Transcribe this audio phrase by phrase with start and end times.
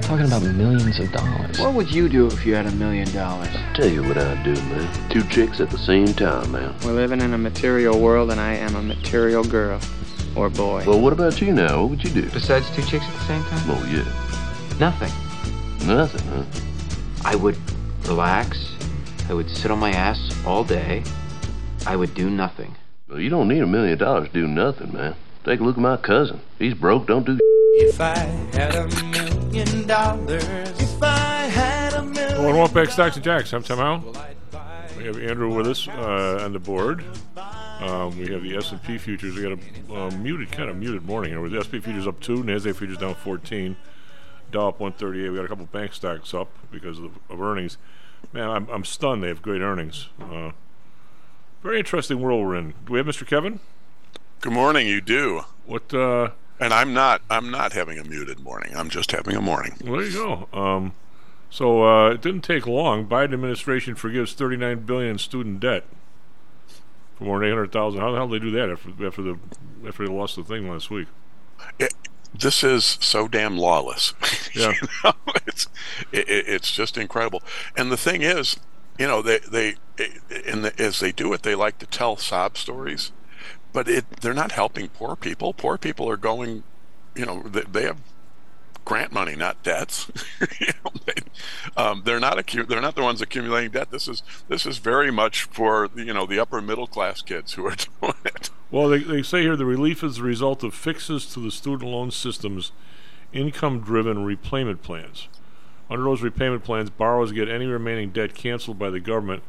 [0.00, 0.28] dollars.
[0.30, 1.58] Talking about millions of dollars.
[1.58, 3.48] What would you do if you had a million dollars?
[3.54, 5.10] I'll Tell you what I'd do, man.
[5.10, 6.74] Two chicks at the same time, man.
[6.84, 9.80] We're living in a material world, and I am a material girl.
[10.34, 10.84] Or boy.
[10.86, 11.82] Well, what about you now?
[11.82, 12.30] What would you do?
[12.30, 13.70] Besides two chicks at the same time?
[13.70, 14.78] Oh, yeah.
[14.78, 15.12] Nothing.
[15.86, 16.44] Nothing, huh?
[17.24, 17.56] I would
[18.06, 18.72] relax.
[19.28, 21.02] I would sit on my ass all day.
[21.86, 22.76] I would do nothing.
[23.08, 25.14] Well, you don't need a million dollars to do nothing, man.
[25.44, 26.40] Take a look at my cousin.
[26.58, 27.38] He's broke, don't do
[27.74, 28.18] If I
[28.52, 30.38] had a million dollars,
[30.78, 33.54] if I had a million Well, welcome back, Stocks and Jocks.
[33.54, 34.14] I'm Tom Howell.
[34.98, 37.02] We have Andrew with us uh, on the board.
[37.80, 39.34] Um, we have the S&P futures.
[39.34, 41.40] We got a uh, muted, kind of muted morning here.
[41.40, 43.76] With the S&P futures up two, Nasdaq futures down 14,
[44.52, 45.30] Dow up 138.
[45.30, 47.78] We got a couple bank stocks up because of, of earnings.
[48.34, 49.22] Man, I'm, I'm stunned.
[49.22, 50.08] They have great earnings.
[50.20, 50.50] Uh,
[51.62, 52.74] very interesting world we're in.
[52.84, 53.26] Do we have Mr.
[53.26, 53.60] Kevin?
[54.42, 55.44] Good morning, you do.
[55.64, 55.94] What?
[56.58, 58.74] And I'm not I'm not having a muted morning.
[58.76, 59.76] I'm just having a morning.
[59.84, 60.48] well, there you go.
[60.58, 60.94] Um,
[61.50, 63.06] so uh, it didn't take long.
[63.06, 65.84] Biden administration forgives 39 billion in student debt
[67.16, 68.00] for more than 800,000.
[68.00, 69.38] How the hell did they do that after after the
[69.86, 71.08] after they lost the thing last week?
[71.78, 71.94] It,
[72.34, 74.12] this is so damn lawless.
[74.56, 74.72] Yeah.
[74.80, 75.12] you know,
[75.46, 75.66] it's
[76.12, 77.42] it, it- it's just incredible.
[77.76, 78.56] And the thing is,
[78.98, 79.74] you know, they they
[80.46, 83.12] and the, as they do it, they like to tell sob stories,
[83.76, 85.52] but it they're not helping poor people.
[85.52, 86.62] Poor people are going,
[87.14, 87.98] you know, they, they have
[88.86, 90.10] grant money, not debts.
[90.58, 91.12] you know, they,
[91.76, 93.90] um, they're not accu- they're not the ones accumulating debt.
[93.90, 97.66] This is this is very much for you know the upper middle class kids who
[97.66, 98.48] are doing it.
[98.70, 101.90] Well, they, they say here the relief is the result of fixes to the student
[101.90, 102.72] loan system's
[103.34, 105.28] income driven repayment plans.
[105.90, 109.42] Under those repayment plans, borrowers get any remaining debt canceled by the government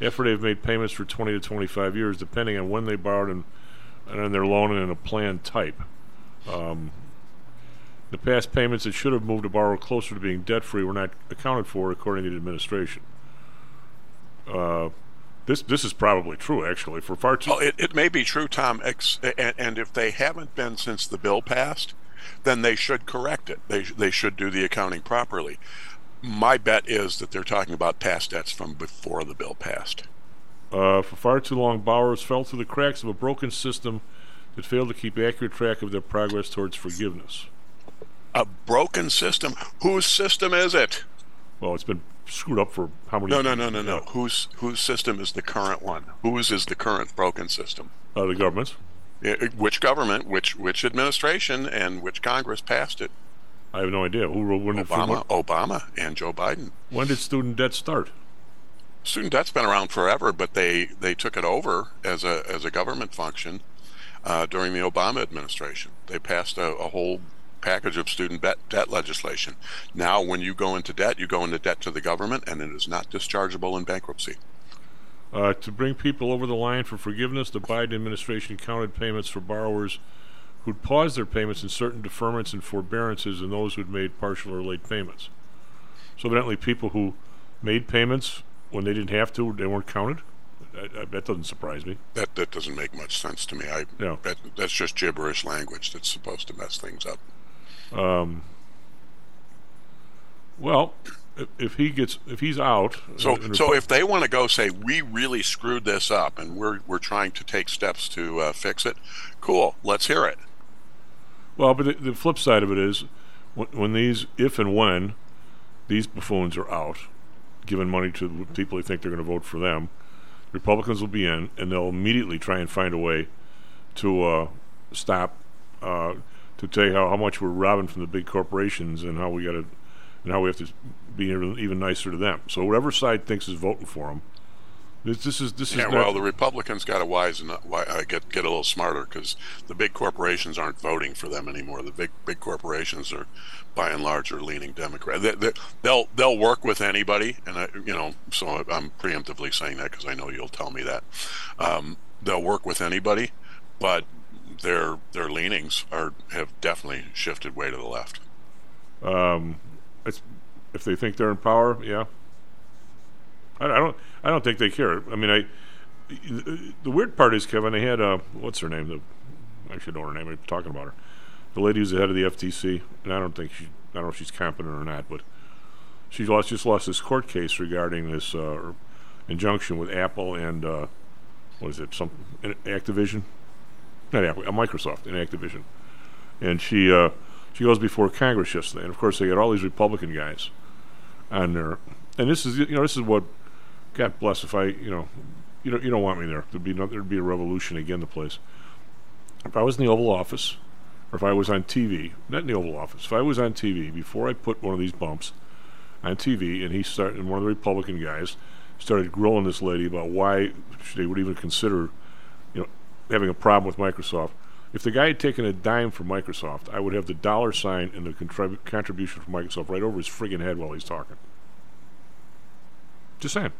[0.00, 3.44] after they've made payments for 20 to 25 years, depending on when they borrowed and,
[4.10, 5.80] and on their loan and in a plan type.
[6.50, 6.92] Um,
[8.10, 10.94] the past payments that should have moved a borrower closer to being debt free were
[10.94, 13.02] not accounted for, according to the administration.
[14.46, 14.88] Uh,
[15.46, 17.00] this this is probably true, actually.
[17.00, 20.10] For far too Well, it, it may be true, Tom, ex- and, and if they
[20.10, 21.94] haven't been since the bill passed,
[22.44, 23.60] then they should correct it.
[23.68, 25.58] They, they should do the accounting properly.
[26.22, 30.04] My bet is that they're talking about past debts from before the bill passed.
[30.72, 34.00] Uh, for far too long, borrowers fell through the cracks of a broken system
[34.56, 37.46] that failed to keep accurate track of their progress towards forgiveness.
[38.34, 39.54] A broken system.
[39.82, 41.04] Whose system is it?
[41.60, 43.30] Well, it's been screwed up for how many?
[43.30, 44.00] No, no, no, no, no.
[44.10, 46.04] Whose whose system is the current one?
[46.22, 47.90] Whose is the current broken system?
[48.14, 48.74] Uh, the government's.
[49.24, 53.10] I- Which government, which which administration, and which Congress passed it?
[53.72, 56.70] I have no idea who when Obama, Obama, and Joe Biden.
[56.90, 58.10] when did student debt start?
[59.08, 62.70] Student debt's been around forever, but they, they took it over as a as a
[62.70, 63.62] government function
[64.22, 65.92] uh, during the Obama administration.
[66.08, 67.22] They passed a, a whole
[67.62, 69.56] package of student debt, debt legislation.
[69.94, 72.68] Now, when you go into debt, you go into debt to the government, and it
[72.70, 74.34] is not dischargeable in bankruptcy.
[75.32, 79.40] Uh, to bring people over the line for forgiveness, the Biden administration counted payments for
[79.40, 80.00] borrowers
[80.66, 84.60] who'd paused their payments in certain deferments and forbearances and those who'd made partial or
[84.62, 85.30] late payments.
[86.18, 87.14] So evidently, people who
[87.62, 90.18] made payments when they didn't have to, they weren't counted.
[90.76, 91.98] I, I, that doesn't surprise me.
[92.14, 93.66] That that doesn't make much sense to me.
[93.68, 94.16] I Yeah.
[94.22, 97.18] that, that's just gibberish language that's supposed to mess things up.
[97.98, 98.42] Um,
[100.58, 100.94] well,
[101.36, 104.70] if, if he gets, if he's out, So, so if they want to go say
[104.70, 108.84] we really screwed this up and we're we're trying to take steps to uh, fix
[108.84, 108.96] it,
[109.40, 109.76] cool.
[109.82, 110.38] Let's hear it.
[111.56, 113.04] Well, but the, the flip side of it is,
[113.54, 115.14] when, when these, if and when
[115.88, 116.98] these buffoons are out,
[117.68, 119.88] giving money to people they think they're going to vote for them,
[120.52, 123.28] Republicans will be in, and they'll immediately try and find a way
[123.96, 124.48] to uh,
[124.92, 125.36] stop,
[125.82, 126.14] uh,
[126.56, 129.44] to tell you how, how much we're robbing from the big corporations and how we
[129.44, 129.64] got to,
[130.24, 130.68] and how we have to
[131.16, 132.40] be even, even nicer to them.
[132.48, 134.22] So whatever side thinks is voting for them,
[135.08, 138.28] this, this is this is Yeah, well, the Republicans got to wise and uh, get
[138.30, 141.82] get a little smarter because the big corporations aren't voting for them anymore.
[141.82, 143.26] The big big corporations are,
[143.74, 145.22] by and large, are leaning Democrat.
[145.22, 145.52] They, they,
[145.82, 150.06] they'll they'll work with anybody, and I, you know, so I'm preemptively saying that because
[150.06, 151.04] I know you'll tell me that.
[151.58, 153.30] Um, they'll work with anybody,
[153.78, 154.04] but
[154.62, 158.20] their their leanings are have definitely shifted way to the left.
[159.02, 159.60] Um,
[160.04, 160.22] it's,
[160.74, 162.04] if they think they're in power, yeah.
[163.60, 163.96] I, I don't.
[164.22, 165.02] I don't think they care.
[165.10, 165.46] I mean, I.
[166.82, 167.72] The weird part is, Kevin.
[167.72, 168.88] They had uh, what's her name?
[168.88, 169.00] The
[169.72, 170.28] I should know her name.
[170.28, 170.94] I'm talking about her.
[171.54, 173.64] The lady who's the head of the FTC, and I don't think she.
[173.64, 175.20] I don't know if she's competent or not, but
[176.08, 178.72] she lost just lost this court case regarding this uh,
[179.28, 180.86] injunction with Apple and uh,
[181.60, 181.94] what is it?
[181.94, 182.10] Some
[182.42, 183.22] Activision,
[184.12, 185.64] not Apple, uh, Microsoft and Activision,
[186.40, 187.10] and she uh,
[187.52, 190.50] she goes before Congress yesterday, and of course they got all these Republican guys
[191.30, 191.78] on there,
[192.16, 193.24] and this is you know this is what
[193.98, 195.08] God bless if I you know
[195.64, 197.98] you don't you don't want me there there'd be no, there'd be a revolution again
[197.98, 198.38] the place.
[199.44, 200.56] If I was in the Oval Office,
[201.12, 203.54] or if I was on TV, not in the Oval Office, if I was on
[203.54, 205.32] TV before I put one of these bumps
[206.04, 208.36] on TV, and he started, and one of the Republican guys
[208.78, 210.52] started grilling this lady about why
[210.94, 211.90] they would even consider,
[212.54, 212.66] you know,
[213.10, 214.30] having a problem with Microsoft.
[214.72, 217.90] If the guy had taken a dime from Microsoft, I would have the dollar sign
[217.94, 221.16] and the contrib- contribution from Microsoft right over his friggin' head while he's talking.
[223.18, 223.52] Just saying.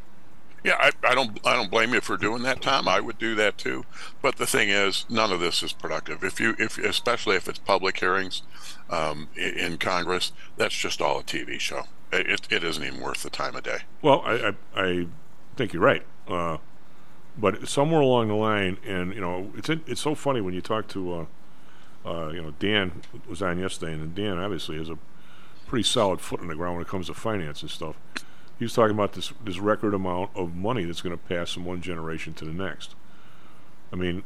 [0.64, 2.88] Yeah, I, I don't I don't blame you for doing that, Tom.
[2.88, 3.84] I would do that too.
[4.20, 6.24] But the thing is, none of this is productive.
[6.24, 8.42] If you if especially if it's public hearings
[8.90, 11.84] um, in, Congress, that's just all a TV show.
[12.12, 13.80] It, it isn't even worth the time of day.
[14.02, 15.06] Well, I I, I
[15.56, 16.04] think you're right.
[16.26, 16.58] Uh,
[17.36, 20.88] but somewhere along the line, and you know, it's it's so funny when you talk
[20.88, 21.14] to,
[22.04, 24.98] uh, uh, you know, Dan was on yesterday, and Dan obviously has a
[25.68, 27.94] pretty solid foot in the ground when it comes to finance and stuff.
[28.58, 31.64] He was talking about this this record amount of money that's going to pass from
[31.64, 32.94] one generation to the next.
[33.92, 34.24] I mean,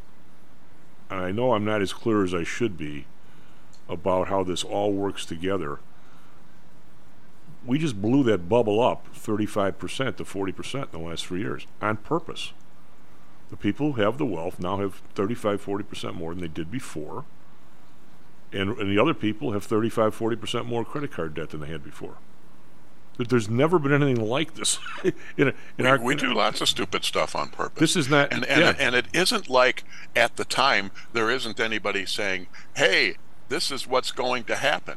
[1.11, 3.07] I know I'm not as clear as I should be
[3.89, 5.79] about how this all works together.
[7.65, 11.99] We just blew that bubble up 35% to 40% in the last three years on
[11.99, 12.53] purpose.
[13.51, 17.25] The people who have the wealth now have 35, 40% more than they did before.
[18.53, 21.85] And, and the other people have 35, 40% more credit card debt than they had
[21.85, 22.17] before.
[23.19, 24.79] There's never been anything like this.
[25.37, 27.81] in, a, in we, our, we do lots of stupid stuff on purpose.
[27.81, 28.75] This is not, and and, yeah.
[28.79, 29.85] and it isn't like
[30.17, 33.17] at the time there isn't anybody saying, "Hey,
[33.49, 34.97] this is what's going to happen."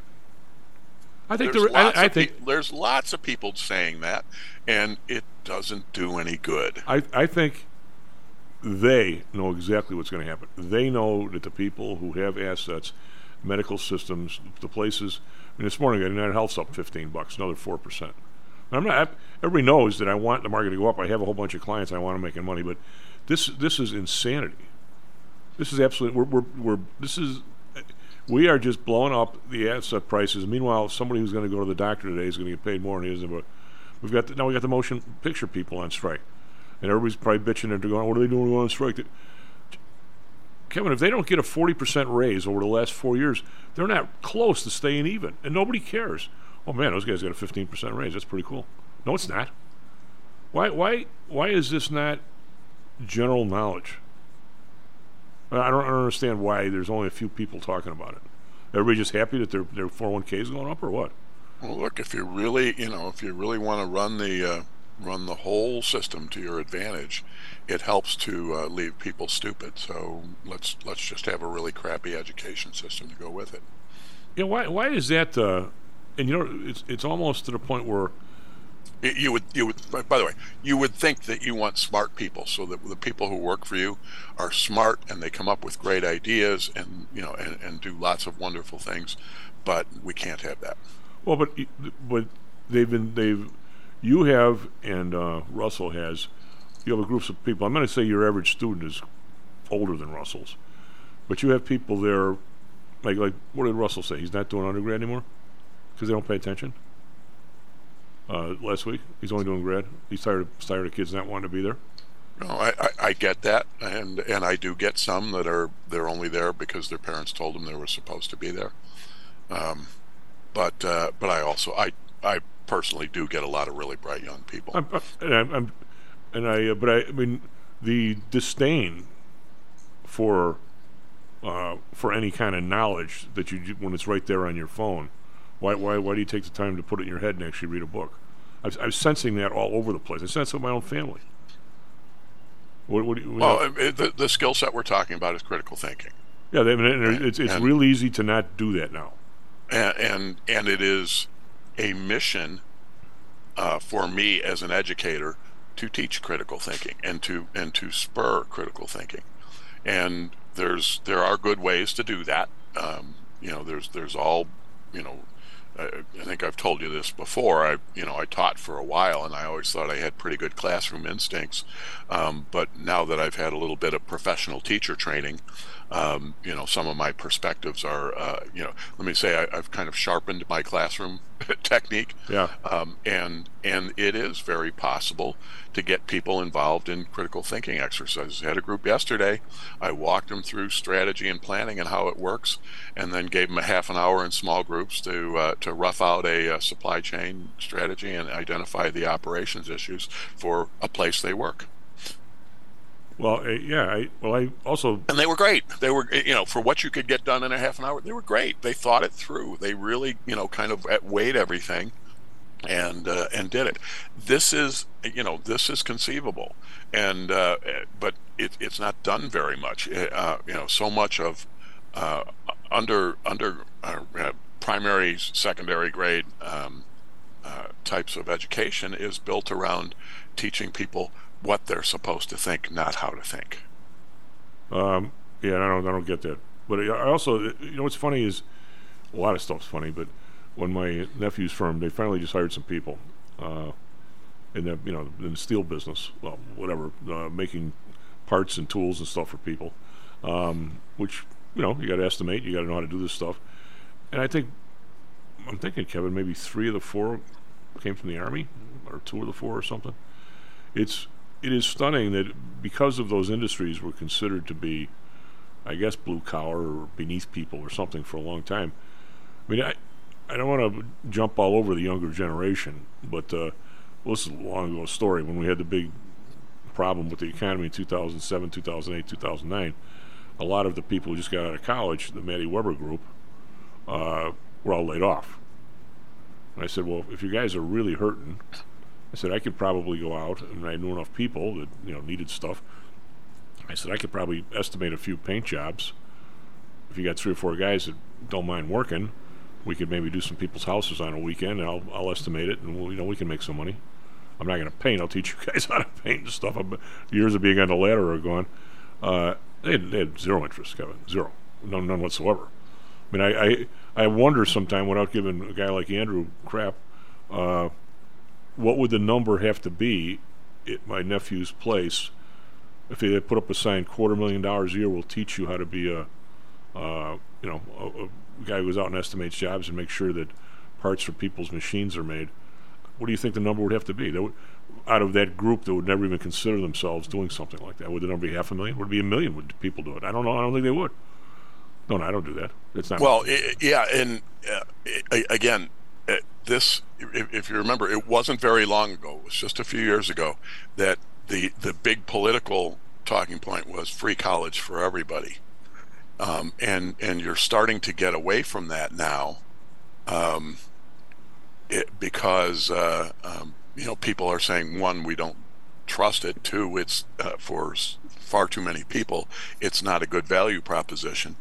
[1.29, 4.00] I think there's there, lots I, I of think pe- there's lots of people saying
[4.01, 4.25] that,
[4.67, 6.83] and it doesn't do any good.
[6.88, 7.65] I, I think
[8.63, 10.47] they know exactly what's going to happen.
[10.57, 12.94] They know that the people who have assets,
[13.44, 15.19] medical systems, the places.
[15.55, 18.13] I mean, this morning, United Health's up 15 bucks, another four percent.
[18.71, 19.13] I'm not.
[19.41, 20.99] Everybody knows that I want the market to go up.
[20.99, 21.91] I have a whole bunch of clients.
[21.91, 22.77] I want them making money, but
[23.27, 24.55] this this is insanity.
[25.57, 26.17] This is absolutely.
[26.17, 27.39] We're, we're, we're this is.
[28.27, 30.47] We are just blowing up the asset prices.
[30.47, 32.81] Meanwhile, somebody who's going to go to the doctor today is going to get paid
[32.81, 33.23] more than he is.
[33.23, 33.45] But
[34.01, 36.21] we've got the, now we got the motion picture people on strike,
[36.81, 38.99] and everybody's probably bitching and going, "What are they doing on strike?"
[40.75, 43.44] Kevin, if they don't get a 40% raise over the last four years,
[43.75, 46.27] they're not close to staying even, and nobody cares.
[46.68, 48.12] Oh man, those guys got a 15% raise.
[48.12, 48.66] That's pretty cool.
[49.06, 49.51] No, it's not.
[50.51, 52.19] Why, why, why is this not
[53.06, 54.00] general knowledge?
[55.50, 58.22] I don't understand why there's only a few people talking about it.
[58.74, 61.12] Everybody just happy that their their 401k is going up, or what?
[61.62, 64.62] Well, look, if you really, you know, if you really want to run the uh,
[65.00, 67.24] run the whole system to your advantage,
[67.68, 69.74] it helps to uh, leave people stupid.
[69.77, 73.62] So let's let's just have a really crappy education system to go with it.
[74.36, 75.38] Yeah, why why is that?
[75.38, 75.65] Uh,
[76.18, 78.12] and you know, it's it's almost to the point where
[79.01, 79.75] It- You would you would
[80.10, 83.29] by the way, you would think that you want smart people, so that the people
[83.29, 83.98] who work for you
[84.38, 87.91] are smart and they come up with great ideas and you know and, and do
[87.93, 89.17] lots of wonderful things.
[89.65, 90.77] But we can't have that.
[91.25, 91.50] Well, but
[92.10, 92.25] but
[92.69, 93.50] they've been they've
[94.05, 96.27] you have and uh, Russell has
[96.85, 97.65] you have a group of people.
[97.65, 99.01] I'm going to say your average student is
[99.71, 100.57] older than Russell's,
[101.27, 102.38] but you have people there
[103.03, 104.19] like like what did Russell say?
[104.19, 105.24] He's not doing undergrad anymore
[105.93, 106.74] because they don't pay attention.
[108.29, 109.85] Uh, last week, he's only doing grad.
[110.09, 111.77] He's tired of tired of kids not wanting to be there.
[112.41, 116.07] No, I, I, I get that, and and I do get some that are they're
[116.07, 118.71] only there because their parents told them they were supposed to be there.
[119.50, 119.88] Um,
[120.53, 121.91] but uh, but I also I
[122.24, 124.74] I personally do get a lot of really bright young people.
[124.75, 125.72] I'm, I'm, and I'm, I'm
[126.34, 127.41] and I, uh, but I, I mean,
[127.81, 129.07] the disdain
[130.03, 130.57] for
[131.43, 135.10] uh, for any kind of knowledge that you when it's right there on your phone.
[135.60, 137.43] Why, why, why do you take the time to put it in your head and
[137.43, 138.13] actually read a book?
[138.63, 140.22] I, I'm sensing that all over the place.
[140.22, 141.22] I sense it in my own family.
[142.88, 145.77] What, what you, what well, uh, the the skill set we're talking about is critical
[145.77, 146.12] thinking,
[146.51, 149.13] yeah, they, I mean, and it's it's and- real easy to not do that now.
[149.72, 151.27] and and, and it is
[151.77, 152.62] a mission
[153.58, 155.38] uh, for me as an educator
[155.75, 159.24] to teach critical thinking and to and to spur critical thinking.
[159.86, 162.50] And there's there are good ways to do that.
[162.75, 164.48] Um, you know, there's there's all
[164.94, 165.20] you know
[165.77, 167.65] I, I think I've told you this before.
[167.65, 170.38] I, you know, I taught for a while, and I always thought I had pretty
[170.38, 171.63] good classroom instincts.
[172.10, 175.41] Um, but now that I've had a little bit of professional teacher training,
[175.92, 179.58] um, you know, some of my perspectives are, uh, you know, let me say I,
[179.58, 181.20] I've kind of sharpened my classroom
[181.63, 182.15] technique.
[182.30, 182.50] Yeah.
[182.63, 185.36] Um, and and it is very possible
[185.74, 188.42] to get people involved in critical thinking exercises.
[188.44, 189.42] I had a group yesterday.
[189.82, 192.58] I walked them through strategy and planning and how it works,
[192.96, 196.01] and then gave them a half an hour in small groups to uh, to rough
[196.01, 201.34] out a, uh supply chain strategy and identify the operations issues for a place they
[201.34, 201.68] work.
[203.17, 203.86] Well, uh, yeah.
[203.86, 205.63] I well, I also And they were great.
[205.79, 208.01] They were, you know, for what you could get done in a half an hour,
[208.01, 208.62] they were great.
[208.62, 209.57] They thought it through.
[209.62, 211.91] They really, you know, kind of weighed everything
[212.67, 213.77] and uh, and did it.
[214.17, 216.55] This is, you know, this is conceivable,
[216.93, 217.57] and uh,
[218.00, 219.89] but it, it's not done very much.
[219.89, 221.48] Uh, you know, so much of
[221.93, 222.24] uh,
[222.72, 226.84] under under uh, primary, secondary grade um,
[227.84, 229.93] types of education is built around
[230.36, 231.12] teaching people
[231.45, 233.63] what they're supposed to think, not how to think.
[234.71, 235.11] Um,
[235.41, 236.39] yeah, I don't, I don't get that.
[236.67, 238.41] But I also, you know, what's funny is
[239.13, 239.91] a lot of stuff's funny.
[239.91, 240.07] But
[240.55, 242.97] when my nephew's firm, they finally just hired some people
[243.39, 243.71] uh,
[244.53, 247.73] in the, you know, in the steel business, well, whatever, uh, making
[248.25, 249.73] parts and tools and stuff for people.
[250.23, 251.23] Um, which
[251.55, 253.39] you know, you got to estimate, you got to know how to do this stuff.
[254.11, 254.49] And I think,
[255.47, 257.21] I'm thinking, Kevin, maybe three of the four
[257.79, 258.47] came from the army,
[258.89, 259.93] or two of the four, or something.
[260.73, 261.07] It's
[261.45, 262.31] it is stunning that
[262.63, 264.89] because of those industries were considered to be,
[265.63, 268.73] I guess, blue collar or beneath people or something for a long time.
[269.47, 269.75] I mean, I,
[270.27, 273.51] I don't want to jump all over the younger generation, but uh,
[274.03, 275.91] well, this is a long ago story when we had the big
[276.73, 279.75] problem with the economy in 2007, 2008, 2009.
[280.39, 283.01] A lot of the people who just got out of college, the Matty Weber group,
[283.87, 284.31] uh,
[284.63, 285.37] were all laid off.
[286.55, 288.39] And I said, well, if you guys are really hurting,
[289.15, 292.01] I said I could probably go out, and I knew enough people that you know
[292.01, 292.62] needed stuff.
[293.69, 295.93] I said I could probably estimate a few paint jobs.
[296.91, 297.95] If you got three or four guys that
[298.29, 299.13] don't mind working,
[299.63, 302.60] we could maybe do some people's houses on a weekend, and I'll, I'll estimate it,
[302.60, 303.77] and we'll, you know we can make some money.
[304.38, 305.00] I'm not going to paint.
[305.00, 306.57] I'll teach you guys how to paint and stuff.
[306.57, 306.77] I'm,
[307.10, 308.48] years of being on the ladder are gone.
[309.01, 310.98] Uh, they, had, they had zero interest, Kevin.
[311.10, 311.31] Zero,
[311.63, 312.50] none, none whatsoever.
[313.13, 313.67] I mean, I, I
[314.03, 316.75] I wonder sometime without giving a guy like Andrew crap.
[317.31, 317.69] Uh,
[318.55, 320.19] what would the number have to be
[320.67, 322.09] at my nephew's place
[322.89, 325.57] if they put up a sign quarter million dollars a year will teach you how
[325.57, 326.05] to be a
[326.77, 328.09] uh, you know a, a,
[328.43, 330.27] guy who goes out and estimates jobs and makes sure that
[330.81, 332.29] parts for people's machines are made
[332.97, 334.12] what do you think the number would have to be?
[334.12, 334.33] Would,
[334.88, 338.03] out of that group that would never even consider themselves doing something like that would
[338.03, 338.77] the number be half a million?
[338.77, 339.35] Would it be a million?
[339.35, 340.03] Would people do it?
[340.03, 340.38] I don't know.
[340.38, 340.91] I don't think they would.
[341.89, 342.51] No, no i don't do that.
[342.74, 344.21] It's not well it, yeah and
[344.51, 345.69] uh, it, again
[346.07, 349.17] uh, this, if, if, you remember, it wasn't very long ago.
[349.17, 350.38] It was just a few years ago
[350.75, 355.38] that the the big political talking point was free college for everybody,
[356.19, 359.38] um, and and you're starting to get away from that now,
[360.07, 360.57] um,
[361.69, 365.38] it, because uh, um, you know people are saying one, we don't
[365.88, 366.43] trust it.
[366.43, 367.74] Two, it's uh, for
[368.25, 369.27] far too many people,
[369.62, 371.35] it's not a good value proposition.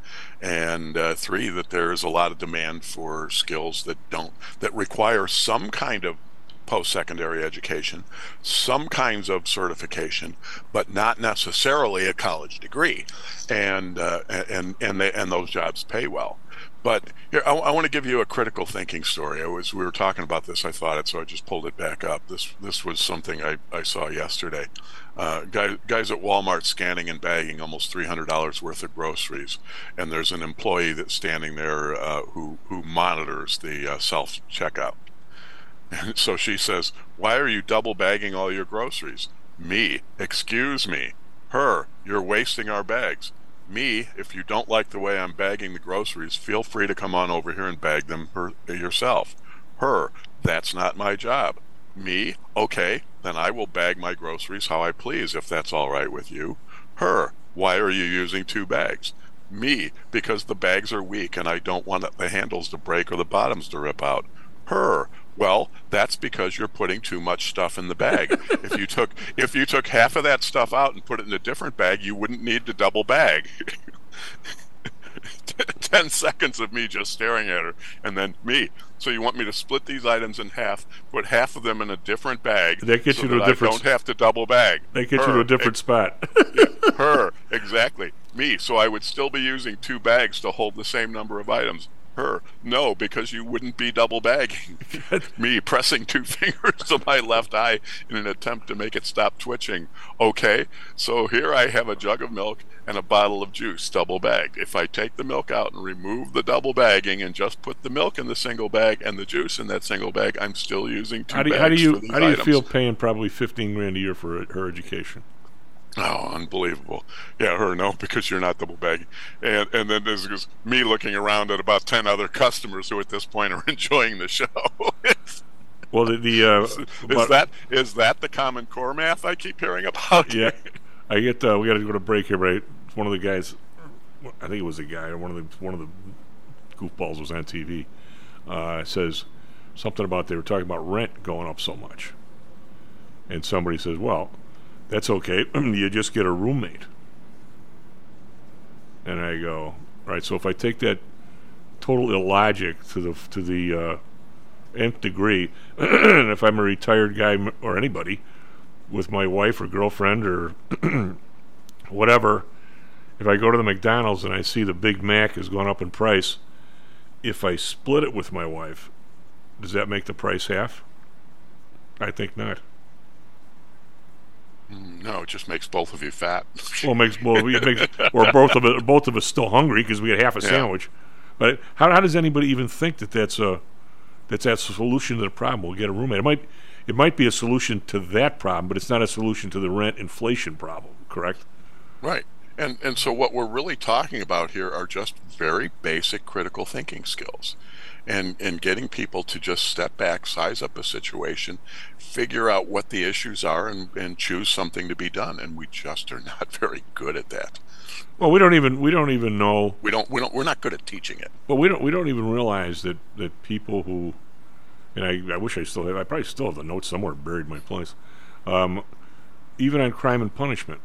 [0.45, 4.75] And uh, three, that there is a lot of demand for skills that don't that
[4.75, 6.17] require some kind of
[6.67, 8.05] post-secondary education,
[8.43, 10.37] some kinds of certification,
[10.73, 13.07] but not necessarily a college degree,
[13.49, 16.39] and uh, and and they, and those jobs pay well.
[16.85, 19.43] But here, I, I want to give you a critical thinking story.
[19.43, 20.67] I was we were talking about this.
[20.67, 22.29] I thought it, so I just pulled it back up.
[22.29, 24.67] This this was something I, I saw yesterday.
[25.17, 29.59] Uh, guys guys at Walmart scanning and bagging almost three hundred dollars worth of groceries,
[29.97, 34.95] and there's an employee that's standing there uh, who who monitors the uh, self checkout.
[35.91, 41.13] And so she says, "Why are you double bagging all your groceries?" Me, excuse me.
[41.51, 43.31] Her, you're wasting our bags.
[43.69, 47.15] Me, if you don't like the way I'm bagging the groceries, feel free to come
[47.15, 49.37] on over here and bag them her, yourself.
[49.77, 50.11] Her,
[50.43, 51.57] that's not my job.
[51.97, 56.11] Me, okay, then I will bag my groceries how I please if that's all right
[56.11, 56.57] with you.
[56.97, 59.13] Her, why are you using two bags?
[59.51, 63.17] Me, because the bags are weak and I don't want the handles to break or
[63.17, 64.27] the bottoms to rip out.
[64.67, 68.39] Her, well, that's because you're putting too much stuff in the bag.
[68.51, 71.33] if you took if you took half of that stuff out and put it in
[71.33, 73.49] a different bag, you wouldn't need to double bag.
[75.81, 78.71] Ten seconds of me just staring at her, and then me.
[78.99, 81.91] So you want me to split these items in half, put half of them in
[81.91, 82.81] a different bag.
[82.81, 83.75] That gets so you to a different.
[83.75, 84.83] I don't have to double bag.
[84.93, 86.29] That gets her, you to a different spot.
[86.55, 86.65] yeah,
[86.97, 88.13] her exactly.
[88.35, 88.59] Me.
[88.59, 91.89] So I would still be using two bags to hold the same number of items
[92.17, 94.79] her, no, because you wouldn't be double bagging.
[95.39, 99.39] Me pressing two fingers to my left eye in an attempt to make it stop
[99.39, 99.89] twitching.
[100.21, 100.67] Okay,
[100.97, 104.59] so here I have a jug of milk and a bottle of juice, double bagged.
[104.59, 107.91] If I take the milk out and remove the double bagging and just put the
[107.91, 111.25] milk in the single bag and the juice in that single bag, I'm still using
[111.25, 112.45] two How do you, bags how do you how do you items.
[112.45, 115.23] feel paying probably fifteen grand a year for her education?
[115.97, 117.05] Oh, unbelievable!
[117.39, 119.07] Yeah, her no, because you're not double bagging,
[119.43, 123.25] and and then there's me looking around at about ten other customers who at this
[123.25, 124.47] point are enjoying the show.
[125.93, 129.61] Well, the, the uh, is but- that is that the common core math I keep
[129.61, 130.35] hearing about?
[130.35, 130.51] yeah,
[131.09, 131.45] I get.
[131.45, 132.65] Uh, we got to go to break here, right?
[132.97, 133.55] One of the guys,
[134.43, 135.87] I think it was a guy, or one of the one of the
[136.77, 137.87] goofballs was on TV.
[138.49, 139.25] Uh, says
[139.77, 142.13] something about they were talking about rent going up so much,
[143.31, 144.31] and somebody says, "Well,
[144.89, 145.47] that's okay.
[145.55, 146.87] you just get a roommate."
[149.05, 149.75] And I go,
[150.05, 150.25] "Right.
[150.25, 150.99] So if I take that
[151.81, 153.97] total illogic to the to the uh,
[154.77, 158.21] nth degree, and if I'm a retired guy or anybody."
[158.91, 160.55] with my wife or girlfriend or
[161.89, 162.45] whatever,
[163.19, 165.81] if I go to the McDonald's and I see the Big Mac has gone up
[165.81, 166.39] in price,
[167.23, 168.91] if I split it with my wife,
[169.61, 170.85] does that make the price half?
[172.01, 172.61] I think not.
[175.03, 176.47] No, it just makes both of you fat.
[176.83, 179.83] Well, it makes well, it makes or both of it, both of us still hungry
[179.83, 180.49] because we had half a Yeah.
[180.49, 180.91] sandwich.
[181.39, 183.61] But how, how does anybody even think that that's a
[184.29, 185.63] that's that solution to the problem?
[185.63, 186.21] We'll get a roommate.
[186.21, 186.49] It might
[186.87, 189.71] it might be a solution to that problem, but it's not a solution to the
[189.71, 190.95] rent inflation problem.
[191.09, 191.45] Correct?
[192.01, 192.25] Right.
[192.57, 197.05] And and so what we're really talking about here are just very basic critical thinking
[197.05, 197.57] skills.
[198.07, 201.59] And and getting people to just step back, size up a situation,
[201.97, 205.41] figure out what the issues are and, and choose something to be done.
[205.41, 207.59] And we just are not very good at that.
[208.19, 210.75] Well, we don't even we don't even know We don't we don't we're not good
[210.75, 211.31] at teaching it.
[211.47, 214.15] But we don't we don't even realize that, that people who
[214.95, 217.47] and I, I wish I still have I probably still have the notes somewhere buried
[217.47, 217.95] in my place.
[218.47, 218.85] Um,
[219.59, 220.81] even on crime and punishment.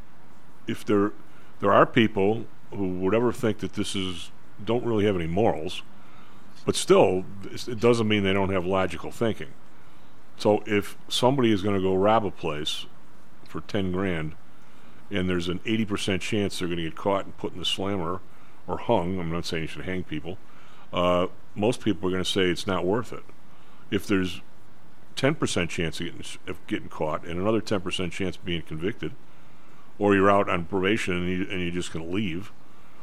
[0.67, 1.11] If there
[1.59, 4.31] there are people who would ever think that this is
[4.63, 5.83] don't really have any morals,
[6.69, 9.47] but still it doesn't mean they don't have logical thinking.
[10.37, 12.85] So if somebody is going to go rob a place
[13.43, 14.35] for ten grand,
[15.09, 17.65] and there's an eighty percent chance they're going to get caught and put in the
[17.65, 18.21] slammer
[18.67, 19.19] or hung.
[19.19, 20.37] I'm not saying you should hang people.
[20.93, 23.23] Uh, most people are going to say it's not worth it.
[23.89, 24.41] If there's
[25.15, 29.13] 10% chance of getting, of getting caught and another 10% chance of being convicted,
[29.97, 32.51] or you're out on probation and, you, you're just going to leave,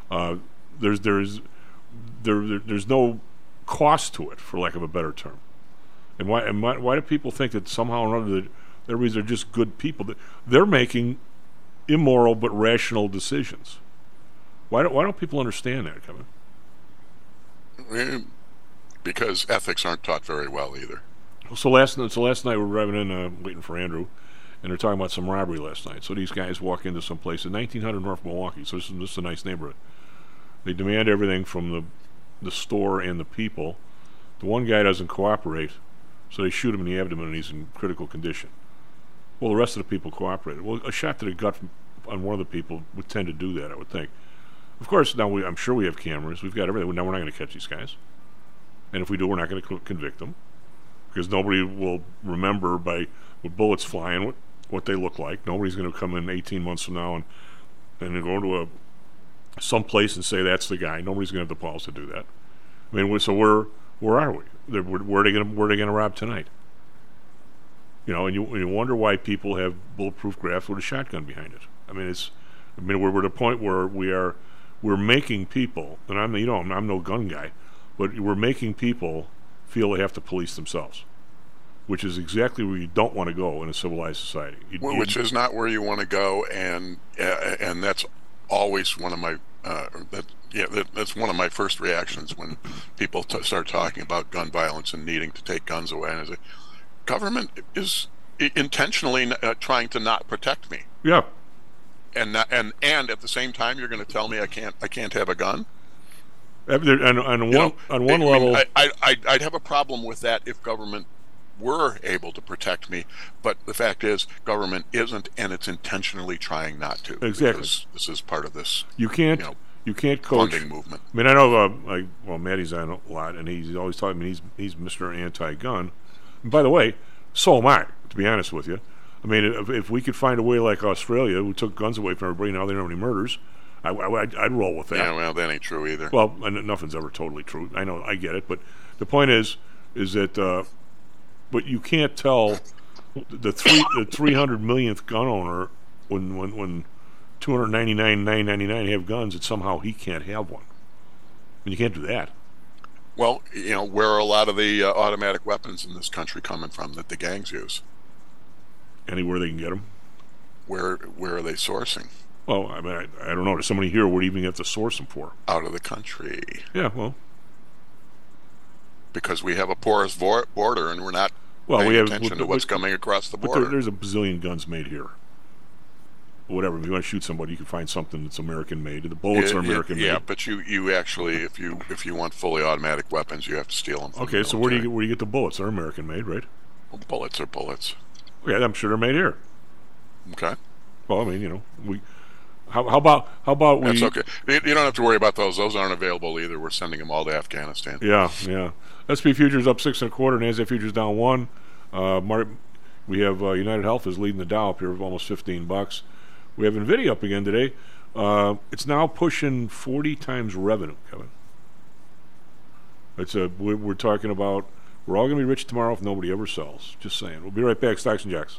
[0.08, 0.36] uh,
[0.78, 1.40] there's there's
[2.22, 3.18] there, there there's no
[3.66, 5.38] cost to it, for lack of a better term.
[6.18, 8.48] And why and why, why do people think that somehow or another that
[8.88, 10.04] everybody's are just good people?
[10.06, 11.18] That They're making
[11.88, 13.78] immoral but rational decisions.
[14.70, 16.24] Why don't why don't people understand that, Kevin?
[17.92, 18.20] Eh,
[19.04, 21.02] Because ethics aren't taught very well either.
[21.54, 24.06] So last night, so last night we're driving in, uh, waiting for Andrew,
[24.62, 26.02] and they're talking about some robbery last night.
[26.02, 28.64] So these guys walk into some place in 1900 North Milwaukee.
[28.64, 29.76] So this is, this is a nice neighborhood.
[30.64, 31.84] They demand everything from the
[32.42, 33.76] the store and the people.
[34.40, 35.72] The one guy doesn't cooperate,
[36.30, 38.50] so they shoot him in the abdomen, and he's in critical condition.
[39.40, 40.62] Well, the rest of the people cooperated.
[40.62, 41.58] Well, a shot to the gut
[42.08, 44.10] on one of the people would tend to do that, I would think.
[44.80, 46.42] Of course, now we, I'm sure we have cameras.
[46.42, 46.94] We've got everything.
[46.94, 47.96] Now we're not going to catch these guys,
[48.92, 50.34] and if we do, we're not going to convict them
[51.08, 53.06] because nobody will remember by
[53.42, 54.34] with bullets flying what,
[54.68, 55.46] what they look like.
[55.46, 57.24] Nobody's going to come in 18 months from now and
[58.00, 58.68] and go to a
[59.58, 61.00] some place and say that's the guy.
[61.00, 62.26] Nobody's going to have the balls to do that.
[62.92, 63.66] I mean, so where
[64.00, 64.44] where are we?
[64.80, 66.48] Where, are they going to where are they going to rob tonight?
[68.06, 71.24] You know, and you, and you wonder why people have bulletproof graphs with a shotgun
[71.24, 71.62] behind it.
[71.88, 72.30] I mean, it's
[72.78, 74.36] I mean we're, we're at a point where we are
[74.82, 77.52] we're making people, and I'm you know I'm, I'm no gun guy,
[77.98, 79.28] but we're making people
[79.66, 81.04] feel they have to police themselves,
[81.86, 84.58] which is exactly where you don't want to go in a civilized society.
[84.70, 88.04] You- Wh- you- which is not where you want to go, and uh, and that's
[88.48, 92.56] always one of my uh, that yeah that, that's one of my first reactions when
[92.96, 96.10] people t- start talking about gun violence and needing to take guns away.
[96.10, 96.36] And I say,
[97.04, 98.08] government is
[98.54, 101.22] intentionally uh, trying to not protect me, yeah,
[102.14, 104.74] and not, and and at the same time, you're going to tell me I can't
[104.82, 105.66] I can't have a gun.
[106.68, 109.60] Uh, there- on, on one know, on one level, I, I, I'd, I'd have a
[109.60, 111.06] problem with that if government
[111.58, 113.04] were able to protect me.
[113.42, 117.24] But the fact is, government isn't, and it's intentionally trying not to.
[117.24, 117.62] Exactly.
[117.92, 120.50] This is part of this you can't you know, you can't coach.
[120.50, 121.02] funding movement.
[121.12, 124.20] I mean, I know, uh, like, well, Maddie's on a lot, and he's always talking.
[124.20, 125.16] I mean, he's he's Mr.
[125.16, 125.92] Anti-gun.
[126.42, 126.94] And by the way,
[127.32, 127.86] so am I.
[128.10, 128.80] To be honest with you,
[129.22, 132.14] I mean, if, if we could find a way like Australia, who took guns away
[132.14, 133.38] from everybody, now they don't have any murders.
[133.82, 134.98] I, I, I'd, I'd roll with that.
[134.98, 136.10] Yeah, well, that ain't true either.
[136.12, 137.70] Well, nothing's ever totally true.
[137.74, 138.60] I know, I get it, but
[138.98, 139.56] the point is,
[139.94, 140.64] is that, uh,
[141.50, 142.58] but you can't tell
[143.30, 145.68] the three the three hundred millionth gun owner
[146.08, 146.84] when when when
[147.40, 150.64] two hundred ninety nine nine ninety nine have guns that somehow he can't have one.
[151.64, 152.30] And you can't do that.
[153.16, 156.42] Well, you know, where are a lot of the uh, automatic weapons in this country
[156.42, 157.82] coming from that the gangs use?
[159.08, 159.84] Anywhere they can get them.
[160.66, 162.08] Where where are they sourcing?
[162.46, 163.56] Well, I mean, I, I don't know.
[163.56, 164.02] Does somebody here.
[164.04, 165.32] Do even have to source them for?
[165.48, 166.42] Out of the country.
[166.72, 167.14] Yeah, well,
[169.12, 171.32] Because we have a porous border and we're not
[171.66, 173.62] well, paying we have attention to what's coming across the border.
[173.62, 175.10] there, there's a bazillion guns made here.
[176.48, 176.78] Whatever.
[176.78, 179.02] If you want to shoot somebody, you can find something that's American made.
[179.02, 180.26] The bullets Yeah, are yeah, American yeah, made.
[180.26, 183.76] but you, you actually, if you if you want fully automatic weapons, you have to
[183.76, 184.12] steal them.
[184.22, 185.56] Okay, the so where do you get where do you get the bullets?
[185.56, 186.44] They're American made, right?
[186.92, 187.96] Well, bullets are bullets.
[188.46, 189.36] Yeah, I'm sure they're made here.
[190.32, 190.54] Okay,
[191.08, 192.00] Well, I mean, you know, we.
[192.68, 193.98] How, how about how about we?
[193.98, 194.22] that's okay.
[194.48, 195.56] You, don't have to worry about those.
[195.56, 196.58] Those aren't available either.
[196.58, 197.98] We're sending them all to Afghanistan.
[198.02, 198.72] Yeah, yeah.
[199.06, 200.38] SP futures up six and a quarter.
[200.38, 201.48] Nasdaq futures down one.
[201.92, 202.48] Uh, Mar-
[203.06, 206.02] we have uh, United Health is leading the Dow up here of almost 15 bucks.
[206.56, 207.74] We have Nvidia up again today.
[208.16, 211.30] Uh, it's now pushing 40 times revenue, Kevin.
[213.18, 214.66] It's a we're, we're talking about.
[215.06, 216.96] We're all going to be rich tomorrow if nobody ever sells.
[216.98, 217.42] Just saying.
[217.42, 217.98] We'll be right back.
[217.98, 218.58] Stocks and jocks.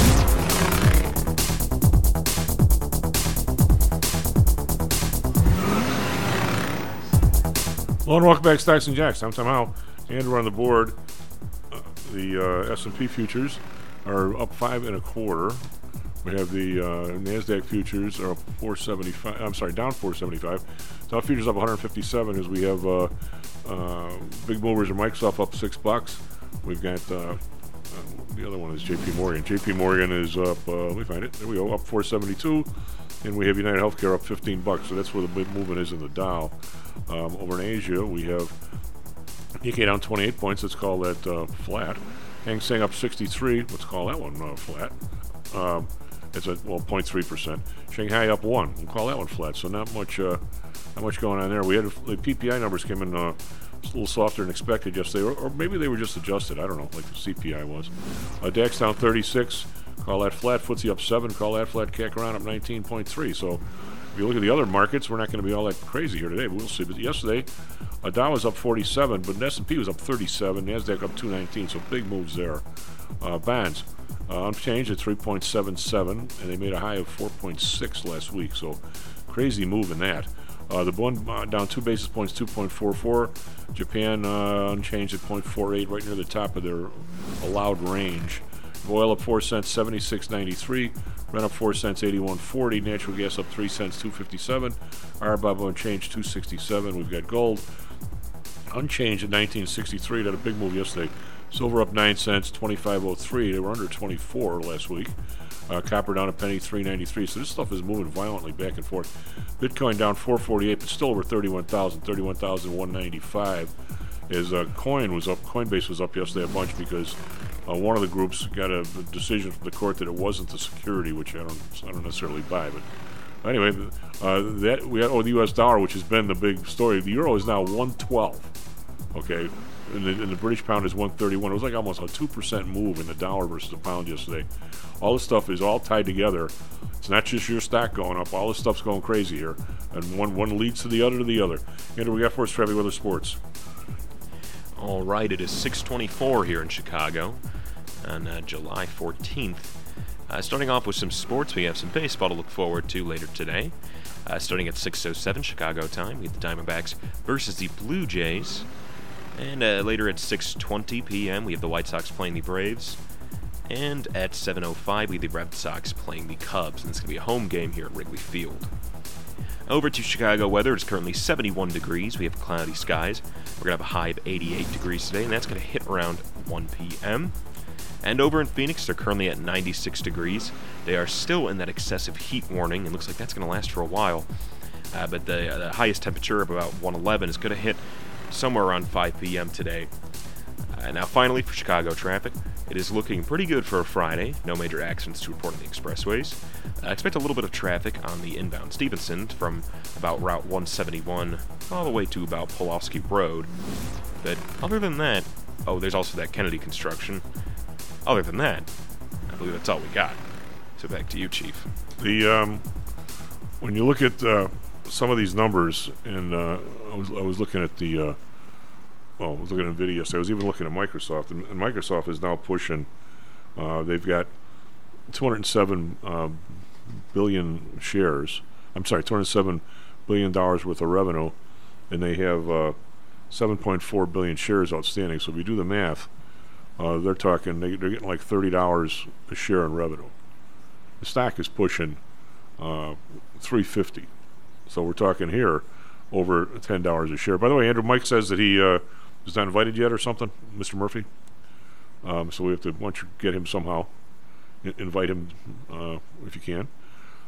[8.07, 9.21] And welcome back, to Stocks and Jocks.
[9.21, 9.75] I'm Tom Howell.
[10.09, 10.93] Andrew on the board.
[12.11, 13.59] The uh, S&P futures
[14.07, 15.55] are up five and a quarter.
[16.25, 19.39] We have the uh, Nasdaq futures are up 475.
[19.39, 21.09] I'm sorry, down 475.
[21.09, 23.07] Dow futures up 157 as we have uh,
[23.67, 26.19] uh, big movers are Microsoft up six bucks.
[26.65, 27.37] We've got uh, uh,
[28.35, 29.11] the other one is J.P.
[29.11, 29.43] Morgan.
[29.43, 29.73] J.P.
[29.73, 30.57] Morgan is up.
[30.67, 31.33] Uh, let me find it.
[31.33, 31.71] There we go.
[31.71, 32.65] Up 472,
[33.25, 34.89] and we have United Healthcare up 15 bucks.
[34.89, 36.51] So that's where the big movement is in the Dow.
[37.09, 38.51] Um, over in Asia, we have
[39.63, 40.63] Nikkei down 28 points.
[40.63, 41.97] Let's call that uh, flat.
[42.45, 43.61] Hang Seng up 63.
[43.61, 44.91] Let's call that one uh, flat.
[45.53, 45.87] Um,
[46.33, 47.61] it's at well 0.3 percent.
[47.91, 48.73] Shanghai up one.
[48.75, 49.55] We'll call that one flat.
[49.55, 50.37] So not much, uh,
[50.95, 51.63] not much going on there.
[51.63, 53.33] We had the PPI numbers came in uh,
[53.83, 56.57] a little softer than expected yesterday, or, or maybe they were just adjusted.
[56.59, 57.89] I don't know, like the CPI was.
[58.41, 59.65] Uh, DAX down 36.
[60.05, 60.61] Call that flat.
[60.61, 61.31] FTSE up seven.
[61.31, 61.91] Call that flat.
[61.91, 63.35] CAC around up 19.3.
[63.35, 63.59] So
[64.21, 66.29] you look at the other markets, we're not going to be all that crazy here
[66.29, 66.83] today, but we'll see.
[66.83, 67.43] But yesterday,
[68.03, 71.67] uh, Dow was up 47, but S&P was up 37, Nasdaq up 219.
[71.67, 72.61] So big moves there.
[73.21, 73.83] Uh, bonds
[74.29, 78.55] uh, unchanged at 3.77, and they made a high of 4.6 last week.
[78.55, 78.79] So
[79.27, 80.27] crazy move in that.
[80.69, 83.73] Uh, the bund uh, down two basis points, 2.44.
[83.73, 86.87] Japan uh, unchanged at 0.48, right near the top of their
[87.43, 88.41] allowed range.
[88.89, 90.91] Oil up four cents, 76.93.
[91.31, 92.83] Brent up four cents, 81.40.
[92.83, 94.73] Natural gas up three cents, 257.
[95.19, 96.95] RBOB unchanged, 267.
[96.95, 97.61] We've got gold
[98.73, 100.21] unchanged at 1963.
[100.21, 101.09] It had a big move yesterday.
[101.49, 103.53] Silver up nine cents, 25.03.
[103.53, 105.07] They were under 24 last week.
[105.69, 107.25] Uh, copper down a penny, 393.
[107.27, 109.09] So this stuff is moving violently back and forth.
[109.61, 113.73] Bitcoin down 448, but still over 31,000, 31,195.
[114.31, 117.15] As uh, coin was up, Coinbase was up yesterday a bunch because
[117.71, 120.57] uh, one of the groups got a decision from the court that it wasn't the
[120.57, 122.69] security, which I don't, I don't necessarily buy.
[122.69, 123.89] But anyway,
[124.21, 125.51] uh, that we had, oh the U.S.
[125.51, 126.99] dollar, which has been the big story.
[126.99, 129.17] The euro is now 112.
[129.17, 129.49] Okay,
[129.93, 131.51] and the, and the, British pound is 131.
[131.51, 134.45] It was like almost a 2% move in the dollar versus the pound yesterday.
[135.01, 136.49] All this stuff is all tied together.
[136.97, 138.33] It's not just your stock going up.
[138.33, 139.55] All this stuff's going crazy here.
[139.93, 141.59] And one, one leads to the other to the other.
[141.97, 143.37] Andrew, we got for us Weather Sports.
[144.77, 147.35] All right, it is 624 here in Chicago
[148.07, 149.77] on uh, July 14th.
[150.29, 153.27] Uh, starting off with some sports, we have some baseball to look forward to later
[153.27, 153.71] today.
[154.27, 158.63] Uh, starting at 6.07 Chicago time, we have the Diamondbacks versus the Blue Jays.
[159.37, 162.97] And uh, later at 6:20 p.m., we have the White Sox playing the Braves.
[163.69, 167.13] And at 7:05, we have the Red Sox playing the Cubs, and it's going to
[167.13, 168.67] be a home game here at Wrigley Field.
[169.69, 170.73] Over to Chicago weather.
[170.73, 172.19] It's currently 71 degrees.
[172.19, 173.21] We have cloudy skies.
[173.57, 175.87] We're going to have a high of 88 degrees today, and that's going to hit
[175.87, 177.31] around 1 p.m.
[178.03, 180.51] And over in Phoenix, they're currently at 96 degrees.
[180.85, 182.81] They are still in that excessive heat warning.
[182.81, 184.25] And it looks like that's going to last for a while.
[184.93, 187.75] Uh, but the, uh, the highest temperature of about 111 is going to hit
[188.29, 189.49] somewhere around 5 p.m.
[189.49, 189.87] today.
[190.77, 192.33] Uh, now, finally, for Chicago traffic,
[192.69, 194.33] it is looking pretty good for a Friday.
[194.45, 196.41] No major accidents to report on the expressways.
[196.83, 199.61] Uh, expect a little bit of traffic on the inbound Stevenson from
[199.97, 201.37] about Route 171
[201.69, 203.45] all the way to about Pulaski Road.
[204.23, 205.23] But other than that,
[205.67, 207.21] oh, there's also that Kennedy construction.
[208.05, 208.71] Other than that,
[209.31, 210.13] I believe that's all we got.
[210.77, 211.65] So back to you, Chief.
[212.01, 212.59] The um,
[213.59, 214.47] when you look at uh,
[214.85, 216.57] some of these numbers, and uh,
[216.91, 218.13] I was I was looking at the uh,
[219.19, 220.17] well, I was looking at Nvidia yesterday.
[220.17, 222.87] I was even looking at Microsoft, and, and Microsoft is now pushing.
[223.55, 224.25] Uh, they've got
[225.11, 226.29] 207 uh,
[227.13, 228.41] billion shares.
[228.75, 229.61] I'm sorry, 207
[230.07, 231.31] billion dollars worth of revenue,
[231.91, 232.73] and they have uh,
[233.29, 235.19] 7.4 billion shares outstanding.
[235.19, 236.07] So if you do the math,
[236.81, 240.09] uh, they're talking they, are getting like thirty dollars a share in revenue.
[240.99, 241.97] The stock is pushing
[242.59, 242.95] uh,
[243.39, 244.05] 350.
[244.67, 245.63] So we're talking here
[246.11, 247.37] over ten dollars a share.
[247.37, 248.79] By the way, Andrew Mike says that he uh,
[249.25, 250.75] is not invited yet or something, Mr.
[250.75, 251.05] Murphy.
[252.03, 253.85] Um, so we have to once you get him somehow,
[254.65, 255.29] I- invite him
[255.71, 256.67] uh, if you can.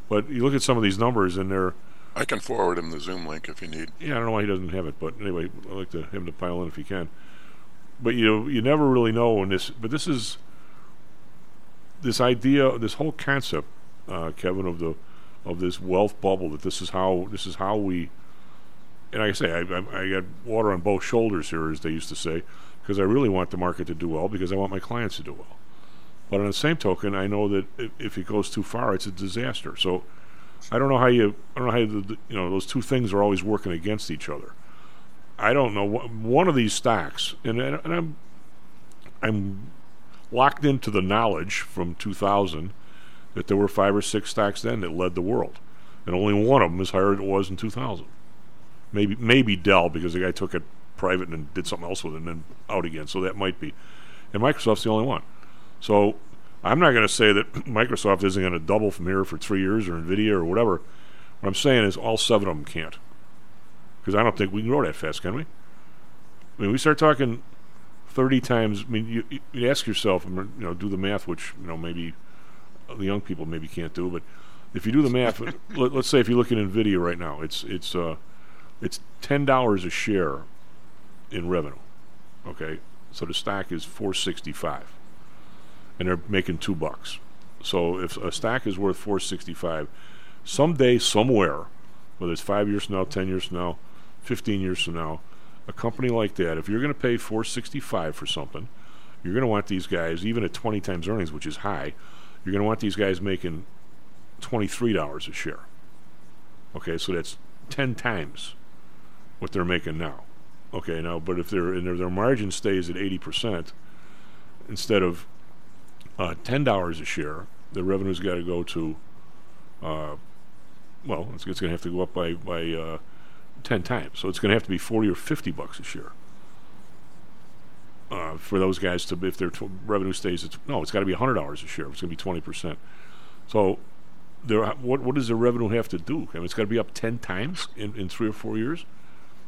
[0.09, 1.73] But you look at some of these numbers and they're.
[2.15, 3.91] I can forward him the Zoom link if you need.
[3.99, 6.25] Yeah, I don't know why he doesn't have it, but anyway, I'd like to him
[6.27, 7.09] to pile in if he can.
[8.01, 9.69] But you you never really know when this.
[9.69, 10.37] But this is
[12.01, 13.67] this idea, this whole concept,
[14.07, 14.95] uh, Kevin, of the
[15.45, 16.49] of this wealth bubble.
[16.49, 18.09] That this is how this is how we
[19.13, 21.91] and like I say, I, I, I got water on both shoulders here, as they
[21.91, 22.41] used to say,
[22.81, 25.23] because I really want the market to do well because I want my clients to
[25.23, 25.57] do well.
[26.31, 29.05] But on the same token, I know that if, if it goes too far, it's
[29.05, 29.75] a disaster.
[29.75, 30.03] So
[30.71, 33.13] I don't know how you, I don't know how you, you know, those two things
[33.13, 34.53] are always working against each other.
[35.37, 35.85] I don't know.
[35.85, 38.15] One of these stocks, and, and I'm,
[39.21, 39.71] I'm
[40.31, 42.73] locked into the knowledge from 2000
[43.33, 45.59] that there were five or six stocks then that led the world,
[46.05, 48.05] and only one of them is higher than it was in 2000
[48.93, 50.63] maybe maybe Dell because the guy took it
[50.95, 53.07] private and did something else with it and then out again.
[53.07, 53.73] So that might be.
[54.31, 55.23] And Microsoft's the only one.
[55.81, 56.15] So
[56.63, 59.59] I'm not going to say that Microsoft isn't going to double from here for three
[59.59, 60.81] years or Nvidia or whatever.
[61.41, 62.97] What I'm saying is all seven of them can't,
[64.03, 65.43] because I don't think we can grow that fast, can we?
[65.43, 67.41] I mean, we start talking
[68.09, 68.83] 30 times.
[68.87, 72.13] I mean, you, you ask yourself, you know, do the math, which you know maybe
[72.87, 74.21] the young people maybe can't do, but
[74.73, 75.39] if you do the math,
[75.75, 78.17] let, us say if you look at Nvidia right now, it's it's uh,
[78.81, 80.41] it's ten dollars a share
[81.31, 81.77] in revenue.
[82.45, 82.79] Okay,
[83.11, 84.91] so the stock is 465,
[85.97, 87.19] and they're making two bucks.
[87.61, 89.87] So if a stock is worth 465,
[90.43, 91.67] someday, somewhere,
[92.17, 93.77] whether it's five years from now, ten years from now,
[94.23, 95.21] 15 years from now,
[95.67, 98.67] a company like that, if you're going to pay 465 for something,
[99.23, 101.93] you're going to want these guys, even at 20 times earnings, which is high,
[102.43, 103.65] you're going to want these guys making
[104.41, 105.59] $23 a share.
[106.75, 107.37] Okay, so that's
[107.69, 108.55] 10 times
[109.39, 110.23] what they're making now.
[110.73, 113.71] Okay, now, but if their their, their margin stays at 80%
[114.67, 115.27] instead of
[116.17, 118.95] uh, $10 a share, the revenue's got to go to,
[119.81, 120.15] uh,
[121.05, 122.97] well, it's, it's going to have to go up by, by uh,
[123.63, 124.19] 10 times.
[124.19, 126.11] So it's going to have to be 40 or 50 bucks a share.
[128.11, 131.05] Uh, for those guys to, if their t- revenue stays at, no, it's got to
[131.05, 131.87] be $100 a share.
[131.87, 132.75] It's going to be 20%.
[133.47, 133.79] So
[134.43, 136.27] there, what, what does the revenue have to do?
[136.33, 138.85] I mean, it's got to be up 10 times in, in three or four years.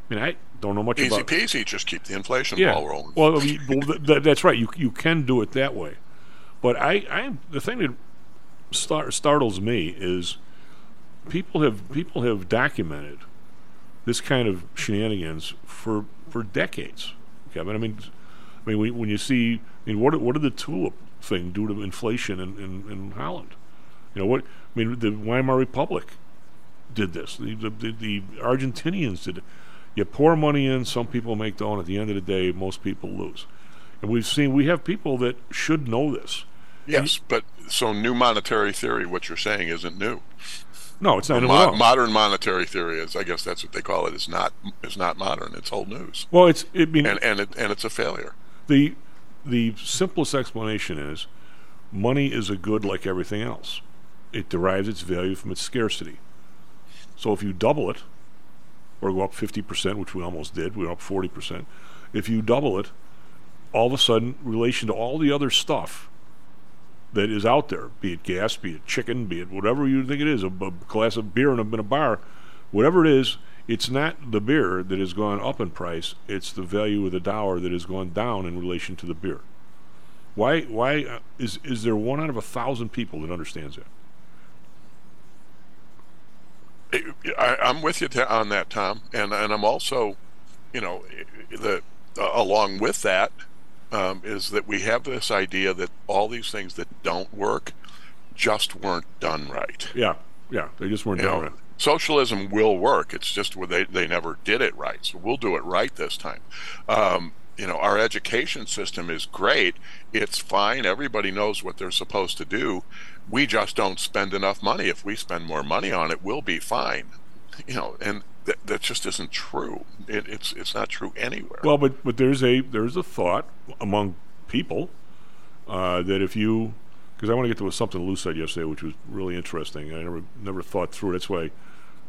[0.10, 2.74] I mean, I don't know much Easy about peasy, just keep the inflation yeah.
[2.74, 3.14] ball rolling.
[3.16, 4.58] Well, I mean, well th- th- that's right.
[4.58, 5.96] You you can do it that way,
[6.62, 7.94] but I, I the thing that
[8.72, 10.38] star- startles me is
[11.28, 13.20] people have people have documented
[14.06, 17.14] this kind of shenanigans for for decades.
[17.54, 17.98] Kevin, I mean,
[18.66, 21.82] I mean, when, you see, I mean, what what did the tulip thing do to
[21.82, 23.56] inflation in, in, in Holland?
[24.14, 24.42] You know what?
[24.42, 26.14] I mean, the Weimar Republic
[26.94, 27.38] did this.
[27.38, 29.44] The the, the, the Argentinians did it.
[29.96, 32.52] You pour money in, some people make dough, and at the end of the day,
[32.52, 33.46] most people lose.
[34.02, 36.44] And we've seen we have people that should know this.
[36.86, 40.22] Yes, but so new monetary theory, what you're saying, isn't new.
[41.00, 41.76] No, it's not Mo- at all.
[41.76, 44.14] modern monetary theory is, I guess that's what they call it.
[44.14, 44.54] Is not
[44.84, 45.54] is not modern.
[45.56, 46.26] It's old news.
[46.32, 48.34] Well, it's I mean, and and it, and it's a failure.
[48.68, 48.96] The
[49.46, 51.28] the simplest explanation is
[51.92, 53.82] money is a good like everything else.
[54.34, 56.18] It derives its value from its scarcity.
[57.16, 58.04] So if you double it,
[59.02, 61.66] or go up 50%, which we almost did, we were up 40%.
[62.12, 62.92] If you double it,
[63.72, 66.10] all of a sudden, relation to all the other stuff
[67.16, 70.22] that is out there, be it gas, be it chicken, be it whatever you think
[70.22, 72.20] it is, a, a glass of beer in a, in a bar,
[72.72, 76.62] whatever it is, it's not the beer that has gone up in price, it's the
[76.62, 79.42] value of the dollar that has gone down in relation to the beer.
[80.36, 80.62] Why?
[80.64, 83.86] Why uh, is is there one out of a thousand people that understands that?
[87.38, 90.18] I, I'm with you on that, Tom, and and I'm also,
[90.74, 91.06] you know,
[91.50, 91.82] the
[92.20, 93.32] uh, along with that
[93.96, 97.72] um, is that we have this idea that all these things that don't work
[98.36, 99.88] just weren't done right.
[99.96, 100.16] Yeah,
[100.52, 101.54] yeah, they just weren't You done know, right.
[101.78, 103.14] socialism will work.
[103.14, 105.00] It's just where they they never did it right.
[105.02, 106.42] So we'll do it right this time.
[106.90, 109.76] Um, you know, our education system is great.
[110.12, 110.86] It's fine.
[110.86, 112.84] Everybody knows what they're supposed to do.
[113.30, 114.90] We just don't spend enough money.
[114.90, 117.06] If we spend more money on it, we'll be fine.
[117.66, 119.86] You know, and th- that just isn't true.
[120.08, 121.60] It, it's it's not true anywhere.
[121.64, 123.48] Well, but but there's a there's a thought
[123.82, 124.16] among
[124.48, 124.90] people
[125.68, 126.74] uh, that if you
[127.16, 129.94] because I want to get to something Lou said yesterday, which was really interesting.
[129.94, 131.14] I never never thought through it.
[131.14, 131.52] That's why I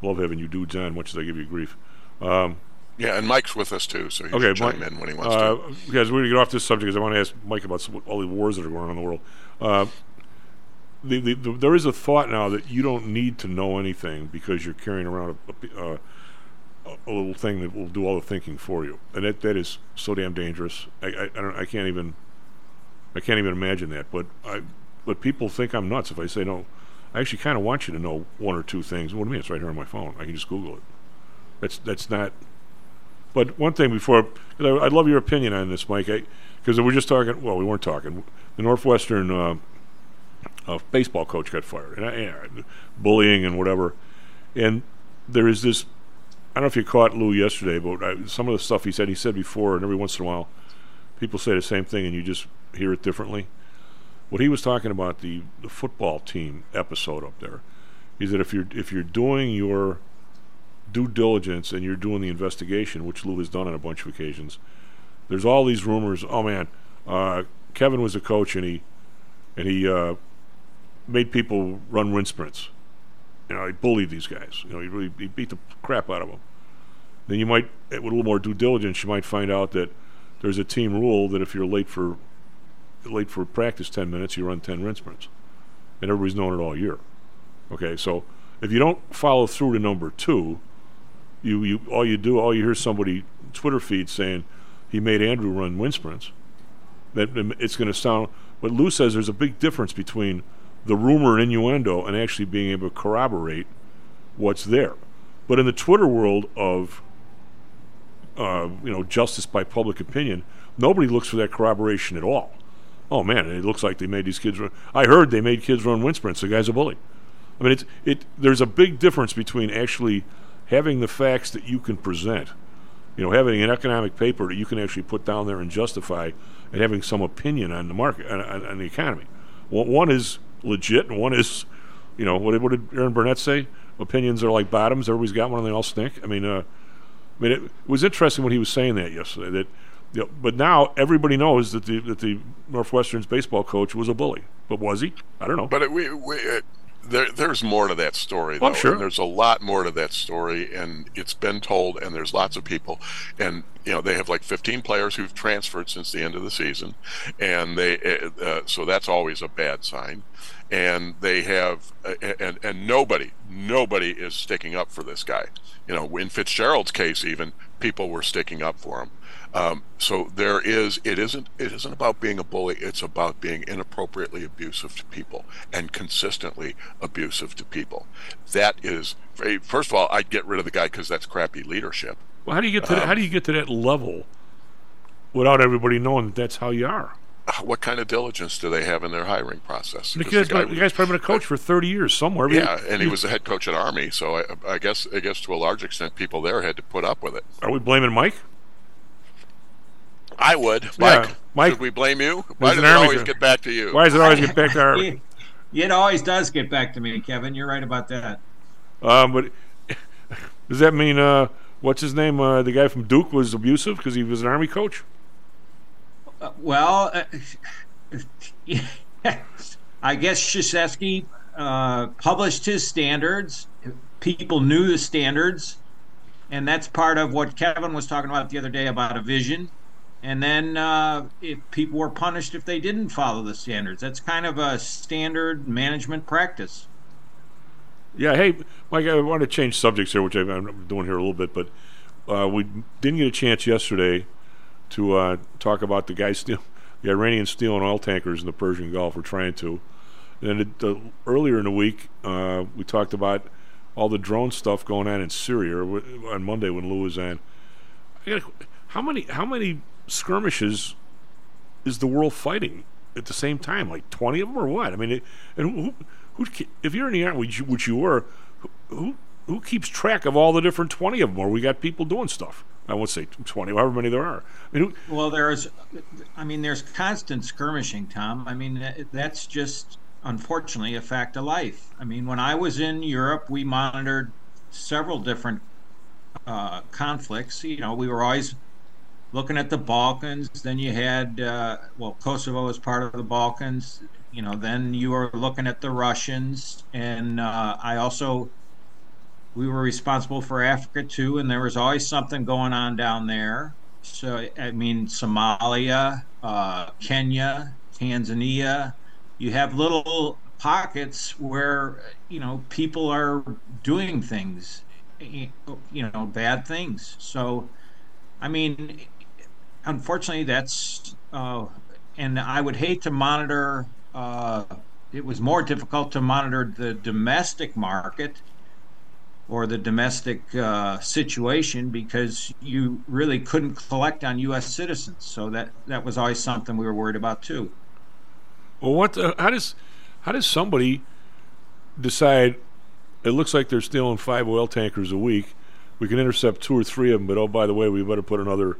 [0.03, 1.77] love having you dudes on, much as I give you grief.
[2.21, 2.59] Um,
[2.99, 5.15] yeah, and Mike's with us too, so he okay, can chime Mike, in when he
[5.15, 5.93] wants uh, to.
[5.93, 8.03] Guys, we're gonna get off this subject because I want to ask Mike about some,
[8.07, 9.21] all the wars that are going on in the world.
[9.61, 9.87] Uh,
[11.05, 14.27] the, the, the, there is a thought now that you don't need to know anything
[14.27, 15.99] because you're carrying around a, a,
[16.87, 19.79] a, little thing that will do all the thinking for you, and that that is
[19.95, 20.87] so damn dangerous.
[21.03, 22.15] I, I, I don't I can't even
[23.15, 24.11] I can't even imagine that.
[24.11, 24.63] But I
[25.05, 26.67] but people think I'm nuts if I say no.
[27.15, 29.15] I actually kind of want you to know one or two things.
[29.15, 29.41] What do you mean?
[29.41, 30.15] It's right here on my phone.
[30.19, 30.83] I can just Google it.
[31.61, 32.33] That's that's not.
[33.33, 37.09] But one thing before, I- I'd love your opinion on this, Mike, because we're just
[37.09, 37.43] talking.
[37.43, 38.25] Well, we weren't talking.
[38.57, 39.57] The Northwestern uh,
[40.67, 42.47] uh, baseball coach got fired, and I, yeah,
[42.99, 43.95] bullying and whatever.
[44.55, 44.83] And
[45.29, 45.87] there is this.
[46.57, 48.91] I don't know if you caught Lou yesterday, but I, some of the stuff he
[48.91, 50.49] said, he said before, and every once in a while,
[51.21, 53.47] people say the same thing, and you just hear it differently.
[54.31, 57.61] What he was talking about the, the football team episode up there
[58.19, 59.99] is that if you're if you're doing your
[60.91, 64.07] due diligence and you're doing the investigation, which Lou has done on a bunch of
[64.07, 64.59] occasions,
[65.29, 66.25] there's all these rumors.
[66.27, 66.69] Oh man,
[67.07, 67.43] uh,
[67.75, 68.83] Kevin was a coach and he
[69.59, 70.15] and he uh,
[71.07, 72.71] made people run wind sprints.
[73.49, 74.65] You know, he bullied these guys.
[74.67, 76.41] You know, he really he beat the crap out of them.
[77.29, 79.91] Then you might, with a little more due diligence, you might find out that
[80.41, 82.17] there's a team rule that if you're late for
[83.05, 85.29] late for practice ten minutes, you run ten rinse sprints,
[86.03, 86.99] and everybody's known it all year.
[87.71, 88.25] Okay, so
[88.61, 90.61] if you don't follow through to number two,
[91.43, 94.45] you, you all you do all you hear somebody Twitter feed saying
[94.89, 96.33] he made Andrew run wind sprints.
[97.15, 98.29] That it's going to sound.
[98.61, 100.43] But Lou says there's a big difference between
[100.87, 103.67] the rumor and innuendo and actually being able to corroborate
[104.37, 104.95] what's there.
[105.49, 107.03] But in the Twitter world of
[108.37, 110.45] uh, you know justice by public opinion,
[110.79, 112.53] nobody looks for that corroboration at all.
[113.11, 114.71] Oh man, it looks like they made these kids run.
[114.95, 116.41] I heard they made kids run wind sprints.
[116.41, 116.97] The guy's a bully.
[117.61, 118.25] I mean, it's it.
[118.37, 120.25] There's a big difference between actually
[120.67, 122.49] having the facts that you can present,
[123.17, 126.33] you know, having an economic paper that you can actually put down there and justify,
[126.73, 129.25] and having some opinion on the market on, on, on the economy.
[129.71, 131.65] One, one is legit, and one is,
[132.17, 133.67] you know, what, did- what did Aaron Burnett say?
[133.99, 135.09] Opinions are like bottoms.
[135.09, 136.21] Everybody's got one, and they all stink.
[136.23, 136.63] I mean, uh,
[137.39, 139.51] I mean, it, it was interesting when he was saying that yesterday.
[139.51, 139.67] That,
[140.13, 142.39] you know, but now everybody knows that the that the
[142.69, 144.45] Northwestern's baseball coach was a bully.
[144.69, 145.15] But was he?
[145.41, 145.67] I don't know.
[145.67, 146.65] But it, we, we, it,
[147.09, 148.59] there, there's more to that story.
[148.61, 148.93] Oh, I'm sure.
[148.93, 151.99] and there's a lot more to that story, and it's been told.
[152.03, 153.01] And there's lots of people,
[153.39, 156.51] and you know they have like 15 players who've transferred since the end of the
[156.51, 156.95] season,
[157.39, 160.23] and they uh, uh, so that's always a bad sign.
[160.71, 165.47] And they have, uh, and and nobody, nobody is sticking up for this guy.
[165.87, 169.11] You know, in Fitzgerald's case, even people were sticking up for him.
[169.57, 173.65] Um, so there is it isn't it isn't about being a bully it's about being
[173.67, 178.07] inappropriately abusive to people and consistently abusive to people
[178.53, 179.15] that is
[179.63, 182.61] first of all i'd get rid of the guy because that's crappy leadership Well, how
[182.61, 184.27] do you get to that, Um, how do you get to that level
[185.33, 187.15] without everybody knowing that that's how you are?
[187.63, 190.55] what kind of diligence do they have in their hiring process The, 'Cause guy's the
[190.55, 192.51] guy the guy's probably been a coach for 30 years somewhere.
[192.51, 195.21] Yeah and he you- was the head coach at army so I, I guess i
[195.21, 197.79] guess to a large extent people there had to put up with it Are we
[197.79, 198.35] blaming Mike?
[200.39, 203.25] I would Yeah, mike, Mike- should we blame you why He's does it always guy.
[203.25, 204.97] get back to you Why does it always get back to our?
[204.99, 205.21] It,
[205.73, 207.55] it always does get back to me, Kevin.
[207.55, 208.41] You're right about that.
[209.03, 209.51] Um, but
[210.69, 211.49] does that mean uh,
[211.81, 212.41] what's his name?
[212.41, 215.03] Uh, the guy from Duke was abusive because he was an army coach.
[216.41, 217.25] Uh, well, uh,
[220.03, 221.27] I guess Krzyzewski
[221.57, 223.67] uh, published his standards.
[224.21, 225.77] People knew the standards,
[226.51, 229.69] and that's part of what Kevin was talking about the other day about a vision.
[230.27, 234.01] And then uh, if people were punished if they didn't follow the standards.
[234.01, 236.89] That's kind of a standard management practice.
[238.17, 238.35] Yeah.
[238.35, 238.57] Hey,
[238.91, 241.69] Mike, I want to change subjects here, which I'm doing here a little bit, but
[242.29, 242.67] uh, we
[243.01, 244.27] didn't get a chance yesterday
[244.91, 246.59] to uh, talk about the guy steal,
[247.03, 249.15] the Iranians stealing oil tankers in the Persian Gulf.
[249.15, 249.81] We're trying to.
[250.41, 253.47] And it, earlier in the week, uh, we talked about
[253.95, 257.39] all the drone stuff going on in Syria on Monday when Lou was on.
[258.89, 260.95] How many how many skirmishes
[261.85, 262.85] is the world fighting
[263.17, 263.89] at the same time?
[263.89, 264.93] Like twenty of them or what?
[264.93, 265.23] I mean, it,
[265.57, 265.95] and who,
[266.35, 268.25] who, if you're in the army, which you, which you were,
[268.61, 271.39] who, who who keeps track of all the different twenty of them?
[271.39, 272.65] Or we got people doing stuff.
[272.89, 274.43] I won't say twenty, however many there are.
[274.73, 275.69] I mean, who, Well, there's,
[276.37, 278.47] I mean, there's constant skirmishing, Tom.
[278.47, 281.95] I mean, that's just unfortunately a fact of life.
[281.99, 284.31] I mean, when I was in Europe, we monitored
[284.71, 285.63] several different
[286.47, 287.65] uh, conflicts.
[287.65, 288.55] You know, we were always
[289.33, 290.49] looking at the Balkans.
[290.63, 294.03] Then you had, uh, well, Kosovo was part of the Balkans.
[294.31, 298.53] You know, then you were looking at the Russians, and uh, I also
[299.55, 303.77] we were responsible for Africa too, and there was always something going on down there.
[304.03, 308.93] So I mean, Somalia, uh, Kenya, Tanzania,
[309.39, 313.43] you have little pockets where you know people are
[313.83, 314.85] doing things,
[315.19, 315.53] you
[315.93, 317.17] know, bad things.
[317.19, 317.71] So,
[318.41, 319.01] I mean,
[319.87, 321.67] unfortunately, that's uh,
[322.19, 323.87] and I would hate to monitor.
[324.15, 324.65] Uh,
[325.13, 328.37] it was more difficult to monitor the domestic market
[329.49, 334.67] or the domestic uh, situation because you really couldn't collect on U.S.
[334.67, 335.25] citizens.
[335.25, 337.71] So that that was always something we were worried about too.
[338.81, 339.15] well, what?
[339.15, 339.75] The, how does
[340.23, 341.03] how does somebody
[341.99, 342.57] decide?
[343.25, 345.55] It looks like they're stealing five oil tankers a week.
[345.99, 348.23] We can intercept two or three of them, but oh, by the way, we better
[348.23, 348.77] put another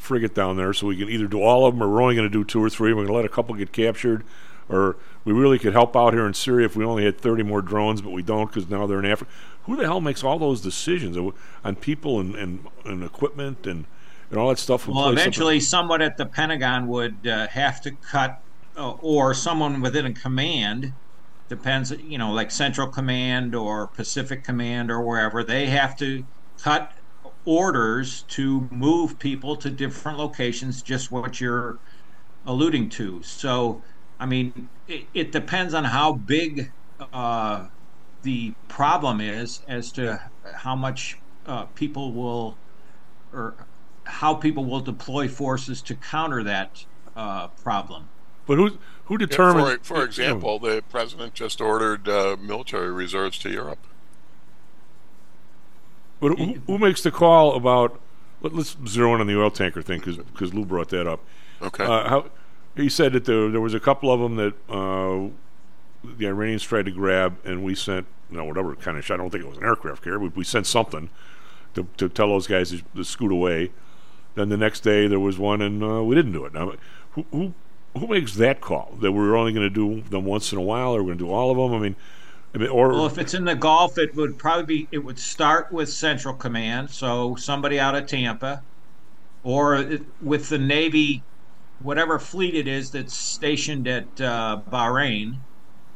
[0.00, 2.28] frigate down there so we can either do all of them or we're only going
[2.28, 2.92] to do two or three.
[2.92, 4.24] We're going to let a couple get captured,
[4.68, 7.62] or we really could help out here in Syria if we only had 30 more
[7.62, 9.30] drones, but we don't because now they're in Africa.
[9.64, 11.16] Who the hell makes all those decisions
[11.64, 13.84] on people and, and, and equipment and,
[14.30, 14.88] and all that stuff?
[14.88, 18.40] Well, eventually, someone at the Pentagon would uh, have to cut,
[18.76, 20.94] uh, or someone within a command,
[21.50, 26.24] depends, you know, like Central Command or Pacific Command or wherever, they have to
[26.62, 26.92] cut
[27.44, 31.78] orders to move people to different locations, just what you're
[32.46, 33.22] alluding to.
[33.22, 33.82] So,
[34.18, 36.72] I mean, it, it depends on how big
[37.12, 37.66] uh,
[38.22, 40.20] the problem is as to
[40.54, 42.56] how much uh, people will
[43.32, 43.54] or
[44.04, 46.84] how people will deploy forces to counter that
[47.16, 48.08] uh, problem.
[48.46, 49.68] But who who determines?
[49.68, 53.86] Yeah, for, for example, the president just ordered uh, military reserves to Europe.
[56.20, 57.98] But who, who makes the call about?
[58.42, 61.20] Let, us zero in on the oil tanker thing because Lou brought that up.
[61.60, 61.84] Okay.
[61.84, 62.30] Uh, how
[62.76, 65.28] he said that there there was a couple of them that uh,
[66.04, 69.10] the Iranians tried to grab, and we sent you know whatever kind of.
[69.10, 70.18] I don't think it was an aircraft carrier.
[70.18, 71.10] We, we sent something
[71.74, 73.72] to to tell those guys to, to scoot away.
[74.34, 76.54] Then the next day there was one, and uh, we didn't do it.
[76.54, 76.72] Now,
[77.12, 77.54] who who
[77.96, 80.94] who makes that call that we're only going to do them once in a while,
[80.94, 81.78] or we're going to do all of them?
[81.78, 81.96] I mean,
[82.54, 85.88] Or well, if it's in the Gulf, it would probably be it would start with
[85.88, 88.64] Central Command, so somebody out of Tampa,
[89.44, 91.22] or it, with the Navy,
[91.80, 95.36] whatever fleet it is that's stationed at uh, Bahrain,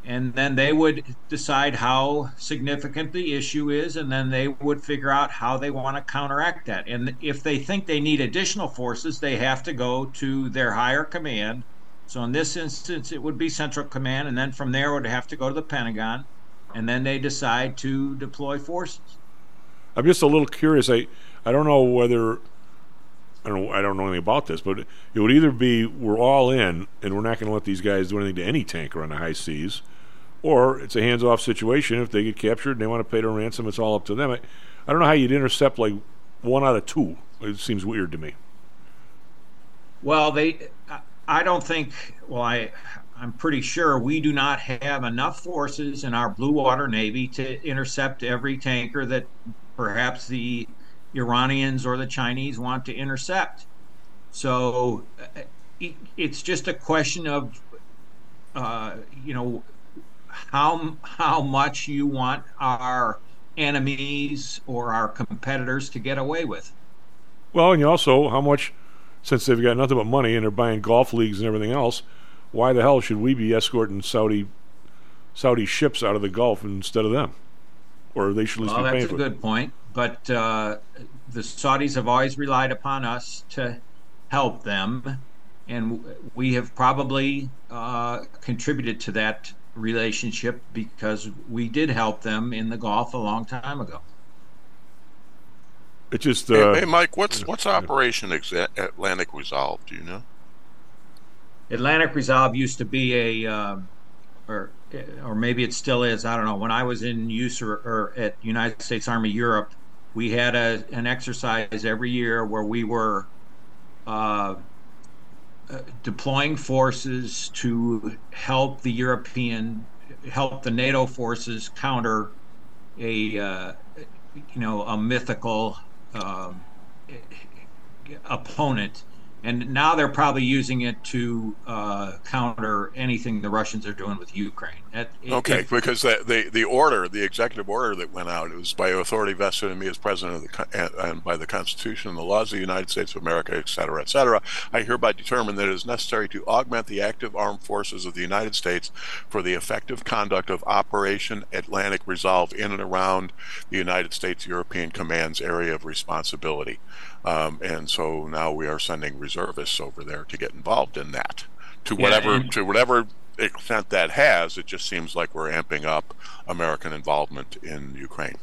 [0.04, 5.10] and then they would decide how significant the issue is, and then they would figure
[5.10, 6.86] out how they want to counteract that.
[6.86, 11.02] And if they think they need additional forces, they have to go to their higher
[11.02, 11.64] command
[12.06, 15.06] so in this instance, it would be Central Command, and then from there it would
[15.06, 16.26] have to go to the Pentagon,
[16.74, 19.00] and then they decide to deploy forces.
[19.96, 20.90] I'm just a little curious.
[20.90, 21.06] I
[21.46, 22.40] I don't know whether
[23.44, 26.50] I don't I don't know anything about this, but it would either be we're all
[26.50, 29.10] in and we're not going to let these guys do anything to any tanker on
[29.10, 29.82] the high seas,
[30.42, 32.00] or it's a hands-off situation.
[32.00, 34.14] If they get captured and they want to pay the ransom, it's all up to
[34.14, 34.30] them.
[34.30, 34.40] I,
[34.86, 35.94] I don't know how you'd intercept like
[36.42, 37.18] one out of two.
[37.40, 38.34] It seems weird to me.
[40.02, 40.68] Well, they
[41.26, 41.92] I don't think.
[42.28, 42.72] Well, I
[43.16, 47.64] I'm pretty sure we do not have enough forces in our blue water navy to
[47.64, 49.26] intercept every tanker that
[49.76, 50.68] perhaps the
[51.14, 53.66] Iranians or the Chinese want to intercept.
[54.30, 55.04] So
[56.16, 57.60] it's just a question of
[58.54, 59.62] uh, you know
[60.28, 63.18] how how much you want our
[63.56, 66.72] enemies or our competitors to get away with.
[67.52, 68.72] Well, and you also how much
[69.22, 72.02] since they've got nothing but money and they're buying golf leagues and everything else,
[72.54, 74.46] why the hell should we be escorting Saudi
[75.34, 77.34] Saudi ships out of the Gulf instead of them?
[78.14, 79.72] Or they should at least well, be paying that's for a good point.
[79.92, 80.78] But uh,
[81.32, 83.78] the Saudis have always relied upon us to
[84.28, 85.20] help them,
[85.68, 92.70] and we have probably uh, contributed to that relationship because we did help them in
[92.70, 94.00] the Gulf a long time ago.
[96.12, 96.48] It just.
[96.48, 99.84] Uh, hey, hey, Mike, what's what's Operation Atlantic Resolve?
[99.86, 100.22] Do you know?
[101.70, 103.76] Atlantic Resolve used to be a, uh,
[104.48, 104.70] or
[105.24, 106.24] or maybe it still is.
[106.24, 106.56] I don't know.
[106.56, 109.72] When I was in use or, at United States Army Europe,
[110.14, 113.26] we had a an exercise every year where we were
[114.06, 114.54] uh,
[115.70, 119.86] uh, deploying forces to help the European,
[120.30, 122.30] help the NATO forces counter
[122.98, 123.72] a uh,
[124.52, 125.78] you know a mythical
[126.14, 126.62] um,
[128.26, 129.04] opponent.
[129.44, 134.34] And now they're probably using it to uh, counter anything the Russians are doing with
[134.34, 134.72] Ukraine.
[134.94, 138.56] It, okay, it, because the, the the order, the executive order that went out, it
[138.56, 142.08] was by authority vested in me as president of the and, and by the Constitution
[142.08, 144.40] and the laws of the United States of America, et cetera, et cetera.
[144.72, 148.22] I hereby determine that it is necessary to augment the active armed forces of the
[148.22, 148.90] United States
[149.28, 153.32] for the effective conduct of Operation Atlantic Resolve in and around
[153.68, 156.78] the United States European Command's area of responsibility.
[157.24, 161.44] Um, and so now we are sending reservists over there to get involved in that.
[161.84, 163.06] To whatever and- to whatever
[163.38, 166.14] extent that has, it just seems like we're amping up
[166.46, 168.36] American involvement in Ukraine.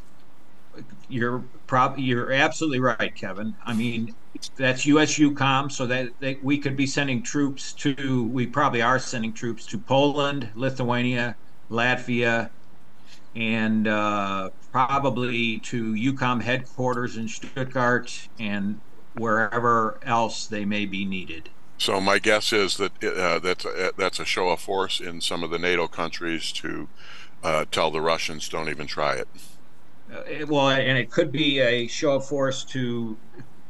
[1.09, 3.55] You're prob- you're absolutely right, Kevin.
[3.65, 4.15] I mean,
[4.55, 8.23] that's USEUCOM, so that, that we could be sending troops to.
[8.27, 11.35] We probably are sending troops to Poland, Lithuania,
[11.69, 12.49] Latvia,
[13.35, 18.81] and uh, probably to EUCOM headquarters in Stuttgart and
[19.13, 21.49] wherever else they may be needed.
[21.77, 25.43] So my guess is that uh, that's uh, that's a show of force in some
[25.43, 26.89] of the NATO countries to
[27.43, 29.27] uh, tell the Russians don't even try it.
[30.11, 33.19] Uh, it- well, and it could be a show of force to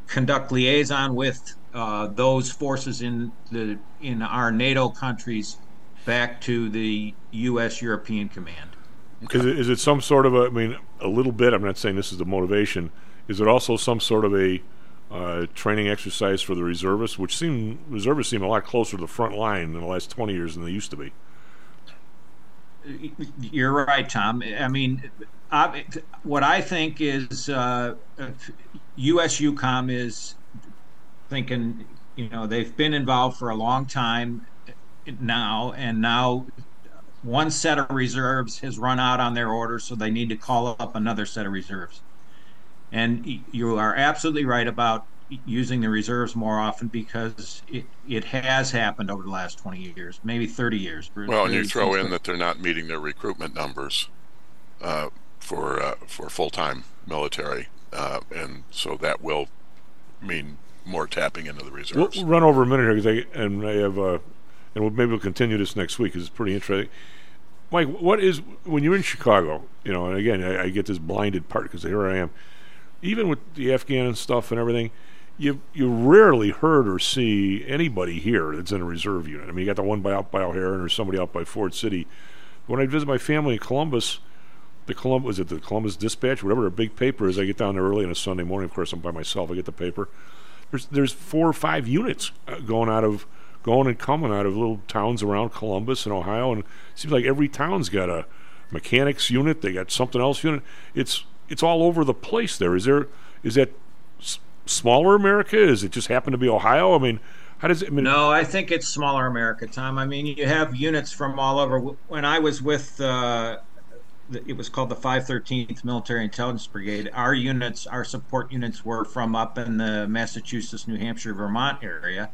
[0.07, 1.39] conduct liaison with
[1.73, 5.57] uh, those forces in the in our NATO countries
[6.05, 7.81] back to the U.S.
[7.81, 8.70] European Command.
[9.21, 10.45] Because is it some sort of a?
[10.45, 11.53] I mean, a little bit.
[11.53, 12.91] I'm not saying this is the motivation.
[13.27, 14.61] Is it also some sort of a
[15.11, 19.07] uh, training exercise for the reservists, which seem reservists seem a lot closer to the
[19.07, 21.13] front line in the last 20 years than they used to be?
[23.39, 24.41] You're right, Tom.
[24.59, 25.11] I mean,
[25.51, 25.85] I,
[26.23, 27.93] what I think is uh,
[28.95, 29.39] U.S.
[29.39, 30.33] EUCOM is
[31.29, 34.45] thinking you know, they've been involved for a long time
[35.19, 36.45] now, and now
[37.23, 40.75] one set of reserves has run out on their order, so they need to call
[40.79, 42.01] up another set of reserves.
[42.91, 45.05] And you are absolutely right about
[45.45, 50.19] using the reserves more often because it, it has happened over the last 20 years,
[50.23, 51.09] maybe 30 years.
[51.15, 54.09] Well, and you throw in that they're not meeting their recruitment numbers
[54.81, 55.09] uh,
[55.39, 59.47] for uh, for full time military, uh, and so that will
[60.21, 62.17] mean more tapping into the reserves.
[62.17, 64.17] we'll run over a minute here because I and I have uh,
[64.75, 66.89] and we'll, maybe we'll continue this next week because it's pretty interesting.
[67.71, 69.63] Mike, what is when you're in Chicago?
[69.83, 72.31] You know, and again, I, I get this blinded part because here I am.
[73.01, 74.91] Even with the Afghan and stuff and everything,
[75.37, 79.47] you you rarely heard or see anybody here that's in a reserve unit.
[79.47, 81.73] I mean, you got the one by out by O'Hare or somebody out by Ford
[81.73, 82.07] City.
[82.67, 84.19] When I visit my family in Columbus,
[84.85, 87.39] the Columbus was it the Columbus Dispatch, whatever the big paper is.
[87.39, 88.69] I get down there early on a Sunday morning.
[88.69, 89.49] Of course, I'm by myself.
[89.49, 90.09] I get the paper.
[90.69, 93.25] There's there's four or five units uh, going out of
[93.63, 97.25] going and coming out of little towns around Columbus and Ohio, and it seems like
[97.25, 98.25] every town's got a
[98.71, 99.61] mechanics unit.
[99.61, 100.63] They got something else unit.
[100.95, 102.57] It's it's all over the place.
[102.57, 103.07] There is there
[103.43, 103.71] is that
[104.19, 105.57] s- smaller America?
[105.57, 106.95] Is it just happen to be Ohio?
[106.95, 107.19] I mean,
[107.59, 107.89] how does it?
[107.89, 109.97] I mean, No, I think it's smaller America, Tom.
[109.97, 111.79] I mean, you have units from all over.
[112.07, 113.57] When I was with, uh,
[114.29, 117.09] the- it was called the 513th Military Intelligence Brigade.
[117.13, 122.29] Our units, our support units, were from up in the Massachusetts, New Hampshire, Vermont area,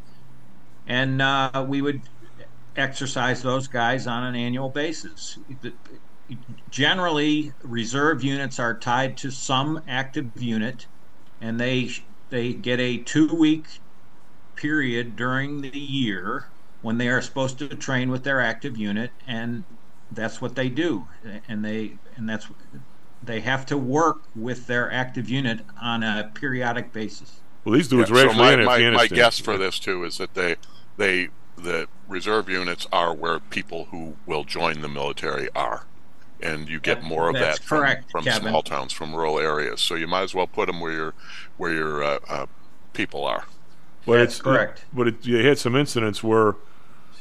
[0.87, 2.01] and uh, we would
[2.75, 5.37] exercise those guys on an annual basis.
[6.69, 10.87] Generally, reserve units are tied to some active unit,
[11.41, 11.91] and they
[12.29, 13.65] they get a two-week
[14.55, 16.47] period during the year
[16.81, 19.63] when they are supposed to train with their active unit and
[20.11, 21.07] that's what they do.
[21.47, 22.47] And they and that's
[23.23, 27.41] they have to work with their active unit on a periodic basis.
[27.63, 30.33] Well, these dudes Yeah, were so my, my, my guess for this too is that
[30.33, 30.55] they
[30.97, 35.85] they the reserve units are where people who will join the military are
[36.41, 38.49] and you get That- more of that's that from, correct, from Kevin.
[38.49, 41.13] small towns from rural areas so you might as well put them where your
[41.57, 42.45] where your uh, uh,
[42.93, 43.45] people are
[44.05, 44.85] But That's it's correct.
[44.93, 46.55] But it, you had some incidents where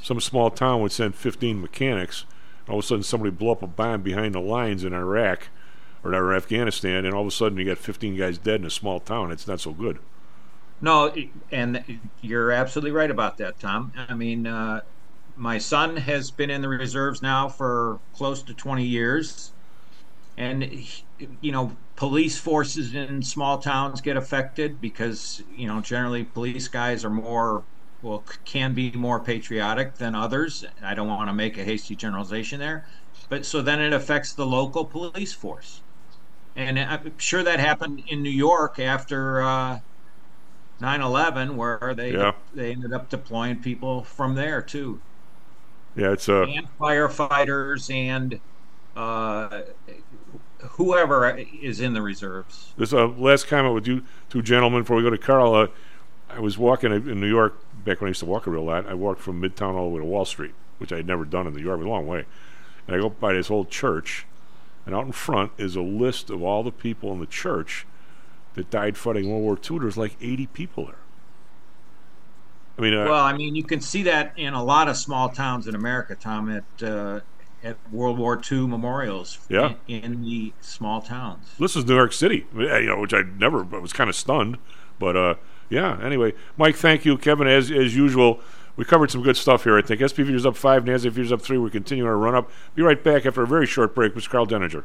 [0.03, 2.24] some small town would send 15 mechanics.
[2.61, 5.49] And all of a sudden, somebody blew up a bomb behind the lines in Iraq
[6.05, 8.70] or, or Afghanistan, and all of a sudden, you got 15 guys dead in a
[8.70, 9.33] small town.
[9.33, 9.99] It's not so good.
[10.81, 11.14] No
[11.51, 11.85] and
[12.20, 13.93] you're absolutely right about that tom.
[13.97, 14.81] I mean uh,
[15.37, 19.55] my son has been in the reserves now for close to 20 years.
[20.39, 20.64] And
[21.41, 27.05] you know police forces in small towns get affected because you know generally police guys
[27.05, 27.66] are more
[28.03, 30.64] well can be more patriotic than others.
[30.83, 32.87] I don't want to make a hasty generalization there.
[33.29, 35.83] But so then it affects the local police force.
[36.57, 39.81] And i'm sure that happened in new york after uh,
[40.81, 42.33] 9/11 where they Yeah.
[42.55, 45.01] they ended up deploying people from there too
[45.95, 48.41] Yeah, it's uh, and firefighters and
[48.97, 49.62] uh,
[50.72, 52.72] whoever is in the reserves.
[52.77, 55.55] This uh, last comment with you two gentlemen before we go to Karl.
[55.55, 55.66] Uh,
[56.29, 58.87] I was walking in New York back when I used to walk a real lot.
[58.87, 61.47] I walked from Midtown all the way to Wall Street, which I had never done
[61.47, 61.81] in New York.
[61.81, 62.24] A long way.
[62.87, 64.27] And I go by this old church,
[64.85, 67.87] and out in front is a list of all the people in the church
[68.57, 69.78] that died fighting World War II.
[69.78, 70.96] There's like 80 people there.
[72.78, 75.28] I mean, uh, Well, I mean, you can see that in a lot of small
[75.28, 77.20] towns in America, Tom, at uh,
[77.62, 79.38] at World War II memorials.
[79.48, 79.74] Yeah.
[79.88, 81.48] In, in the small towns.
[81.59, 84.59] this is New York City, you know, which I never, but was kind of stunned.
[84.98, 85.34] But uh,
[85.68, 88.40] yeah, anyway, Mike, thank you, Kevin, as as usual.
[88.76, 89.78] We covered some good stuff here.
[89.78, 91.57] I think S&P Futures up five, NASDAQ Futures up three.
[91.57, 92.50] We're continuing our run up.
[92.74, 94.14] Be right back after a very short break.
[94.14, 94.84] with Karl Denninger.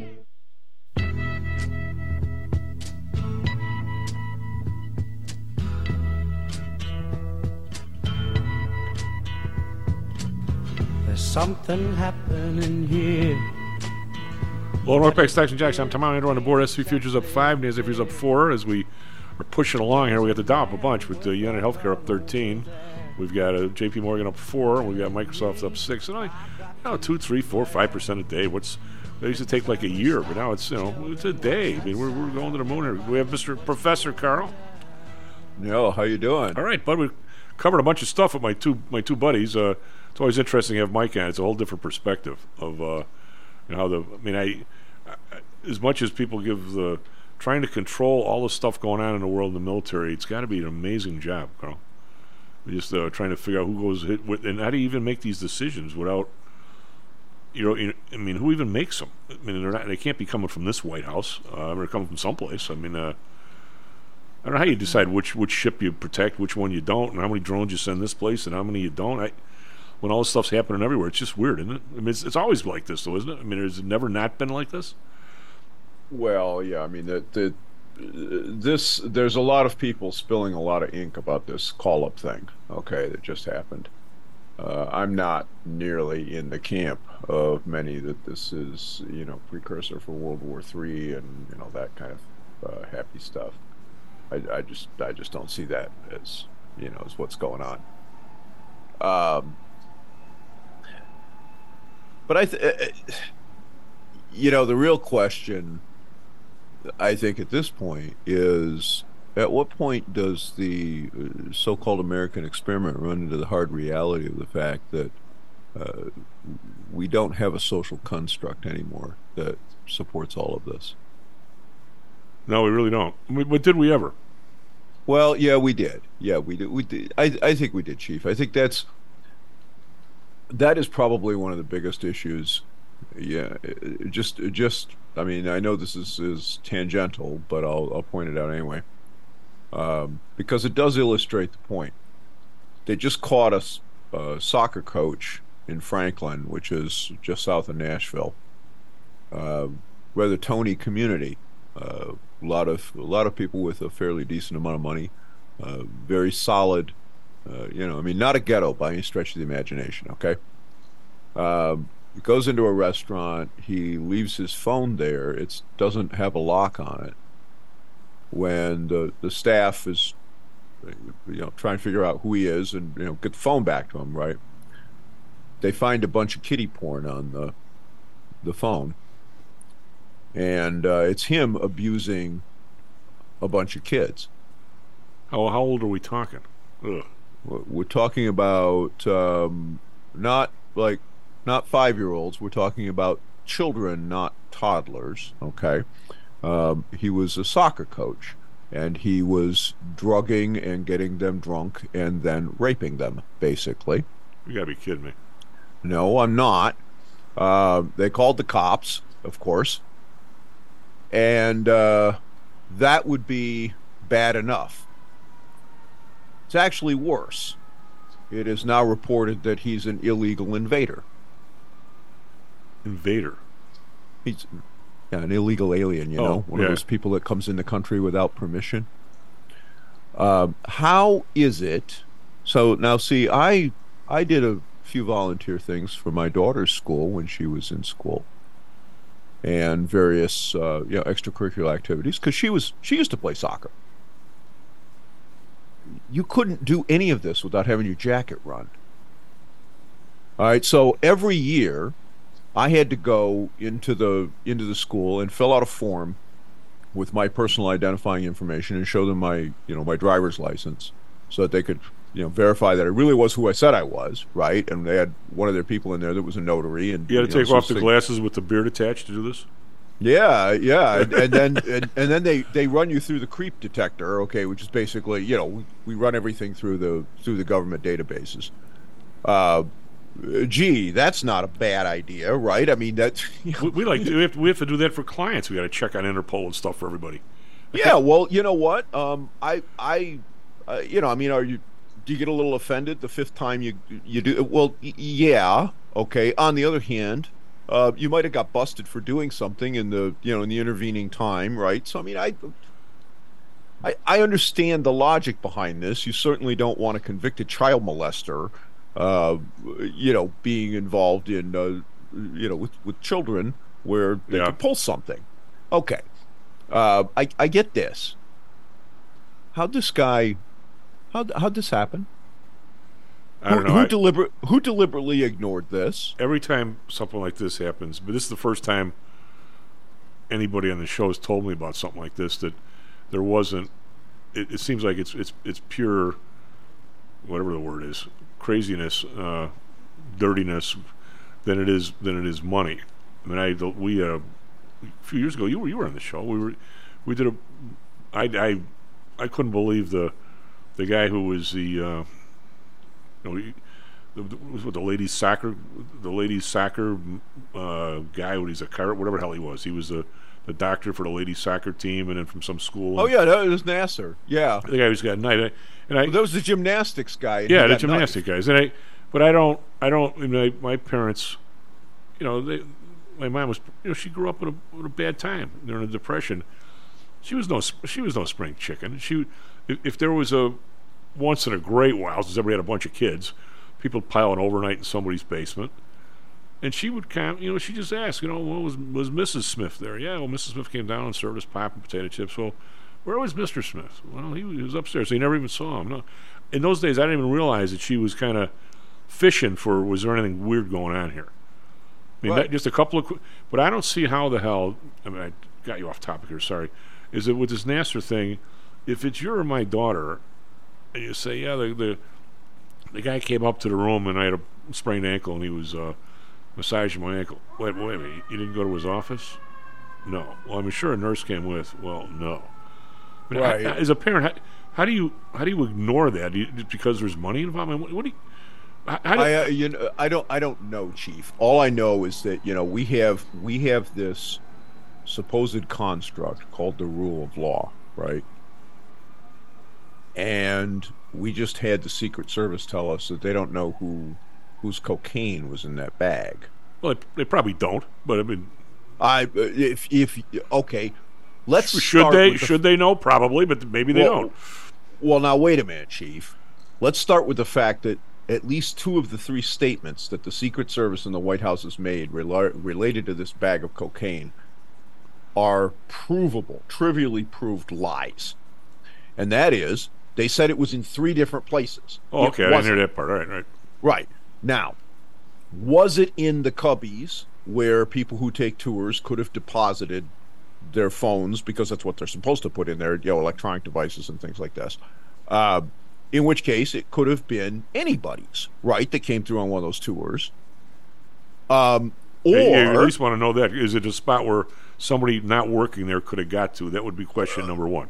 [11.11, 13.35] There's something happening here.
[14.85, 15.77] Well, Northpack Stocks and Jocks.
[15.77, 16.63] I'm Tom Andrew on the board.
[16.63, 17.57] S&P futures up five.
[17.57, 18.49] NASDAQ futures up four.
[18.49, 18.85] As we
[19.37, 21.91] are pushing along here, we got the Dow up a bunch with the United Healthcare
[21.91, 22.63] up 13.
[23.19, 23.99] We've got uh, J.P.
[23.99, 24.81] Morgan up four.
[24.83, 26.07] We've got Microsoft up six.
[26.07, 26.31] And I, you
[26.85, 28.47] know, two, three, four, five percent a day.
[28.47, 28.77] What's
[29.19, 31.75] that used to take like a year, but now it's you know it's a day.
[31.75, 32.95] I mean, we're, we're going to the moon here.
[32.95, 33.57] We have Mr.
[33.65, 34.53] Professor Karl.
[35.61, 36.55] Yo, how you doing?
[36.55, 36.99] All right, bud.
[36.99, 37.09] We
[37.57, 39.57] covered a bunch of stuff with my two my two buddies.
[39.57, 39.73] Uh,
[40.11, 41.29] it's always interesting to have Mike on.
[41.29, 43.03] It's a whole different perspective of uh,
[43.67, 43.99] you know how the.
[44.01, 44.65] I mean, I,
[45.07, 46.99] I as much as people give the
[47.39, 50.25] trying to control all the stuff going on in the world in the military, it's
[50.25, 51.79] got to be an amazing job, Karl.
[52.67, 55.03] Just uh, trying to figure out who goes hit with, and how do you even
[55.03, 56.29] make these decisions without.
[57.53, 59.09] You know, you- I mean, who even makes them?
[59.29, 61.39] I mean, they're not, they can't be coming from this White House.
[61.51, 62.69] Uh, they're coming from someplace.
[62.69, 63.13] I mean, uh,
[64.43, 67.11] I don't know how you decide which which ship you protect, which one you don't,
[67.11, 69.19] and how many drones you send this place, and how many you don't.
[69.19, 69.31] I,
[70.01, 71.81] when all this stuff's happening everywhere, it's just weird, isn't it?
[71.93, 73.39] I mean, it's, it's always like this, though, isn't it?
[73.39, 74.95] I mean, has it never not been like this?
[76.11, 77.53] Well, yeah, I mean the the
[77.97, 82.19] this there's a lot of people spilling a lot of ink about this call up
[82.19, 82.49] thing.
[82.69, 83.87] Okay, that just happened.
[84.59, 86.99] Uh, I'm not nearly in the camp
[87.29, 91.69] of many that this is you know precursor for World War III and you know
[91.73, 92.19] that kind of
[92.69, 93.53] uh, happy stuff.
[94.31, 96.45] I, I just I just don't see that as
[96.77, 97.81] you know as what's going on.
[98.99, 99.55] Um,
[102.31, 103.13] but I, th- uh,
[104.31, 105.81] you know, the real question,
[106.97, 109.03] I think, at this point is
[109.35, 114.27] at what point does the uh, so called American experiment run into the hard reality
[114.27, 115.11] of the fact that
[115.77, 116.03] uh,
[116.93, 120.95] we don't have a social construct anymore that supports all of this?
[122.47, 123.13] No, we really don't.
[123.29, 124.13] But did we ever?
[125.05, 126.01] Well, yeah, we did.
[126.17, 126.69] Yeah, we did.
[126.69, 127.13] We did.
[127.17, 128.25] I, I think we did, Chief.
[128.25, 128.85] I think that's
[130.51, 132.61] that is probably one of the biggest issues.
[133.17, 133.57] Yeah,
[134.09, 134.95] just, just.
[135.17, 138.81] I mean, I know this is is tangential, but I'll I'll point it out anyway,
[139.73, 141.93] um, because it does illustrate the point.
[142.85, 148.33] They just caught a soccer coach in Franklin, which is just south of Nashville,
[149.31, 149.67] uh,
[150.15, 151.37] rather Tony community.
[151.75, 155.09] Uh, a lot of a lot of people with a fairly decent amount of money,
[155.61, 156.93] uh, very solid.
[157.49, 160.09] Uh, you know, I mean, not a ghetto by any stretch of the imagination.
[160.11, 160.35] Okay.
[161.35, 163.49] Um, he goes into a restaurant.
[163.61, 165.31] He leaves his phone there.
[165.31, 167.13] It doesn't have a lock on it.
[168.29, 170.13] When the the staff is,
[171.27, 173.63] you know, trying to figure out who he is and you know get the phone
[173.63, 174.37] back to him, right?
[175.59, 177.53] They find a bunch of kiddie porn on the
[178.43, 178.95] the phone
[180.33, 182.41] and uh, it's him abusing
[183.41, 184.27] a bunch of kids.
[185.29, 186.39] How how old are we talking?
[186.85, 187.05] Ugh.
[187.43, 189.79] We're talking about um,
[190.13, 190.99] not like
[191.45, 192.39] not five year olds.
[192.39, 195.33] We're talking about children, not toddlers.
[195.41, 195.83] Okay.
[196.43, 198.35] Um, he was a soccer coach,
[198.71, 204.03] and he was drugging and getting them drunk, and then raping them, basically.
[204.47, 205.13] You gotta be kidding me.
[205.83, 206.75] No, I'm not.
[207.37, 209.81] Uh, they called the cops, of course,
[211.11, 212.17] and uh,
[212.69, 213.73] that would be
[214.09, 214.85] bad enough.
[216.51, 217.55] It's actually worse.
[218.29, 221.01] It is now reported that he's an illegal invader.
[222.83, 223.37] Invader.
[224.25, 224.45] He's
[225.13, 226.11] yeah, an illegal alien.
[226.11, 226.65] You Oh, know, one yeah.
[226.65, 228.87] of those people that comes in the country without permission.
[230.17, 232.03] Um, how is it?
[232.43, 233.71] So now, see, I
[234.09, 238.25] I did a few volunteer things for my daughter's school when she was in school,
[239.41, 243.71] and various uh, you know extracurricular activities because she was she used to play soccer.
[246.11, 248.69] You couldn't do any of this without having your jacket run.
[250.37, 251.93] All right, so every year
[252.55, 256.15] I had to go into the into the school and fill out a form
[256.93, 260.91] with my personal identifying information and show them my you know my driver's license
[261.29, 261.79] so that they could
[262.13, 264.69] you know verify that I really was who I said I was, right?
[264.69, 267.17] And they had one of their people in there that was a notary, and You
[267.19, 269.45] had to know, take so off the glasses with the beard attached to do this.
[270.03, 273.59] Yeah, yeah, and, and then and, and then they they run you through the creep
[273.59, 277.43] detector, okay, which is basically you know we, we run everything through the through the
[277.43, 278.49] government databases.
[279.23, 279.63] Uh,
[280.47, 282.67] gee, that's not a bad idea, right?
[282.67, 283.23] I mean that.
[283.61, 285.51] we, we like we have, we have to do that for clients.
[285.51, 287.21] We got to check on Interpol and stuff for everybody.
[287.73, 288.93] Yeah, well, you know what?
[288.93, 290.19] Um, I, I,
[290.67, 291.59] uh, you know, I mean, are you?
[292.05, 294.43] Do you get a little offended the fifth time you you do?
[294.43, 296.33] Well, y- yeah, okay.
[296.37, 297.29] On the other hand,
[297.69, 300.59] uh, you might have got busted for doing something in the you know in the
[300.59, 301.87] intervening time, right?
[301.87, 302.35] So I mean, I.
[303.83, 306.05] I, I understand the logic behind this.
[306.05, 308.51] You certainly don't want to convict a child molester,
[308.95, 309.37] uh,
[309.79, 311.81] you know, being involved in, uh,
[312.11, 314.45] you know, with, with children where they Yeah.
[314.45, 315.25] could pull something.
[315.71, 316.01] Okay,
[316.69, 318.17] uh, I I get this.
[319.51, 320.37] How'd this guy?
[321.13, 322.07] How how'd this happen?
[323.41, 323.73] I don't who, know.
[323.73, 326.15] Who, I- deliberate, who deliberately ignored this?
[326.19, 328.93] every time something like this happens, but this is the first time
[330.29, 332.53] anybody on the show has told me about something like this that
[333.09, 333.69] there wasn't.
[334.33, 336.15] It, it seems like it's it's it's pure,
[337.25, 338.07] whatever the word is,
[338.39, 339.49] craziness, uh,
[340.17, 340.75] dirtiness,
[341.43, 342.79] than it is than it is money.
[343.25, 344.21] I mean, I we uh, a
[345.01, 346.23] few years ago you were you were on the show.
[346.23, 346.53] We were
[347.05, 347.33] we did a
[348.13, 348.61] I I
[349.23, 350.13] I couldn't believe the
[350.77, 352.03] the guy who was the uh,
[353.29, 353.53] know, he-
[354.15, 355.55] the, the, the ladies soccer,
[356.01, 356.97] the ladies soccer
[357.55, 358.37] uh, guy.
[358.37, 359.63] What he's a car, whatever the hell he was.
[359.63, 360.05] He was the
[360.45, 362.99] the doctor for the ladies soccer team, and then from some school.
[362.99, 364.15] Oh yeah, that was Nassar.
[364.27, 365.53] Yeah, the guy who's got a knife.
[365.87, 367.41] And I, that was the gymnastics guy.
[367.41, 368.47] yeah, the gymnastic guys.
[368.47, 368.71] And I,
[369.11, 370.15] but I don't, I don't.
[370.17, 371.37] I mean, my, my parents,
[372.19, 372.63] you know, they,
[373.17, 375.85] my mom was, you know, she grew up in a, in a bad time during
[375.85, 376.43] the depression.
[377.21, 378.97] She was no, she was no spring chicken.
[378.97, 379.25] She,
[379.67, 380.53] if, if there was a
[381.15, 383.33] once in a great while, since everybody had a bunch of kids,
[383.79, 385.71] people piling overnight in somebody's basement.
[386.63, 389.43] And she would come, you know, she just asked, you know, well, was was Mrs.
[389.43, 389.97] Smith there?
[389.97, 390.53] Yeah, well, Mrs.
[390.53, 392.37] Smith came down and served us pop and potato chips.
[392.37, 392.53] Well,
[393.03, 393.63] where was Mr.
[393.67, 393.99] Smith?
[394.11, 395.09] Well, he, he was upstairs.
[395.09, 395.87] They never even saw him.
[395.89, 396.03] No,
[396.51, 398.51] in those days, I didn't even realize that she was kind of
[399.07, 401.29] fishing for was there anything weird going on here.
[402.21, 402.43] I mean, Right.
[402.43, 403.11] that, just a couple of,
[403.49, 404.77] but I don't see how the hell.
[405.03, 405.31] I mean, I
[405.65, 406.39] got you off topic here.
[406.39, 406.69] Sorry.
[407.11, 408.37] Is it with this Nassar thing?
[408.85, 410.19] If it's your or my daughter,
[410.93, 411.97] and you say, yeah, the the
[412.93, 414.39] the guy came up to the room and I had a
[414.71, 415.93] sprained ankle and he was uh,
[416.57, 417.39] massaging my ankle.
[417.59, 418.23] Wait, wait a minute.
[418.29, 419.37] You didn't go to his office?
[420.05, 420.35] No.
[420.47, 421.77] Well, I'm sure a nurse came with.
[421.79, 422.43] Well, no.
[423.29, 423.65] I mean, Right.
[423.65, 424.41] how- as a parent, how,
[424.73, 426.33] how do you how do you ignore that?
[426.33, 427.69] Do you, because there's money involved?
[427.69, 428.15] I mean, what, what do you?
[428.87, 431.31] How, how do, I, uh, you know, I don't, I don't know, Chief.
[431.37, 434.39] All I know is that you know we have we have this
[435.05, 438.23] supposed construct called the rule of law, right?
[440.15, 444.15] And we just had the Secret Service tell us that they don't know who
[444.61, 446.37] whose cocaine was in that bag.
[446.81, 447.83] well, they, probably don't.
[448.05, 448.49] But I mean,
[448.99, 450.19] I if if
[450.51, 450.93] okay,
[451.47, 452.31] let's should start they?
[452.31, 452.93] with the- Should they know?
[452.95, 454.33] Probably, but maybe they Well, don't.
[455.01, 456.35] Well, now wait a minute, Chief.
[456.79, 457.99] Let's start with the fact that
[458.29, 461.63] at least two of the three statements that the Secret Service and the White House
[461.63, 464.31] has made rela- related to this bag of cocaine
[465.35, 468.35] are provable, trivially proved lies.
[469.17, 471.99] And that is, they said it was in three different places.
[472.11, 472.45] Oh, okay.
[472.45, 473.09] I didn't hear that part.
[473.09, 473.45] All right, right.
[473.81, 474.09] Right.
[474.43, 474.75] Now,
[475.51, 480.05] was it in the cubbies where people who take tours could have deposited
[480.73, 484.09] their phones because that's what they're supposed to put in there, you know, electronic devices
[484.09, 484.77] and things like this?
[485.27, 485.61] Uh,
[486.11, 489.63] in which case, it could have been anybody's, right, that came through on one of
[489.63, 490.31] those tours.
[491.49, 491.93] Um,
[492.23, 493.53] or at least want to know that.
[493.53, 494.45] Is it a spot where
[494.77, 496.69] somebody not working there could have got to?
[496.69, 497.89] That would be question number one.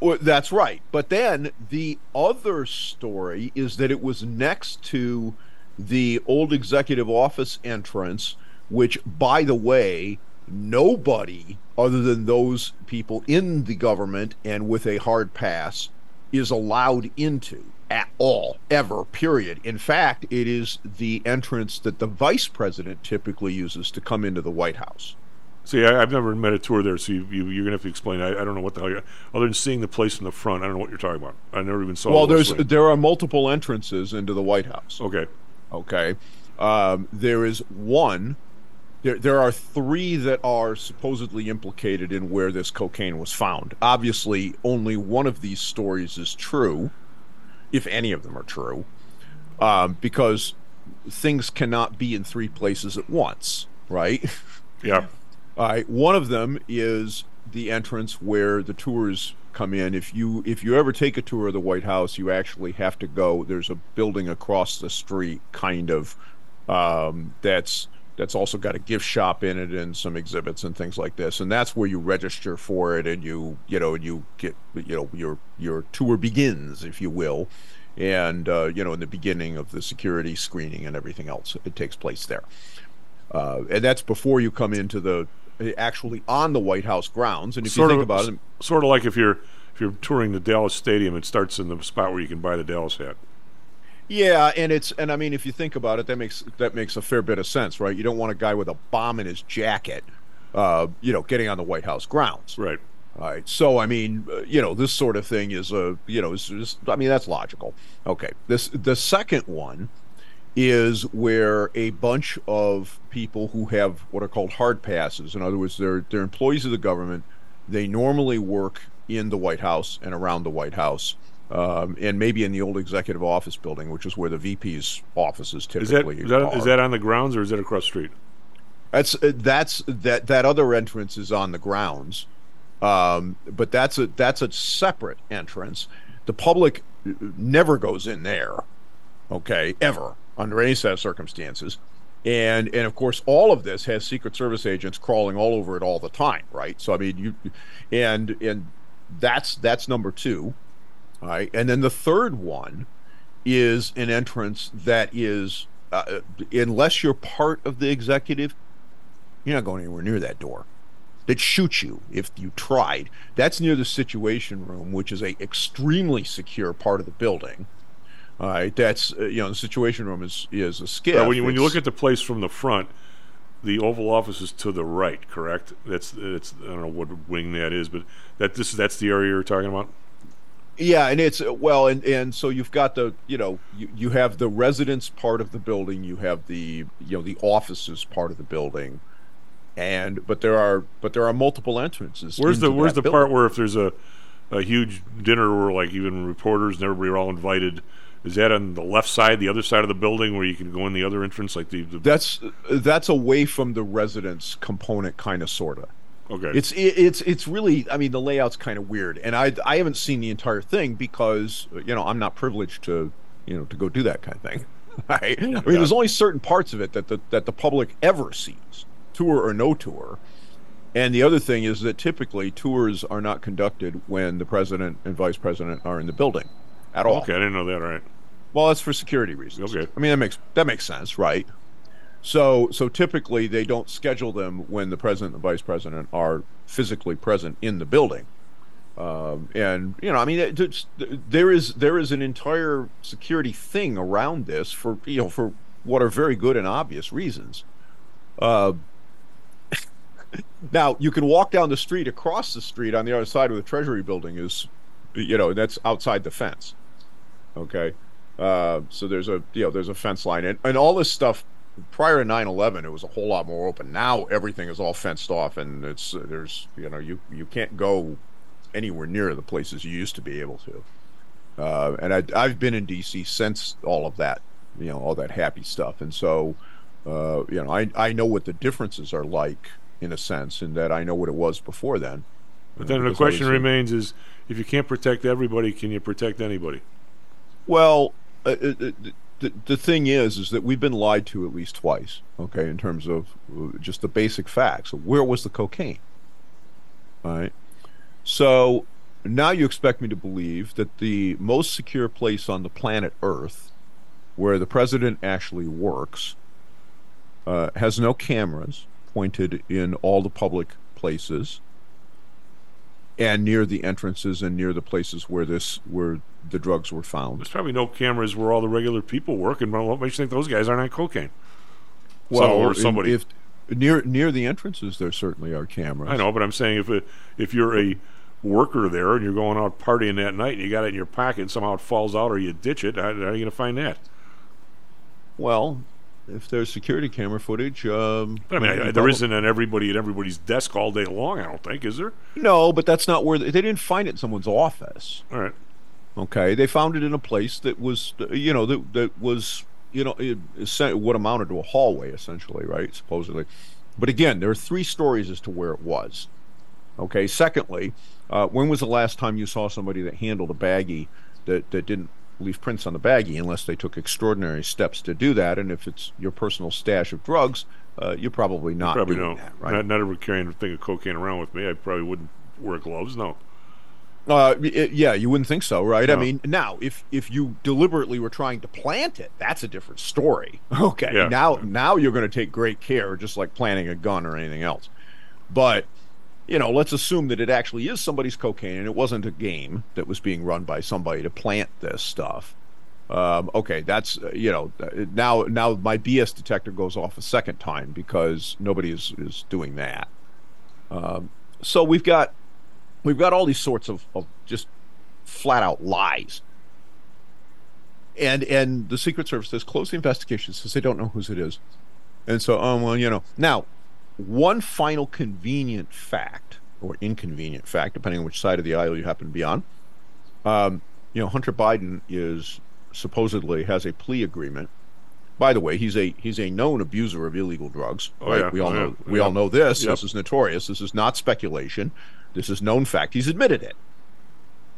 [0.00, 0.80] Well, that's right.
[0.90, 5.34] But then the other story is that it was next to
[5.78, 8.36] the old executive office entrance,
[8.70, 14.96] which, by the way, nobody other than those people in the government and with a
[14.98, 15.90] hard pass
[16.32, 19.58] is allowed into at all, ever, period.
[19.64, 24.40] In fact, it is the entrance that the vice president typically uses to come into
[24.40, 25.16] the White House.
[25.64, 27.88] See, I, I've never met a tour there, so you, you, you're gonna have to
[27.88, 28.20] explain.
[28.20, 28.90] I, I don't know what the hell.
[28.90, 29.02] You're,
[29.34, 31.34] other than seeing the place from the front, I don't know what you're talking about.
[31.52, 32.10] I never even saw.
[32.12, 34.98] well, the there's there are multiple entrances into the White House.
[35.00, 35.26] Okay.
[35.72, 36.16] Okay.
[36.58, 38.36] Um, there is one.
[39.02, 43.74] There, there are three that are supposedly implicated in where this cocaine was found.
[43.80, 46.90] Obviously, only one of these stories is true,
[47.72, 48.84] if any of them are true,
[49.58, 50.52] um, because
[51.08, 53.66] things cannot be in three places at once.
[53.88, 54.24] right?
[54.82, 55.06] Yeah.
[55.60, 55.86] All right.
[55.90, 59.92] One of them is the entrance where the tours come in.
[59.92, 62.98] If you if you ever take a tour of the White House, you actually have
[63.00, 63.44] to go.
[63.44, 66.16] There's a building across the street, kind of,
[66.66, 70.96] um, that's that's also got a gift shop in it and some exhibits and things
[70.96, 71.40] like this.
[71.40, 75.10] And that's where you register for it, and you you know you get you know
[75.12, 77.48] your your tour begins, if you will.
[77.98, 81.76] And uh, you know, in the beginning of the security screening and everything else, it
[81.76, 82.44] takes place there.
[83.30, 85.28] Uh, and that's before you come into the
[85.76, 87.56] actually on the White House grounds.
[87.56, 89.38] And if sort you think of, about it, sort of like if you're
[89.74, 92.56] if you're touring the Dallas Stadium, it starts in the spot where you can buy
[92.56, 93.16] the Dallas hat.
[94.08, 96.96] yeah, and it's and I mean, if you think about it, that makes that makes
[96.96, 97.96] a fair bit of sense, right?
[97.96, 100.04] You don't want a guy with a bomb in his jacket,
[100.54, 102.78] uh, you know, getting on the White House grounds, right?
[103.18, 103.48] All right.
[103.48, 106.50] So I mean, uh, you know, this sort of thing is a you know, is,
[106.50, 107.74] is I mean, that's logical.
[108.06, 108.30] Okay.
[108.48, 109.88] This the second one
[110.56, 115.34] is where a bunch of people who have what are called hard passes.
[115.34, 117.24] In other words, they're they're employees of the government.
[117.68, 121.14] They normally work in the White House and around the White House,
[121.50, 125.54] um, and maybe in the old executive office building, which is where the VP's office
[125.54, 128.10] Is typically is that, is that on the grounds or is that across the street?
[128.90, 132.26] That's uh, that's that that other entrance is on the grounds,
[132.82, 135.86] um, but that's a that's a separate entrance.
[136.26, 138.56] The public uh, never goes in there,
[139.30, 141.78] okay, ever under any set of circumstances,
[142.24, 145.82] and and of course all of this has Secret Service agents crawling all over it
[145.82, 146.80] all the time, right?
[146.80, 147.34] So I mean you,
[147.92, 148.66] and and
[149.18, 150.54] that's that's number two,
[151.22, 152.86] right, and then the third one
[153.44, 156.20] is an entrance that is uh,
[156.52, 158.54] unless you're part of the executive
[159.44, 160.66] you're not going anywhere near that door.
[161.26, 163.08] They'd shoot you if you tried.
[163.36, 167.66] That's near the Situation Room, which is a extremely secure part of the building.
[168.40, 171.28] All right, that's uh, you know the Situation Room is is a SCIF.
[171.28, 172.88] When you when you look at the place from the front,
[173.62, 175.74] the Oval Office is to the right, correct?
[175.84, 178.04] That's it's I don't know what wing that is, but
[178.38, 179.90] that this that's the area you're talking about.
[180.78, 184.10] Yeah, and it's uh, well, and and so you've got the you know you, you
[184.10, 188.30] have the residence part of the building, you have the you know the offices part
[188.30, 189.00] of the building,
[189.76, 192.38] and but there are but there are multiple entrances.
[192.38, 193.18] Where's the Where's the building.
[193.18, 193.92] part where if there's a
[194.50, 197.82] a huge dinner where like even reporters and everybody are all invited?
[198.22, 200.70] Is that on the left side, the other side of the building, where you can
[200.70, 202.38] go in the other entrance, like the, the That's
[202.70, 205.88] that's away from the residence component, kind of, sorta.
[206.30, 206.50] Okay.
[206.54, 207.86] It's it, it's it's really.
[207.90, 210.94] I mean, the layout's kind of weird, and I I haven't seen the entire thing
[210.94, 213.10] because you know I'm not privileged to
[213.46, 214.64] you know to go do that kind of thing.
[215.08, 215.40] Right?
[215.40, 218.84] I mean, there's only certain parts of it that the that the public ever sees,
[219.14, 220.18] tour or no tour.
[220.94, 225.16] And the other thing is that typically tours are not conducted when the president and
[225.16, 226.48] vice president are in the building,
[226.94, 227.18] at all.
[227.22, 227.80] Okay, I didn't know that.
[227.80, 228.02] Right.
[228.52, 229.74] Well, that's for security reasons.
[229.74, 229.90] Okay.
[229.96, 231.46] I mean, that makes that makes sense, right?
[232.22, 236.42] So, so typically they don't schedule them when the president and the vice president are
[236.66, 238.26] physically present in the building.
[238.98, 243.52] Um, and you know, I mean, it, it's, there is there is an entire security
[243.52, 247.64] thing around this for you know for what are very good and obvious reasons.
[248.38, 248.74] Uh,
[250.72, 253.56] now you can walk down the street across the street on the other side of
[253.56, 254.68] the Treasury building is,
[255.14, 256.74] you know, that's outside the fence.
[257.60, 257.94] Okay,
[258.38, 261.44] uh, so there's a you know there's a fence line and, and all this stuff
[261.90, 263.92] prior to 9/11 it was a whole lot more open.
[263.92, 267.76] Now everything is all fenced off and it's uh, there's you know you you can't
[267.76, 268.16] go
[268.74, 270.84] anywhere near the places you used to be able to.
[271.58, 273.24] Uh, and I, I've been in D.C.
[273.24, 274.40] since all of that,
[274.78, 276.54] you know, all that happy stuff, and so
[277.06, 280.74] uh, you know I I know what the differences are like in a sense, in
[280.74, 282.24] that I know what it was before then.
[282.76, 284.14] But then the I was question remains: is
[284.48, 286.80] if you can't protect everybody, can you protect anybody?
[287.70, 288.14] Well,
[288.44, 288.90] uh, uh, uh,
[289.38, 292.20] the, the thing is, is that we've been lied to at least twice.
[292.40, 294.92] Okay, in terms of uh, just the basic facts.
[294.92, 296.00] Where was the cocaine?
[297.24, 297.52] All right.
[298.24, 298.86] So
[299.24, 303.70] now you expect me to believe that the most secure place on the planet Earth,
[304.34, 306.34] where the president actually works,
[307.46, 311.60] uh, has no cameras pointed in all the public places
[313.20, 317.38] and near the entrances and near the places where this where the drugs were found.
[317.38, 320.30] There's probably no cameras where all the regular people work, and what makes you think
[320.30, 321.30] those guys aren't on cocaine?
[322.30, 323.12] Well, So- or somebody.
[323.12, 323.26] if
[323.68, 326.10] near near the entrances, there certainly are cameras.
[326.10, 327.06] I know, but I'm saying if it,
[327.36, 327.96] if you're a
[328.42, 331.04] worker there and you're going out partying that night and you got it in your
[331.04, 333.44] pocket and somehow it falls out or you ditch it, how, how are you going
[333.44, 333.98] to find that?
[335.36, 335.82] Well,
[336.34, 339.90] if there's security camera footage, um, But I mean, maybe I, there isn't on everybody
[339.90, 341.38] at everybody's desk all day long.
[341.40, 342.12] I don't think, is there?
[342.34, 345.22] No, but that's not where they, they didn't find it in someone's office.
[345.32, 345.52] All right.
[346.16, 350.04] Okay, they found it in a place that was, you know, that that was, you
[350.04, 352.94] know, it, it, what amounted to a hallway essentially, right?
[352.94, 353.44] Supposedly,
[353.98, 356.28] But again, there are three stories as to where it was.
[356.98, 357.26] Okay.
[357.26, 357.92] Secondly,
[358.28, 361.08] uh, when was the last time you saw somebody that handled a baggie
[361.44, 362.10] that, that didn't
[362.40, 365.58] leave prints on the baggie unless they took extraordinary steps to do that?
[365.58, 367.64] And if it's your personal stash of drugs,
[367.98, 369.44] uh, you're probably not probably doing don't.
[369.44, 369.72] that, right?
[369.72, 371.68] Not, not ever carrying a thing of cocaine around with me.
[371.68, 373.16] I probably wouldn't wear gloves.
[373.16, 373.36] No.
[374.28, 376.08] Uh, y- yeah, you wouldn't think so, right?
[376.10, 379.98] I mean, now if if you deliberately were trying to plant it, that's a different
[379.98, 380.60] story.
[380.80, 381.28] Okay, Yeah.
[381.28, 384.62] now now you're going to take great care, just like planting a gun or anything
[384.62, 384.88] else.
[385.52, 385.86] But
[386.50, 389.84] you know, let's assume that it actually is somebody's cocaine and it wasn't a game
[389.94, 392.56] that was being run by somebody to plant this stuff.
[393.08, 394.72] Um, okay, that's uh, you know
[395.14, 399.76] now now my BS detector goes off a second time because nobody is is doing
[399.76, 400.08] that.
[400.90, 401.30] Um,
[401.62, 402.34] so we've got
[403.04, 404.66] we've got all these sorts of, of just
[405.24, 406.42] flat out lies.
[408.18, 411.38] And and the Secret Service has close the investigation since they don't know whose it
[411.38, 411.58] is.
[412.26, 413.66] And so, um, well, you know, now
[414.20, 419.04] one final convenient fact or inconvenient fact, depending on which side of the aisle you
[419.04, 419.62] happen to be on.
[420.44, 422.60] Um, you know, Hunter Biden is
[422.92, 424.68] supposedly has a plea agreement.
[425.38, 428.10] By the way, he's a he's a known abuser of illegal drugs.
[428.20, 428.40] Oh, right?
[428.40, 428.50] yeah.
[428.50, 429.12] We all Oh, know yeah.
[429.12, 429.24] we Yeah.
[429.24, 429.82] all know this.
[429.82, 429.90] Yep.
[429.92, 430.66] This is notorious.
[430.66, 431.92] This is not speculation.
[432.34, 433.14] This is known fact.
[433.14, 433.74] He's admitted it.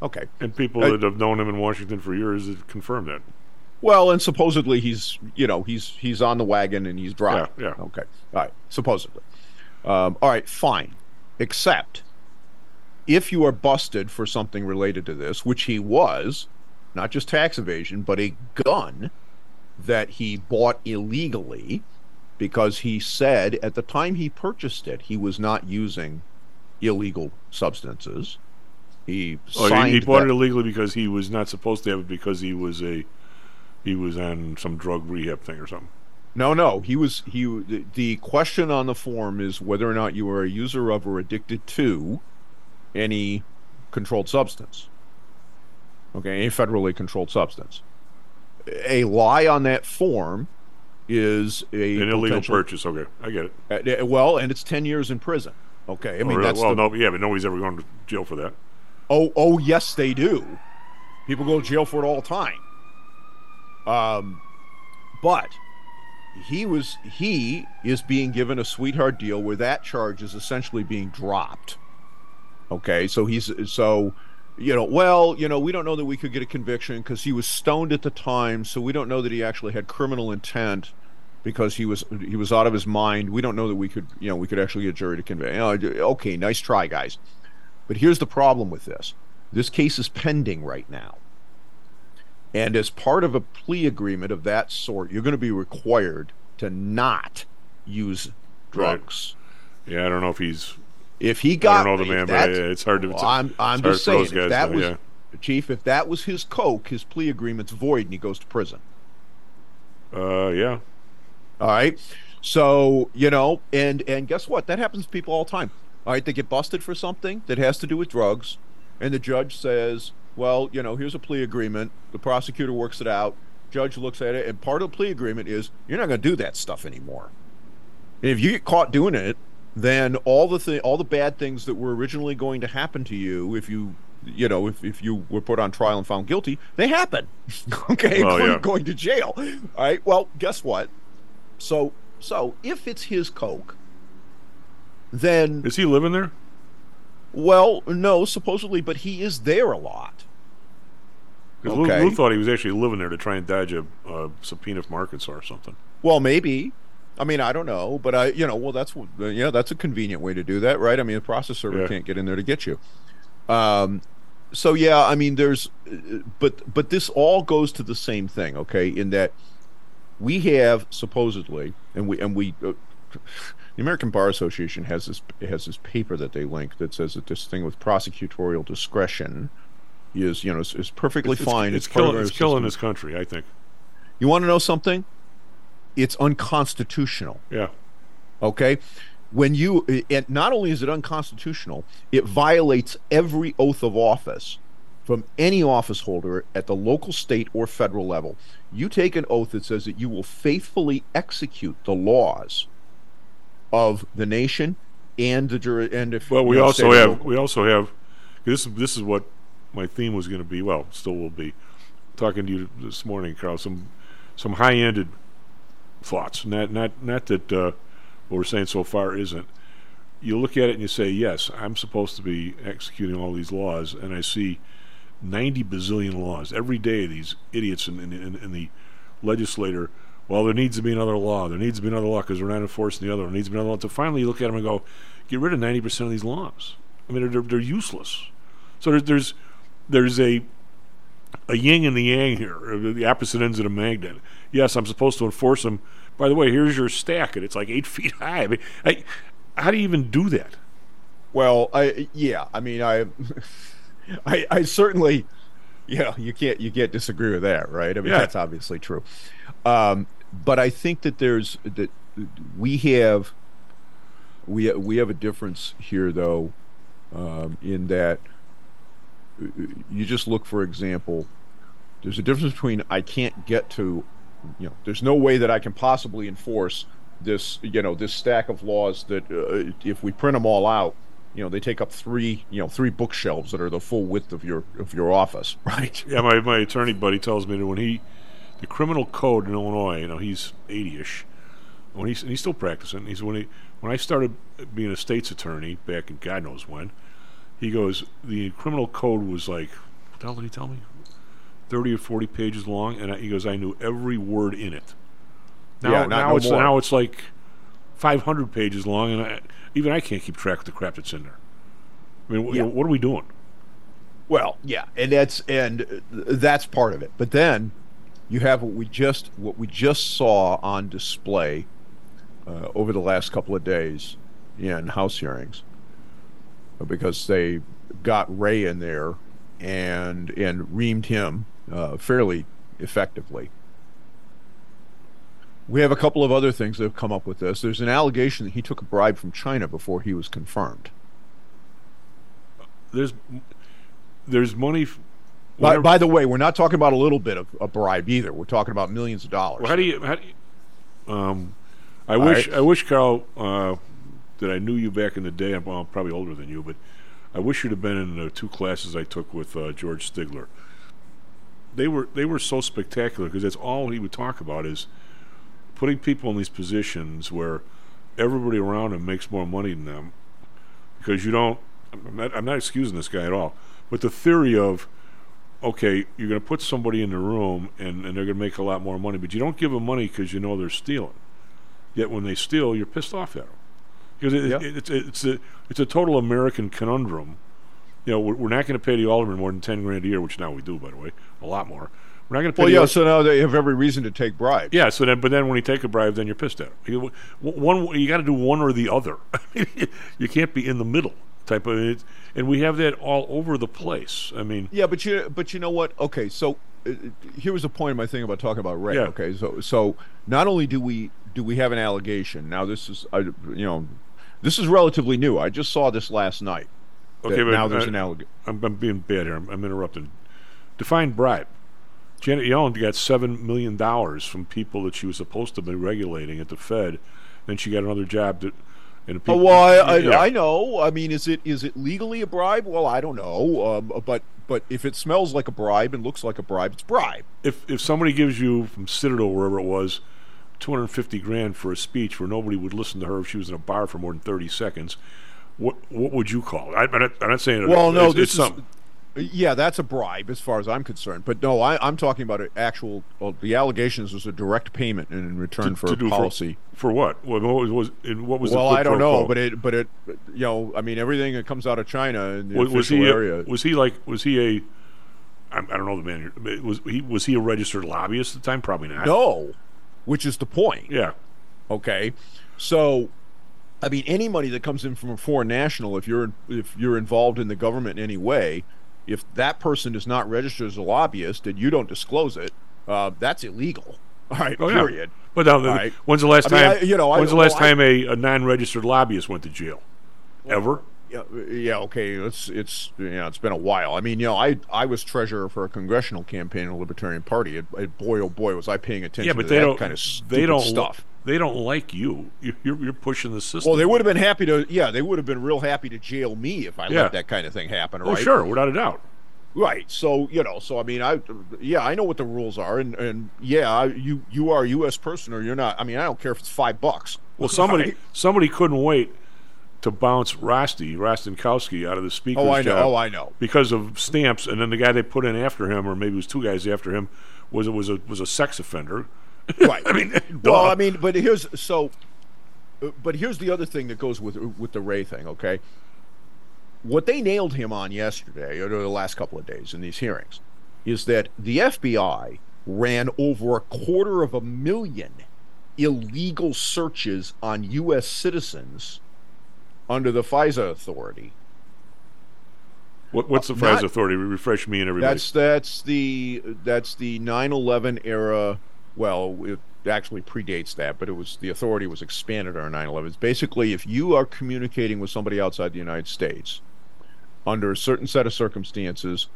[0.03, 0.25] Okay.
[0.41, 3.23] And people Uh, that have known him in Washington for years have confirmed that.
[3.81, 7.49] Well, and supposedly he's, you know, he's he's on the wagon and he's driving.
[7.59, 7.85] Yeah, yeah.
[7.85, 8.03] Okay.
[8.33, 8.53] All right.
[8.69, 9.23] Supposedly.
[9.85, 10.49] Um, all right.
[10.49, 10.95] Fine.
[11.39, 12.03] Except
[13.07, 16.47] if you are busted for something related to this, which he was,
[16.95, 19.11] not just tax evasion, but a gun
[19.79, 21.83] that he bought illegally,
[22.39, 26.23] because he said at the time he purchased it he was not using
[26.81, 28.39] illegal substances.
[29.07, 32.01] He Oh, he, he bought that- it illegally because he was not supposed to have
[32.01, 33.05] it because he was a
[33.85, 35.89] he was on some drug rehab thing or something.
[36.35, 36.81] No, no.
[36.81, 37.45] He was he.
[37.45, 41.07] The, the question on the form is whether or not you are a user of
[41.07, 42.21] or addicted to
[42.95, 43.43] any
[43.91, 44.89] controlled substance.
[46.15, 47.83] Okay, any federally controlled substance.
[48.87, 50.49] A lie on that form
[51.09, 52.87] is a An illegal purchase.
[52.87, 54.01] Okay, I get it.
[54.01, 55.53] Uh, well, and it's ten years in prison.
[55.89, 56.43] Okay, I Oh, mean really?
[56.45, 58.55] that's well, the, no, yeah, but nobody's ever going to jail for that.
[59.11, 60.59] Oh, oh, yes, they do.
[61.27, 62.59] People go to jail for it all the time.
[63.87, 64.41] Um,
[65.23, 65.49] but
[66.35, 71.09] he was he is being given a sweetheart deal where that charge is essentially being
[71.09, 71.77] dropped.
[72.71, 74.15] Okay, so he's so
[74.59, 77.25] you know well you know we don't know that we could get a conviction because
[77.25, 80.33] he was stoned at the time, so we don't know that he actually had criminal
[80.33, 80.93] intent
[81.43, 83.31] because he was he was out of his mind.
[83.31, 85.23] We don't know that we could you know we could actually get a jury to
[85.23, 85.53] convict.
[85.53, 87.19] You know, okay, nice try, guys.
[87.89, 89.15] But here's the problem with this
[89.53, 91.17] this case is pending right now.
[92.55, 96.33] And as part of a plea agreement of that sort, you're going to be required
[96.59, 97.45] to not
[97.87, 98.31] use
[98.71, 99.35] drugs.
[99.87, 100.75] Yeah, I don't know if he's.
[101.19, 103.11] If he got, I don't know the man, but it's hard to.
[103.11, 104.97] It's, I'm, I'm just saying, if that was, yeah.
[105.41, 108.81] Chief, if that was his coke, his plea agreement's void and he goes to prison.
[110.15, 110.81] Uh, yeah.
[111.61, 111.99] All right.
[112.41, 114.67] So, you know, and and guess what?
[114.67, 115.71] That happens to people all the time.
[116.05, 118.59] All right, they get busted for something that has to do with drugs,
[119.01, 123.07] and the judge says, "Well, you know, here's a plea agreement." The prosecutor works it
[123.07, 123.35] out.
[123.71, 126.29] Judge looks at it, and part of the plea agreement is you're not going to
[126.29, 127.31] do that stuff anymore.
[128.23, 129.37] And if you get caught doing it,
[129.75, 133.17] then all the thi- all the bad things that were originally going to happen to
[133.17, 136.59] you if you you know if, if you were put on trial and found guilty
[136.77, 137.27] they happen
[137.91, 138.59] okay Well, yeah.
[138.61, 139.45] going to jail all
[139.85, 140.91] right well guess what
[141.59, 143.75] so so if it's his coke
[145.13, 146.31] then is he living there
[147.33, 150.25] well no supposedly but he is there a lot
[151.63, 152.03] 'Cause Lou, Okay.
[152.03, 154.97] Lou thought he was actually living there to try and dodge a, a subpoena from
[154.97, 155.77] Arkansas or something.
[156.03, 156.73] Well, maybe.
[157.17, 159.77] I mean, I don't know, but I, you know, well, that's what- yeah, that's a
[159.77, 160.99] convenient way to do that, right?
[160.99, 161.87] I mean, the process server Yeah.
[161.87, 162.81] can't get in there to get you.
[163.49, 164.03] Um,
[164.51, 165.71] so yeah, I mean, there's,
[166.41, 168.89] but but this all goes to the same thing, okay?
[168.89, 169.31] In that
[170.19, 172.55] we have supposedly, and we and we.
[172.61, 172.73] Uh,
[173.77, 177.27] the American Bar Association has this has this paper that they link that says that
[177.27, 179.51] this thing with prosecutorial discretion
[180.15, 181.75] is you know is, is perfectly It's- fine.
[181.75, 182.17] It's, of killing.
[182.17, 183.17] It's killing this country.
[183.17, 183.45] I think.
[184.19, 185.05] You want to know something?
[185.97, 187.41] It's unconstitutional.
[187.51, 187.69] Yeah.
[188.43, 188.79] Okay?
[189.31, 194.59] When you and not only is it unconstitutional, it violates every oath of office
[195.05, 198.37] from any office holder at the local, state, or federal level.
[198.71, 202.67] You take an oath that says that you will faithfully execute the laws
[203.73, 204.77] of the nation
[205.19, 207.27] and the jury and if Well, we know, also have local.
[207.27, 207.91] we also have
[208.45, 208.67] this.
[208.67, 209.25] is This is what
[209.73, 210.63] my theme was going to be.
[210.63, 211.55] Well, still will be.
[212.17, 213.59] Talking to you this morning, Karl.
[213.59, 213.89] Some
[214.37, 215.09] some high-ended
[216.03, 216.45] thoughts.
[216.45, 217.73] Not not not that uh,
[218.29, 219.47] what we're saying so far isn't.
[220.21, 223.51] You look at it and you say, yes, I'm supposed to be executing all these
[223.51, 224.61] laws, and I see
[225.21, 227.07] 90 bazillion laws every day.
[227.07, 228.69] These idiots in, in the
[229.23, 229.91] legislator.
[230.29, 231.49] Well, there needs to be another law.
[231.49, 233.25] There needs to be another law because we're not enforcing the other.
[233.25, 233.77] There needs to be another law.
[233.77, 234.83] To finally you look at them and go,
[235.29, 236.77] get rid of 90% of these laws.
[237.09, 238.29] I mean, they're, they're useless.
[238.81, 239.35] So there's there's
[239.89, 240.43] there's a
[241.49, 242.57] a yin and the yang here,
[242.93, 244.17] the opposite ends of the magnet.
[244.51, 245.81] Yes, I'm supposed to enforce them.
[246.17, 248.43] By the way, here's your stack, and it's like eight feet high.
[248.43, 249.05] I mean, I,
[249.57, 250.57] how do you even do that?
[251.33, 253.07] Well, I yeah, I mean, I,
[254.27, 255.27] I, I certainly,
[255.87, 257.97] you know, you can't you can't disagree with that, right?
[257.97, 258.19] I mean, Yeah.
[258.19, 259.03] that's obviously true.
[259.65, 261.91] Um, but I think that there's that
[262.59, 263.33] we have
[264.47, 266.53] we we have a difference here, though,
[267.15, 268.19] um, in that
[269.43, 269.47] uh,
[269.91, 271.27] you just look, for example,
[272.03, 274.05] there's a difference between I can't get to,
[274.59, 276.87] you know, there's no way that I can possibly enforce
[277.21, 280.95] this, you know, this stack of laws that uh, if we print them all out,
[281.35, 284.33] you know, they take up three, you know, three bookshelves that are the full width
[284.33, 286.05] of your of your office, right?
[286.07, 288.01] Yeah, my, my attorney buddy tells me that when he,
[288.61, 291.25] the criminal code in Illinois, you know, he's 80-ish.
[291.95, 293.07] When he's and he's still practicing.
[293.07, 293.49] He's when he
[293.81, 294.35] when I started
[294.75, 296.91] being a state's attorney back in God knows when,
[297.61, 299.69] he goes the criminal code was like,
[300.11, 300.79] what the hell did he tell me?
[301.69, 304.95] Thirty or forty pages long, and I, he goes, I knew every word in it.
[305.83, 306.61] Now, Yeah, not now no it's more.
[306.63, 307.25] now it's like
[308.03, 309.41] five hundred pages long, and I,
[309.77, 311.37] even I can't keep track of the crap that's in there.
[312.29, 312.65] I mean, Yeah.
[312.65, 313.25] what are we doing?
[314.29, 317.13] Well, yeah, and that's and that's part of it.
[317.17, 317.71] But then
[318.29, 321.67] you have what we just what we just saw on display
[322.47, 324.17] uh, over the last couple of days
[324.59, 325.63] in House hearings,
[326.85, 327.61] because they
[328.03, 329.15] got Wray in there
[329.61, 332.47] and and reamed him uh, fairly
[332.81, 333.51] effectively.
[335.69, 337.61] We have a couple of other things that have come up with this.
[337.61, 340.91] There's an allegation that he took a bribe from China before he was confirmed.
[342.93, 343.15] There's
[344.27, 344.83] there's money.
[344.83, 344.99] f-
[345.59, 348.33] By, by the way, we're not talking about a little bit of a bribe either.
[348.33, 349.63] We're talking about millions of dollars.
[349.63, 350.01] Well, how do you?
[350.03, 351.55] How do you um,
[352.09, 352.57] I All wish right.
[352.59, 353.77] I wish Karl uh,
[354.39, 355.53] that I knew you back in the day.
[355.53, 356.77] I'm, well, I'm probably older than you, but
[357.35, 360.47] I wish you'd have been in the two classes I took with uh, George Stigler.
[361.75, 364.87] They were they were so spectacular because that's all he would talk about is
[365.83, 367.61] putting people in these positions where
[368.17, 370.13] everybody around them makes more money than them
[370.99, 371.59] because you don't.
[371.93, 373.53] I'm not, I'm not excusing this guy at all,
[373.91, 374.87] but the theory of
[375.61, 378.59] okay, you're going to put somebody in the room and, and they're going to make
[378.59, 381.15] a lot more money, but you don't give them money because you know they're stealing.
[381.97, 383.55] Yet when they steal, you're pissed off at them
[384.21, 384.61] because it, Yeah.
[384.61, 387.39] it, it's it's a it's a total American conundrum.
[388.05, 390.09] You know, we're, we're not going to pay the alderman more than ten grand a
[390.09, 391.11] year, which now we do, by the way,
[391.43, 391.91] a lot more.
[392.33, 392.63] We're not going to.
[392.63, 392.87] Well, yeah.
[392.87, 394.73] So now they have every reason to take bribes.
[394.73, 396.73] yeah, so then, but then when you take a bribe, then you're pissed at him.
[396.87, 399.19] You, one, you got to do one or the other.
[400.19, 401.13] you can't be in the middle
[401.45, 402.05] type of it.
[402.35, 404.33] And we have that all over the place.
[404.35, 405.99] I mean, Yeah, but you but you know what?
[406.01, 406.57] Okay, so
[406.87, 406.93] uh,
[407.37, 408.95] here was the point of my thing about talking about Wray.
[408.95, 409.03] Yeah.
[409.03, 409.97] Okay, so so
[410.27, 413.35] not only do we do we have an allegation now, this is I you
[413.67, 413.87] know
[414.41, 415.39] this is relatively new.
[415.39, 416.69] I just saw this last night.
[417.25, 418.29] okay, but now there's uh, an allegation.
[418.47, 419.35] I'm, I'm being bad here.
[419.35, 420.11] I'm, I'm interrupting.
[420.79, 421.47] Define bribe.
[422.23, 426.41] Janet Yellen got seven million dollars from people that she was supposed to be regulating
[426.41, 426.99] at the Fed.
[427.47, 428.55] Then she got another job that.
[429.09, 429.59] And the Oh, well,
[429.89, 430.19] I, I, yeah.
[430.21, 430.81] I know.
[430.81, 432.67] I mean, is it is it legally a bribe?
[432.67, 433.67] Well, I don't know.
[433.79, 436.85] Um, but but if it smells like a bribe and looks like a bribe, it's
[436.85, 437.25] bribe.
[437.43, 439.99] if if somebody gives you from Citadel wherever it was,
[440.61, 443.39] two hundred fifty grand for a speech where nobody would listen to her if she
[443.39, 444.97] was in a bar for more than thirty seconds,
[445.59, 446.77] what what would you call it?
[446.77, 447.65] I, I'm, not, I'm not saying.
[447.65, 448.67] it- Well, no, it's, this it's is something.
[449.17, 451.25] Yeah, that's a bribe as far as I'm concerned.
[451.25, 453.05] But no, I, I'm talking about actual.
[453.21, 456.57] Well, the allegations was a direct payment in return to, for to do policy.
[456.73, 457.25] for, for what?
[457.25, 459.29] What was, was what was well, I don't know, quo?
[459.29, 462.49] but it, but it, you know, I mean, everything that comes out of China in
[462.49, 464.63] the was, was he a- was he like was he a
[465.53, 466.63] I, I don't know the man.
[466.65, 468.63] Was he was he a registered lobbyist at the time?
[468.63, 469.07] Probably not.
[469.07, 469.53] no,
[470.05, 470.91] which is the point.
[470.91, 471.13] Yeah.
[471.71, 472.13] Okay,
[472.59, 473.09] so,
[473.83, 476.99] I mean, any money that comes in from a foreign national, if you're if you're
[476.99, 478.65] involved in the government in any way,
[479.07, 482.53] if that person is not registered as a lobbyist and you don't disclose it,
[482.89, 483.97] uh, that's illegal.
[484.31, 484.75] All right, Oh, yeah.
[484.77, 485.11] period.
[485.35, 485.93] But now, right.
[486.05, 486.79] when's the last I mean, time?
[486.83, 489.49] I- you know, I- when's the last well, time a, a non-registered lobbyist went to
[489.49, 489.83] jail?
[490.49, 490.83] Ever?
[491.11, 492.15] Yeah, yeah, okay.
[492.15, 493.95] It's it's you know it's been a while.
[493.95, 497.21] I mean, you know, I I was treasurer for a congressional campaign in the Libertarian
[497.21, 497.59] Party.
[497.59, 499.77] And, and boy, oh boy, was I paying attention Yeah, but to they that don't.
[499.79, 501.05] kind of they don't stuff.
[501.25, 502.31] They don't like you.
[502.41, 503.71] You- You're, you're pushing the system.
[503.71, 504.67] Well, they would have been happy to.
[504.69, 507.03] Yeah, they would have been real happy to jail me if I Yeah.
[507.03, 508.03] let that kind of thing happen.
[508.03, 508.19] Oh, Right?
[508.23, 509.01] sure, without a doubt.
[509.55, 509.85] Right.
[509.91, 510.59] So you know.
[510.59, 511.21] So I mean, I
[511.61, 514.97] yeah, I know what the rules are, and and yeah, you you are a U.S.
[514.97, 515.77] person or you're not.
[515.79, 517.19] I mean, I don't care if it's five bucks.
[517.39, 517.97] Well, somebody Right?
[518.13, 519.13] somebody couldn't wait
[519.81, 522.77] to bounce Rosti Rostenkowski out of the speaker's Oh, I know.
[522.77, 523.33] Oh, I know.
[523.41, 526.17] because of stamps, and then the guy they put in after him, or maybe it
[526.17, 527.09] was two guys after him,
[527.51, 529.07] was was a was a sex offender.
[529.61, 529.83] Right.
[529.87, 530.13] I mean,
[530.45, 530.67] well.
[530.67, 531.91] I mean, but here's so,
[533.03, 535.27] but here's the other thing that goes with with the Wray thing.
[535.27, 535.59] Okay,
[536.83, 540.41] what they nailed him on yesterday, or the last couple of days in these hearings,
[540.85, 545.13] is that the FBI ran over a quarter of a million
[545.77, 548.07] illegal searches on U.S.
[548.07, 549.01] citizens
[549.91, 551.33] under the FISA authority.
[553.11, 554.17] What, what's the Uh, FISA not- authority?
[554.17, 555.13] Refresh me and everybody.
[555.15, 558.59] That's that's the that's the 9/11 era.
[558.97, 563.07] Well, it actually predates that, but it was the authority was expanded on 9/11.
[563.07, 566.61] It's basically if you are communicating with somebody outside the United States
[567.47, 569.29] under a certain set of circumstances,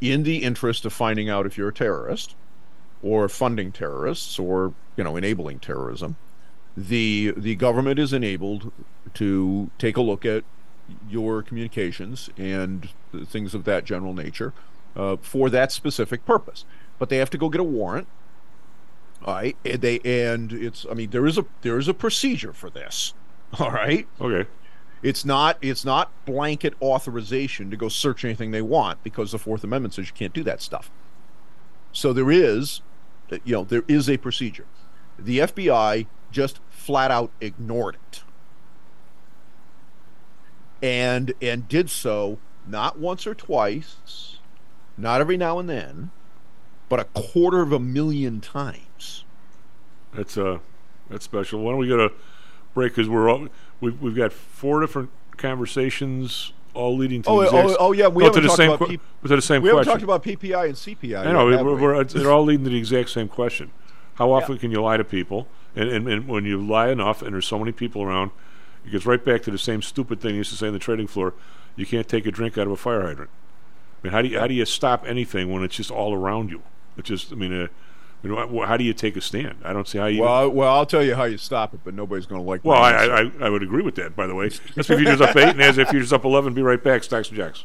[0.00, 2.34] in the interest of finding out if you're a terrorist
[3.02, 6.16] or funding terrorists or you know enabling terrorism,
[6.76, 8.72] the the government is enabled
[9.14, 10.44] to take a look at
[11.08, 12.90] your communications and
[13.26, 14.52] things of that general nature
[14.96, 16.64] uh, for that specific purpose.
[16.98, 18.06] But they have to go get a warrant.
[19.24, 22.52] All right, and they and it's I mean there is a there is a procedure
[22.52, 23.14] for this.
[23.58, 24.06] All right.
[24.20, 24.48] Okay.
[25.02, 29.64] It's not it's not blanket authorization to go search anything they want because the Fourth
[29.64, 30.90] Amendment says you can't do that stuff.
[31.92, 32.82] So there is,
[33.44, 34.66] you know, there is a procedure.
[35.18, 38.22] The FBI just flat out ignored it,
[40.82, 44.38] and and did so not once or twice,
[44.96, 46.10] not every now and then,
[46.94, 49.24] but a quarter of a million times.
[50.12, 50.58] That's uh,
[51.10, 51.60] that's special.
[51.60, 52.14] Why don't we go to
[52.72, 52.92] break?
[52.92, 53.48] Because we're all,
[53.80, 58.22] we've we've got four different conversations, all leading to Oh, the oh, oh, yeah, we
[58.22, 60.66] well, haven't the talked same about P- to the same We haven't talked about PPI
[60.66, 61.26] and CPI.
[61.26, 61.82] I know yet, we're, we?
[61.82, 63.72] we're, they're all leading to the exact same question.
[64.14, 65.48] How often can you lie to people?
[65.74, 68.30] And, and, and when you lie enough, and there's so many people around,
[68.86, 70.78] it gets right back to the same stupid thing you used to say on the
[70.78, 71.34] trading floor:
[71.74, 73.30] you can't take a drink out of a fire hydrant.
[74.00, 76.50] I mean, how do you how do you stop anything when it's just all around
[76.50, 76.62] you?
[76.96, 77.66] It's just, I mean, uh,
[78.22, 79.56] I mean, how do you take a stand?
[79.64, 80.22] I don't see how you.
[80.22, 82.64] Well, I- well, I'll tell you how you stop it, but nobody's going to like.
[82.64, 84.46] Well, I, I, I would agree with that, by the way.
[84.46, 86.54] S&P futures up 8, and NASDAQ futures up 11.
[86.54, 87.02] Be right back.
[87.04, 87.64] Stocks and Jocks.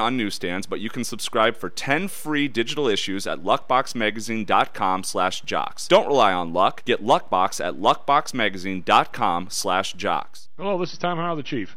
[0.00, 5.88] on newsstands, but you can subscribe for 10 free digital issues at luckboxmagazine.com slash jocks.
[5.88, 6.84] Don't rely on luck.
[6.84, 10.48] Get Luckbox at luckboxmagazine.com slash jocks.
[10.56, 11.76] Hello, this is Tom Howell, the Chief.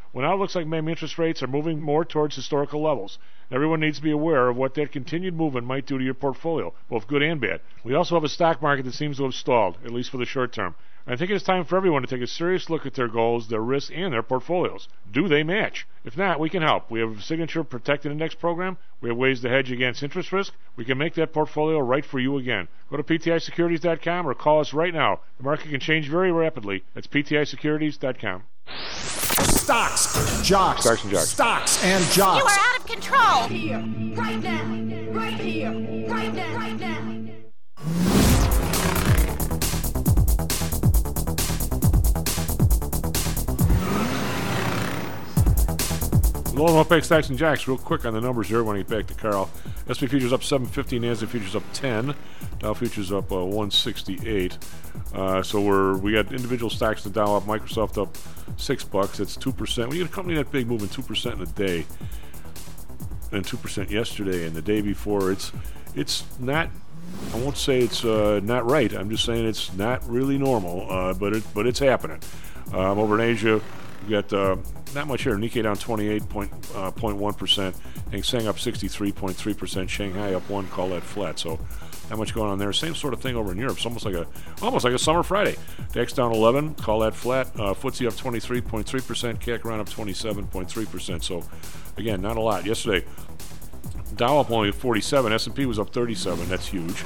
[0.13, 3.17] Well, now it looks like maybe interest rates are moving more towards historical levels.
[3.49, 6.73] Everyone needs to be aware of what that continued movement might do to your portfolio,
[6.89, 7.61] both good and bad.
[7.83, 10.25] We also have a stock market that seems to have stalled, at least for the
[10.25, 10.75] short term.
[11.07, 13.61] I think it's time for everyone to take a serious look at their goals, their
[13.61, 14.87] risks, and their portfolios.
[15.11, 15.87] Do they match?
[16.05, 16.91] If not, we can help.
[16.91, 18.77] We have a signature protected index program.
[19.01, 20.53] We have ways to hedge against interest risk.
[20.75, 22.67] We can make that portfolio right for you again.
[22.89, 25.21] Go to PTIsecurities.com or call us right now.
[25.37, 26.83] The market can change very rapidly.
[26.93, 28.43] That's PTIsecurities.com.
[29.51, 31.29] Stocks, jocks, Stocks and jocks.
[31.29, 32.39] stocks and jocks.
[32.39, 33.47] You are out of control.
[33.47, 33.77] Here,
[34.15, 34.63] right now,
[35.11, 35.71] right here,
[36.07, 37.21] right now, right now.
[46.55, 49.07] Well, I'll stacks and jacks real quick on the numbers here when I get back
[49.07, 49.49] to Carl.
[49.91, 52.15] SP futures up 750, NASDAQ futures up 10,
[52.59, 54.57] Dow futures up uh, 168.
[55.13, 58.17] Uh, so we're we got individual stocks to Dow up, Microsoft up
[58.59, 59.17] six bucks.
[59.17, 59.89] That's two percent.
[59.89, 61.85] When you get a company that big moving two percent in a day,
[63.31, 65.31] and two percent yesterday and the day before.
[65.31, 65.51] It's
[65.95, 66.69] it's not.
[67.33, 68.93] I won't say it's uh, not right.
[68.93, 72.19] I'm just saying it's not really normal, uh, but it but it's happening.
[72.73, 73.61] Um, over in Asia,
[74.05, 74.57] we got uh,
[74.93, 75.35] not much here.
[75.35, 77.75] Nikkei down 28.1 percent.
[78.11, 79.89] Hang Seng up 63.3 percent.
[79.89, 80.67] Shanghai up one.
[80.67, 81.39] Call that flat.
[81.39, 81.59] So
[82.09, 82.73] not much going on there.
[82.73, 83.77] Same sort of thing over in Europe.
[83.77, 84.27] It's almost like a
[84.61, 85.57] almost like a summer Friday.
[85.93, 86.75] DAX down 11.
[86.75, 87.47] Call that flat.
[87.55, 89.39] Uh, FTSE up 23.3 percent.
[89.39, 91.23] CAC around up 27.3 percent.
[91.23, 91.43] So
[91.97, 92.65] again, not a lot.
[92.65, 93.05] Yesterday,
[94.15, 95.31] Dow up only 47.
[95.31, 96.49] S&P was up 37.
[96.49, 97.05] That's huge.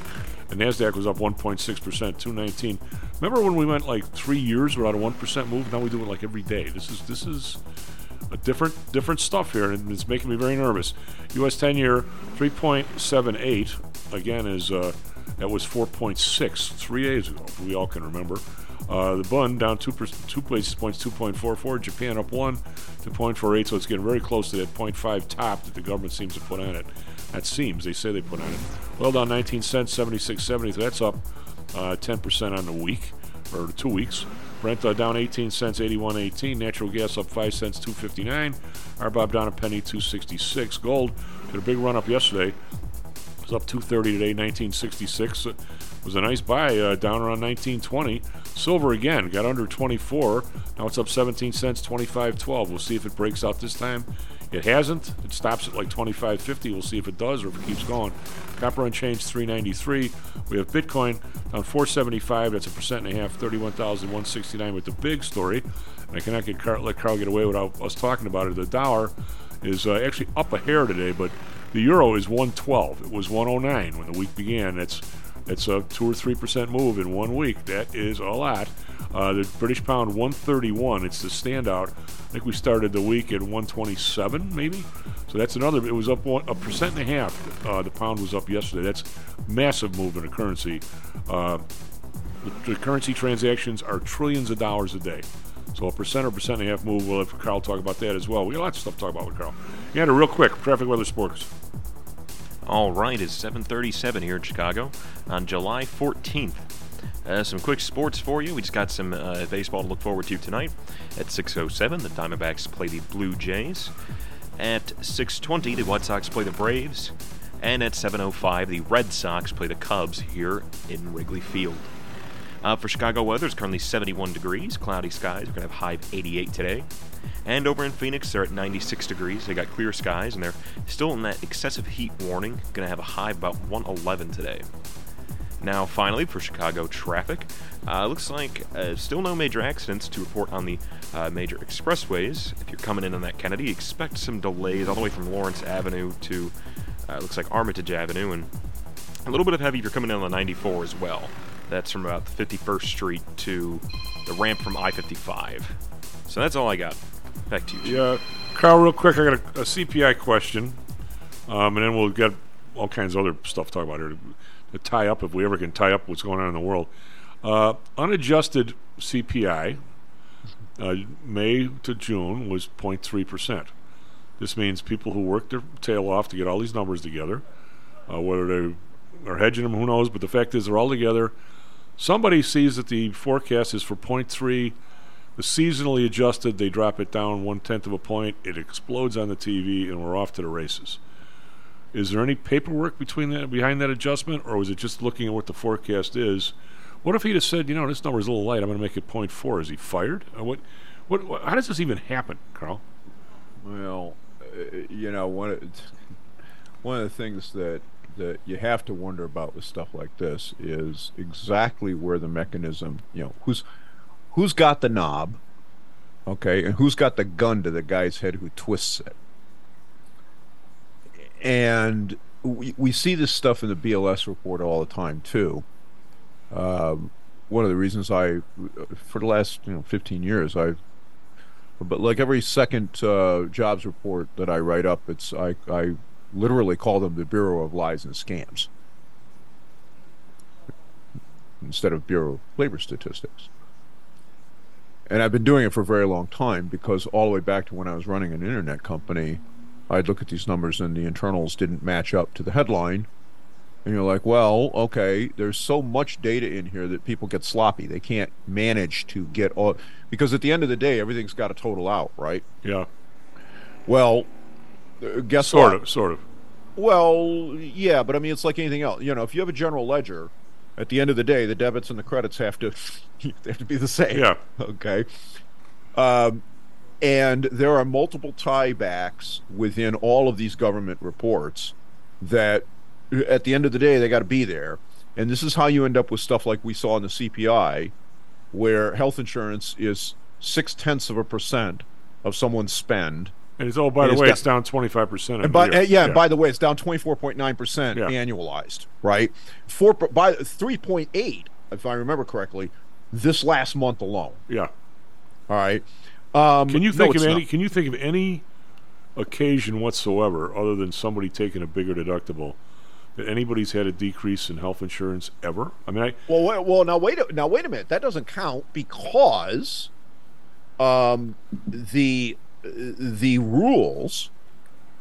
[0.50, 2.80] And Nasdaq was up 1.6 percent, 219.
[3.20, 5.72] Remember when we went like three years without a one percent move?
[5.72, 6.70] Now we do it like every day.
[6.70, 7.58] This is this is
[8.32, 10.94] a different different stuff here, and it's making me very nervous.
[11.36, 11.56] U.S.
[11.58, 12.06] 10-year
[12.38, 14.94] 3.78 again is uh,
[15.38, 17.44] that was 4.6 three days ago.
[17.48, 18.36] If we all can remember.
[18.88, 21.82] Uh, the bund down two per, two basis points, 2.44.
[21.82, 22.56] Japan up one
[23.02, 26.36] to 0.48, so it's getting very close to that 0.5 top that the government seems
[26.36, 26.86] to put on it.
[27.36, 28.60] That seems they say they put on it.
[28.98, 30.74] Well down 19 cents, 76.70.
[30.74, 31.16] So that's up
[31.76, 33.12] uh, 10% on the week
[33.54, 34.26] or two weeks.
[34.62, 36.56] Brent uh, down 18 cents, 81.18.
[36.56, 38.54] Natural gas up 5 cents, 259.
[39.00, 40.78] RBOB down a penny, 266.
[40.78, 41.12] Gold
[41.48, 42.54] had a big run up yesterday.
[42.54, 45.48] It was up 230 today, 1966.
[45.48, 45.56] It
[46.06, 48.22] was a nice buy uh, down around 1920.
[48.56, 50.46] Silver again got under 24.
[50.80, 52.70] Now it's up 17 cents, 25.12.
[52.70, 54.06] We'll see if it breaks out this time.
[54.56, 55.14] It hasn't.
[55.26, 56.72] It stops at like 25.50.
[56.72, 58.14] We'll see if it does or if it keeps going.
[58.56, 60.12] Copper unchanged 393.
[60.50, 61.20] We have Bitcoin
[61.52, 62.54] down 475.
[62.54, 65.62] That's a percent and a half, 31,169 with the big story.
[66.08, 68.56] And I cannot get Karl, let Karl get away without us talking about it.
[68.56, 69.12] The dollar
[69.62, 71.32] is uh, actually up a hair today, but
[71.74, 73.08] the euro is 112.
[73.08, 74.78] It was 109 when the week began.
[74.78, 75.02] That's
[75.46, 77.64] that's a two or three percent move in one week.
[77.66, 78.68] That is a lot.
[79.14, 81.06] Uh, the British pound 131.
[81.06, 81.90] It's the standout.
[81.90, 84.84] I think we started the week at 127, maybe.
[85.30, 85.86] So that's another.
[85.88, 87.66] It was up one, a percent and a half.
[87.66, 88.84] Uh, the pound was up yesterday.
[88.84, 89.04] That's
[89.48, 90.82] massive move in a currency.
[91.30, 91.60] Uh,
[92.44, 95.22] the, the currency transactions are trillions of dollars a day.
[95.76, 97.08] So a percent or percent and a half move.
[97.08, 98.46] We'll have Karl talk about that as well.
[98.46, 99.54] We got lots of stuff to talk about with Karl.
[99.94, 101.50] Yeah, real quick, traffic, weather, sports.
[102.68, 104.90] All right, it's 7:37 here in Chicago
[105.30, 106.56] on July 14th.
[107.24, 108.56] Uh, some quick sports for you.
[108.56, 110.72] We just got some uh, baseball to look forward to tonight.
[111.20, 113.92] At 6:07, the Diamondbacks play the Blue Jays.
[114.58, 117.12] At 6:20, the White Sox play the Braves.
[117.62, 121.78] And at 7:05, the Red Sox play the Cubs here in Wrigley Field.
[122.64, 125.46] Uh, for Chicago weather, it's currently 71 degrees, cloudy skies.
[125.46, 126.84] We're going to have high of 88 today.
[127.46, 129.46] And over in Phoenix, they're at 96 degrees.
[129.46, 130.54] They got clear skies, and they're
[130.88, 132.62] still in that excessive heat warning.
[132.74, 134.62] Going to have a high of about 111 today.
[135.62, 137.46] Now, finally, for Chicago traffic,
[137.88, 140.78] uh, looks like uh, still no major accidents to report on the
[141.14, 142.60] uh, major expressways.
[142.62, 145.64] If you're coming in on that Kennedy, expect some delays all the way from Lawrence
[145.64, 146.52] Avenue to
[147.10, 148.46] uh, looks like Armitage Avenue, and
[149.26, 151.30] a little bit of heavy if you're coming in on the 94 as well.
[151.70, 153.80] That's from about 51st Street to
[154.28, 155.64] the ramp from I-55.
[156.28, 156.96] So that's all I got.
[157.50, 157.98] Back to you.
[157.98, 158.18] Yeah,
[158.56, 160.74] Karl, real quick, I got a, a CPI question,
[161.48, 162.34] um, and then we'll get
[162.74, 164.18] all kinds of other stuff to talk about here to,
[164.72, 166.88] to, tie up, if we ever can tie up what's going on in the world.
[167.44, 169.78] Uh, unadjusted CPI,
[170.80, 173.68] uh, May to June, was 0.3%.
[174.40, 177.44] This means people who work their tail off to get all these numbers together,
[178.12, 178.76] uh, whether they
[179.30, 181.32] are hedging them, who knows, but the fact is they're all together.
[181.96, 184.74] Somebody sees that the forecast is for 0.3 the
[185.42, 188.38] seasonally adjusted, they drop it down one tenth of a point.
[188.44, 191.00] It explodes on the TV, and we're off to the races.
[191.94, 195.34] Is there any paperwork between that behind that adjustment, or was it just looking at
[195.34, 196.54] what the forecast is?
[197.04, 198.64] What if he'd have said, you know, this number's a little light.
[198.64, 199.62] I'm going to make it four.
[199.62, 200.26] Is he fired?
[200.38, 200.60] Or what,
[201.08, 201.24] what?
[201.24, 201.44] What?
[201.44, 202.82] How does this even happen, Karl?
[203.64, 205.62] Well, uh, you know, one of,
[206.82, 207.82] one of the things that
[208.18, 213.00] that you have to wonder about with stuff like this is exactly where the mechanism,
[213.14, 213.64] you know, who's
[214.36, 215.36] who's got the knob,
[216.28, 219.16] okay, and who's got the gun to the guy's head who twists it.
[221.42, 225.64] And we, we see this stuff in the BLS report all the time too.
[226.54, 227.12] Um,
[227.48, 228.42] one of the reasons I,
[228.96, 230.80] for the last you know 15 years, I've,
[231.80, 235.96] but like every second uh, jobs report that I write up, it's I I
[236.34, 238.68] literally call them the Bureau of Lies and Scams
[241.62, 243.50] instead of Bureau of Labor Statistics
[245.10, 247.66] and I've been doing it for a very long time because all the way back
[247.68, 249.40] to when I was running an internet company,
[249.90, 253.08] I'd look at these numbers and the internals didn't match up to the headline.
[253.84, 257.86] And you're like, well, okay, there's so much data in here that people get sloppy.
[257.86, 259.78] They can't manage to get all
[260.10, 262.44] because at the end of the day, everything's got to total out, right?
[262.64, 262.86] Yeah.
[263.86, 264.26] Well,
[265.04, 265.82] uh, guess Sort what?
[265.84, 266.20] of, sort of.
[266.76, 269.04] Well, yeah, but I mean, it's like anything else.
[269.04, 270.32] You know, if you have a general ledger,
[270.78, 272.72] at the end of the day, the debits and the credits have to
[273.22, 274.20] they have to be the same.
[274.20, 274.36] Yeah.
[274.60, 275.06] Okay.
[275.96, 276.44] Um,
[277.02, 281.74] and there are multiple tiebacks within all of these government reports
[282.22, 282.64] that,
[283.28, 284.80] at the end of the day, they got to be there.
[285.18, 287.92] And this is how you end up with stuff like we saw in the CPI,
[288.52, 291.84] where health insurance is six tenths of a percent
[292.24, 293.32] of someone's spend.
[293.58, 295.44] And it's oh, by the way, got- it's down twenty five percent.
[295.44, 299.32] and by, yeah, and by the way, it's down 24.9% annualized, right?
[299.68, 302.70] Four by 3.8, if I remember correctly,
[303.14, 304.34] this last month alone.
[304.50, 304.68] Yeah.
[305.50, 305.84] All right.
[306.34, 307.42] Um, can you think it's of any?
[307.42, 307.50] not.
[307.50, 308.44] Can you think of any
[309.16, 312.56] occasion whatsoever, other than somebody taking a bigger deductible,
[313.16, 315.72] that anybody's had a decrease in health insurance ever?
[315.88, 317.20] I mean, I Well, wait, well, now wait.
[317.20, 317.88] A, now wait a minute.
[317.88, 319.90] That doesn't count because
[320.78, 322.36] um, the
[322.74, 324.30] the rules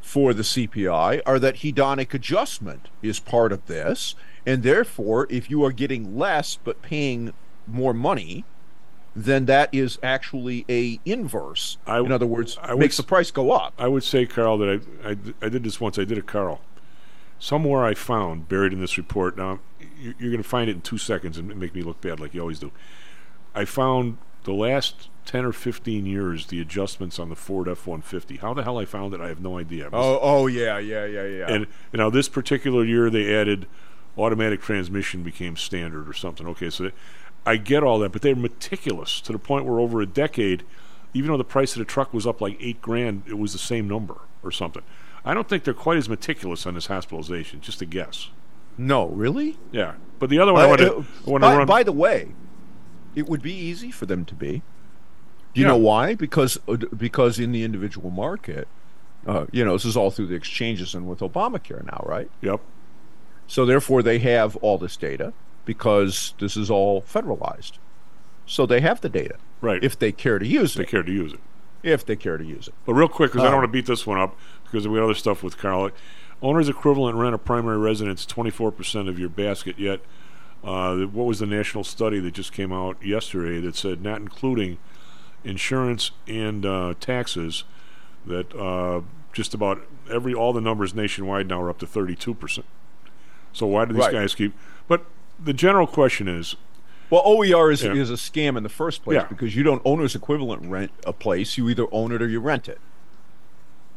[0.00, 4.14] for the CPI are that hedonic adjustment is part of this,
[4.44, 7.32] and therefore, if you are getting less but paying
[7.66, 8.44] more money,
[9.16, 11.78] then that is actually a inverse.
[11.86, 13.72] In other words, I makes s- the price go up.
[13.78, 15.16] I would say, Karl, that I, I,
[15.46, 15.98] I did this once.
[15.98, 16.60] I did it, Karl.
[17.38, 19.36] Somewhere I found buried in this report.
[19.36, 19.60] Now
[19.98, 22.34] you- you're going to find it in two seconds and make me look bad, like
[22.34, 22.72] you always do.
[23.54, 28.40] I found the last ten or fifteen years the adjustments on the Ford F-150.
[28.40, 29.88] How the hell I found it, I have no idea.
[29.92, 31.46] Oh, oh yeah, yeah, yeah, yeah.
[31.48, 33.66] And you know, this particular year they added
[34.16, 36.46] automatic transmission became standard or something.
[36.48, 36.90] Okay, so
[37.46, 40.62] I get all that, but they're meticulous to the point where over a decade,
[41.12, 43.58] even though the price of the truck was up like eight grand, it was the
[43.58, 44.82] same number or something.
[45.24, 47.60] I don't think they're quite as meticulous on this hospitalization.
[47.62, 48.28] Just a guess.
[48.76, 49.56] No, really?
[49.72, 50.96] Yeah, but the other one I Uh, want to
[51.34, 51.66] uh, by, run.
[51.66, 52.28] by the way,
[53.14, 54.62] it would be easy for them to be.
[55.52, 55.72] Do you Yeah.
[55.72, 56.14] know why?
[56.14, 58.66] Because uh, because in the individual market,
[59.26, 62.30] uh, you know, this is all through the exchanges and with Obamacare now, right?
[62.40, 62.60] Yep.
[63.46, 65.32] So therefore, they have all this data
[65.64, 67.72] because this is all federalized.
[68.46, 69.82] So they have the data, right?
[69.82, 70.88] If they care to use they it.
[70.88, 71.40] care to use it.
[71.82, 72.74] If they care to use it.
[72.86, 74.96] But real quick, because I don't Um, want to beat this one up, because we
[74.98, 75.90] got other stuff with Karl.
[76.42, 79.78] Owner's equivalent rent of primary residence, 24% of your basket.
[79.78, 80.00] Yet,
[80.64, 84.78] uh, what was the national study that just came out yesterday that said not including
[85.44, 87.64] insurance and uh, taxes,
[88.26, 92.62] that uh, just about every all the numbers nationwide now are up to 32%.
[93.52, 94.12] So why do these Right.
[94.12, 94.54] guys keep?
[94.88, 95.04] But
[95.42, 96.56] the general question is,
[97.10, 97.92] Well, OER is, Yeah.
[97.92, 99.26] is a scam in the first place Yeah.
[99.28, 101.58] because you don't owner's equivalent rent a place.
[101.58, 102.80] You either own it or you rent it.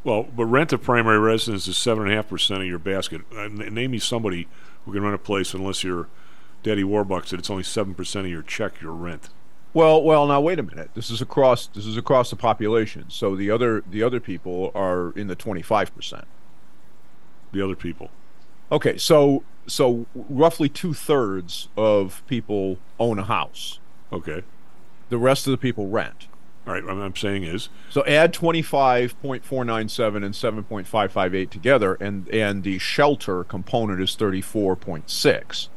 [0.04, 3.22] Well, but rent of primary residence is seven and a half percent of your basket.
[3.36, 4.48] Uh, n- name me somebody
[4.86, 6.08] who can rent a place unless you're
[6.64, 9.30] Daddy Warbucks that it's only seven percent of your check your rent.
[9.74, 10.92] Well, well, now wait a minute.
[10.96, 13.06] This is across this is across the population.
[13.10, 16.26] So the other the other people are in the twenty five percent.
[17.52, 18.10] The other people.
[18.72, 23.80] Okay, so so roughly two thirds of people own a house.
[24.12, 24.44] Okay.
[25.10, 26.28] The rest of the people rent.
[26.66, 26.84] All right.
[26.84, 30.88] What I'm saying is, So add twenty five point four nine seven and seven point
[30.88, 35.70] five five eight together, and and the shelter component is thirty four point six.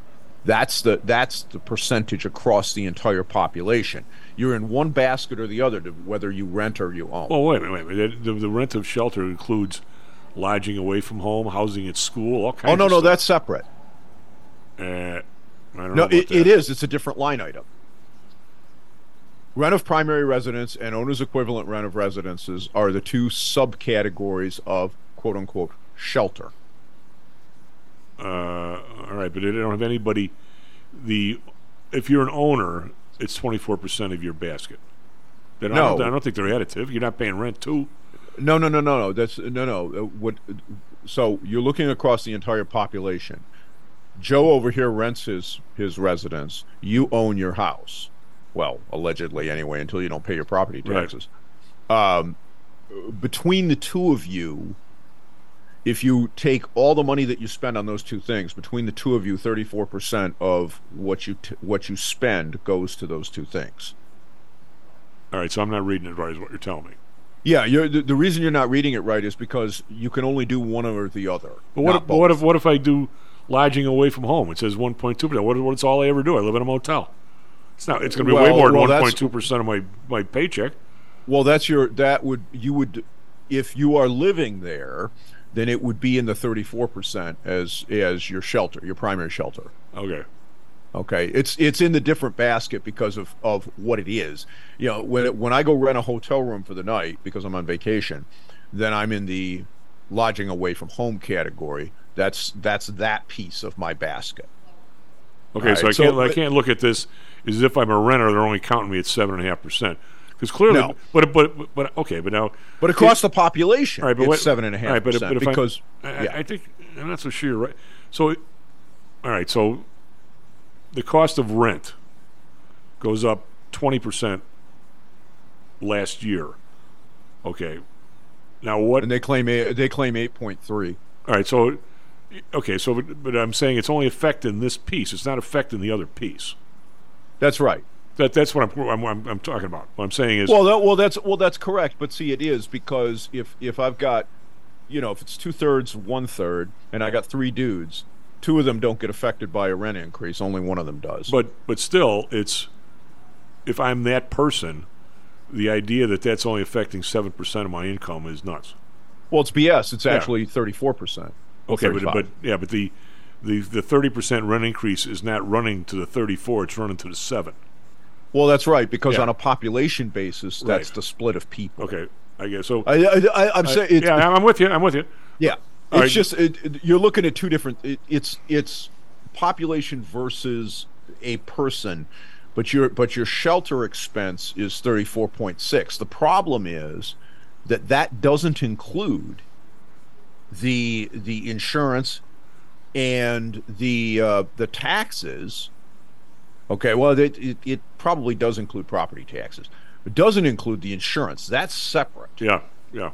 [0.45, 4.05] That's the that's the percentage across the entire population.
[4.37, 7.29] You're in one basket or the other, to whether you rent or you own.
[7.29, 8.25] well, wait a minute, wait a minute.
[8.25, 9.83] The, the rent of shelter includes
[10.35, 12.73] lodging away from home, housing at school, all kinds.
[12.73, 13.05] oh no, no, stuff.
[13.05, 13.65] that's separate.
[14.79, 15.23] Uh, I
[15.75, 16.71] don't know No, it, it is.
[16.71, 17.65] It's a different line item.
[19.55, 24.97] Rent of primary residence and owner's equivalent rent of residences are the two subcategories of
[25.17, 26.53] quote unquote shelter.
[28.21, 30.31] Uh, all right, but they don't have anybody.
[31.05, 31.41] The
[31.93, 34.79] if you're an owner, it's 24 percent of your basket.
[35.61, 35.99] Then I, No.
[35.99, 36.91] don't, I don't think they're additive.
[36.91, 37.89] You're not paying rent too.
[38.39, 39.13] No, no, no, no, no.
[39.13, 39.87] That's no, no.
[39.95, 40.37] Uh, What?
[41.07, 43.45] So you're looking across the entire population.
[44.21, 46.65] Joe over here rents his his residence.
[46.81, 48.11] You own your house.
[48.53, 51.01] Well, allegedly anyway, until you don't pay your property Right.
[51.03, 51.29] taxes.
[51.89, 52.37] Um,
[53.21, 54.75] between the two of you,
[55.85, 58.93] if you take all the money that you spend on those two things, between the
[58.93, 63.29] two of you, thirty-four percent of what you t- what you spend goes to those
[63.31, 63.95] two things.
[65.33, 66.93] All right, so I'm not reading it right, is what you're telling me.
[67.43, 70.45] Yeah, you're, the, the reason you're not reading it right is because you can only
[70.45, 71.53] do one or the other.
[71.75, 73.09] But what if, but what if what if I do
[73.49, 74.51] lodging away from home?
[74.51, 75.43] It says 1.2 percent.
[75.45, 76.37] What if what's all I ever do?
[76.37, 77.13] I live in a motel.
[77.77, 78.03] It's not.
[78.03, 79.67] It's going to be Well, way more than well, one that's- point two percent of
[79.67, 80.73] my my paycheck.
[81.27, 83.05] Well, that's your that would you would
[83.49, 85.11] if you are living there,
[85.55, 89.71] then it would be in the 34% as as your shelter, your primary shelter.
[89.97, 90.25] Okay.
[90.95, 91.27] Okay.
[91.29, 94.47] It's it's in the different basket because of of what it is.
[94.79, 97.45] You know, when it, when I go rent a hotel room for the night because
[97.45, 98.25] I'm on vacation,
[98.73, 99.65] then I'm in the
[100.11, 101.93] lodging away from home category.
[102.17, 104.49] That's that's that piece of my basket.
[105.55, 107.07] Okay, All so I right, can't so- I can't look at this
[107.47, 108.31] as if I'm a renter.
[108.31, 109.99] They're only counting me at seven and a half percent.
[110.41, 110.97] Because clearly, No.
[111.13, 112.51] but but but okay, but now,
[112.81, 115.35] But across the population, right, but it's what- seven and a half right, but percent
[115.39, 116.37] but I- because- I, I- yeah.
[116.37, 116.63] I think
[116.99, 117.57] I'm not so sure.
[117.59, 117.75] Right.
[118.11, 118.31] So,
[119.23, 119.85] all right, so
[120.93, 121.93] the cost of rent
[123.01, 124.43] goes up twenty percent
[125.81, 126.49] last year.
[127.45, 127.81] Okay,
[128.63, 129.03] now what?
[129.03, 130.97] And they claim eight- they claim eight point three.
[131.29, 131.77] All right, so
[132.55, 135.13] okay, so but, but I'm saying it's only affecting this piece.
[135.13, 136.55] It's not affecting the other piece.
[137.41, 137.85] That's right.
[138.17, 139.89] That that's what I'm I'm, I'm, talking about.
[139.97, 141.97] What I'm saying is well, that, well, that's well, that's correct.
[141.99, 144.27] But see, it is because if if I've got,
[144.89, 148.05] you know, if it's two thirds, one third, and I got three dudes,
[148.41, 150.41] two of them don't get affected by a rent increase.
[150.41, 151.31] Only one of them does.
[151.31, 152.69] But but still, it's
[153.65, 154.87] if I'm that person,
[155.51, 158.75] the idea that that's only affecting seven percent of my income is nuts.
[159.31, 159.93] well, it's BS.
[159.93, 160.13] It's Yeah.
[160.15, 161.33] actually thirty four percent.
[161.69, 162.93] Okay, but but yeah, but the
[163.43, 166.97] the the thirty percent rent increase is not running to the thirty four; it's running
[166.99, 167.55] to the seven.
[168.33, 169.23] Well, that's right because Yeah.
[169.23, 170.95] on a population basis, that's Right.
[170.95, 171.85] the split of people.
[171.85, 172.07] Okay,
[172.39, 172.83] I guess so.
[172.87, 173.17] I, I,
[173.47, 174.69] I, I'm I- saying, yeah, I'm with you.
[174.69, 175.05] I'm with you.
[175.39, 175.55] Yeah,
[175.93, 176.11] it's right.
[176.11, 177.79] just it, it- you're looking at two different.
[177.83, 178.89] It, it's it's
[179.35, 180.87] population versus
[181.23, 182.07] a person,
[182.55, 185.97] but your but your shelter expense is thirty four point six.
[185.99, 187.15] The problem is
[187.67, 189.43] that that doesn't include
[190.53, 192.21] the the insurance
[192.95, 195.71] and the uh, the taxes.
[196.71, 199.69] Okay, well, it, it it probably does include property taxes.
[200.07, 201.47] It doesn't include the insurance.
[201.49, 202.31] That's separate.
[202.39, 202.61] Yeah,
[202.93, 203.11] yeah.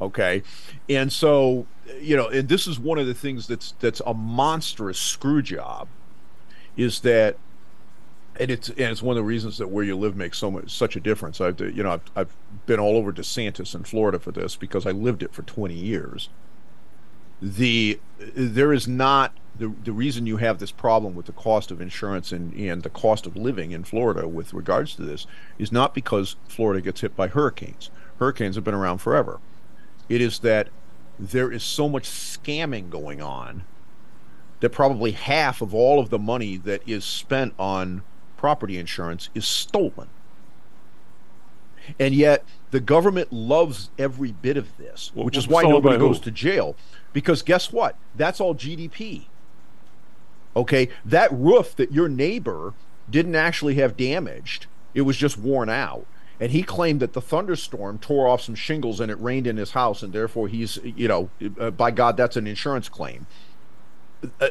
[0.00, 0.42] Okay,
[0.88, 1.66] and so
[2.00, 5.88] you know, and this is one of the things that's that's a monstrous screw job,
[6.76, 7.38] is that,
[8.38, 10.70] and it's and it's one of the reasons that where you live makes so much
[10.70, 11.40] such a difference.
[11.40, 12.36] I've you know I've, I've
[12.66, 16.28] been all over DeSantis in Florida for this because I lived it for twenty years.
[17.42, 17.98] The
[18.36, 22.30] there is not the the reason you have this problem with the cost of insurance
[22.30, 25.26] and and the cost of living in Florida with regards to this
[25.58, 27.90] is not because Florida gets hit by hurricanes.
[28.20, 29.40] Hurricanes have been around forever.
[30.08, 30.68] It is that
[31.18, 33.64] there is so much scamming going on
[34.60, 38.02] that probably half of all of the money that is spent on
[38.36, 40.08] property insurance is stolen.
[41.98, 46.06] And yet the government loves every bit of this, Well, which is why nobody who?
[46.08, 46.76] goes to jail.
[47.12, 47.96] Because guess what?
[48.14, 49.26] That's all GDP.
[50.54, 52.74] Okay, that roof that your neighbor
[53.08, 56.06] didn't actually have damaged, it was just worn out.
[56.40, 59.72] And he claimed that the thunderstorm tore off some shingles and it rained in his
[59.72, 63.26] house, and therefore he's, you know, uh, by God, that's an insurance claim.
[64.24, 64.48] Uh,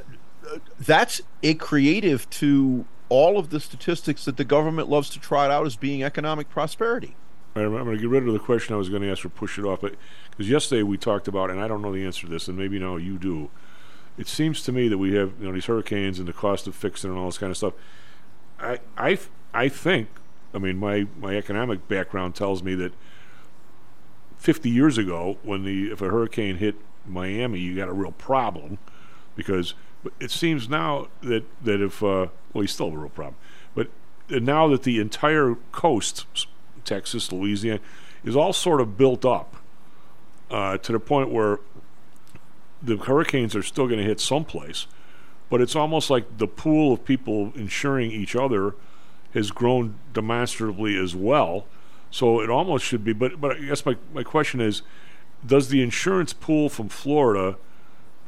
[0.49, 5.51] uh, that's a creative to all of the statistics that the government loves to trot
[5.51, 7.15] out as being economic prosperity.
[7.55, 9.59] I'm going to get rid of the question I was going to ask or push
[9.59, 9.95] it off, but
[10.41, 12.80] because yesterday we talked about, and I don't know the answer to this, and maybe
[12.80, 13.51] now you do.
[14.18, 16.76] It seems to me that we have you know these hurricanes and the cost of
[16.76, 17.73] fixing and all this kind of stuff.
[18.59, 19.19] I I
[19.53, 20.09] I think,
[20.51, 22.91] I mean, my my economic background tells me that
[24.38, 26.73] 50 years ago, when the if a hurricane hit
[27.05, 28.80] Miami, you got a real problem
[29.35, 29.76] because
[30.19, 33.35] it seems now that that if uh, well, you still have a real problem,
[33.76, 33.89] but
[34.27, 36.47] now that the entire coast,
[36.84, 37.80] Texas, Louisiana,
[38.23, 39.57] is all sort of built up
[40.52, 41.60] uh, to the point where
[42.82, 44.88] the hurricanes are still going to hit someplace,
[45.49, 48.76] but it's almost like the pool of people insuring each other
[49.34, 51.65] has grown demonstrably as well.
[52.10, 54.82] So it almost should be, but but I guess my, my question is,
[55.45, 57.57] does the insurance pool from Florida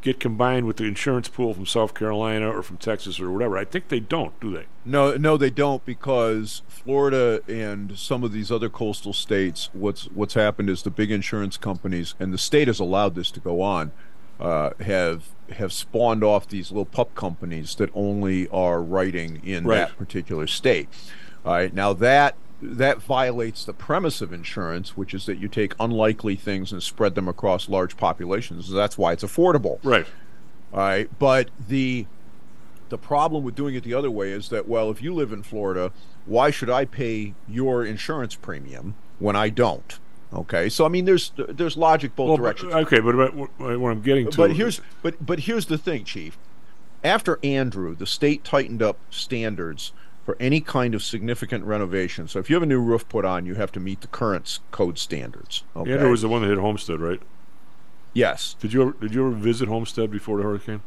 [0.03, 3.57] get combined with the insurance pool from South Carolina or from Texas or whatever?
[3.57, 4.65] I think they don't, do they?
[4.85, 10.33] No, no, they don't because Florida and some of these other coastal states, what's what's
[10.35, 13.91] happened is the big insurance companies and the state has allowed this to go on,
[14.39, 19.77] uh, have have spawned off these little pup companies that only are writing in Right.
[19.77, 20.89] that particular state.
[21.45, 25.73] All right, now that that violates the premise of insurance, which is that you take
[25.79, 28.69] unlikely things and spread them across large populations.
[28.71, 29.79] That's why it's affordable.
[29.83, 30.05] Right.
[30.73, 32.07] All right, but the
[32.89, 35.43] the problem with doing it the other way is that well, if you live in
[35.43, 35.91] Florida,
[36.25, 39.99] why should I pay your insurance premium when I don't?
[40.33, 42.73] Okay, so I mean, there's there's logic both Well, directions.
[42.73, 46.05] okay, but, but what what I'm getting to, But here's but but here's the thing,
[46.05, 46.37] Chief.
[47.03, 49.91] After Andrew, the state tightened up standards
[50.25, 52.27] for any kind of significant renovation.
[52.27, 54.59] So if you have a new roof put on, you have to meet the current
[54.71, 55.63] code standards.
[55.75, 55.91] Okay.
[55.93, 57.21] Andrew was the one that hit Homestead, right?
[58.13, 58.55] Yes.
[58.59, 60.81] Did you ever, did you ever visit Homestead before the hurricane?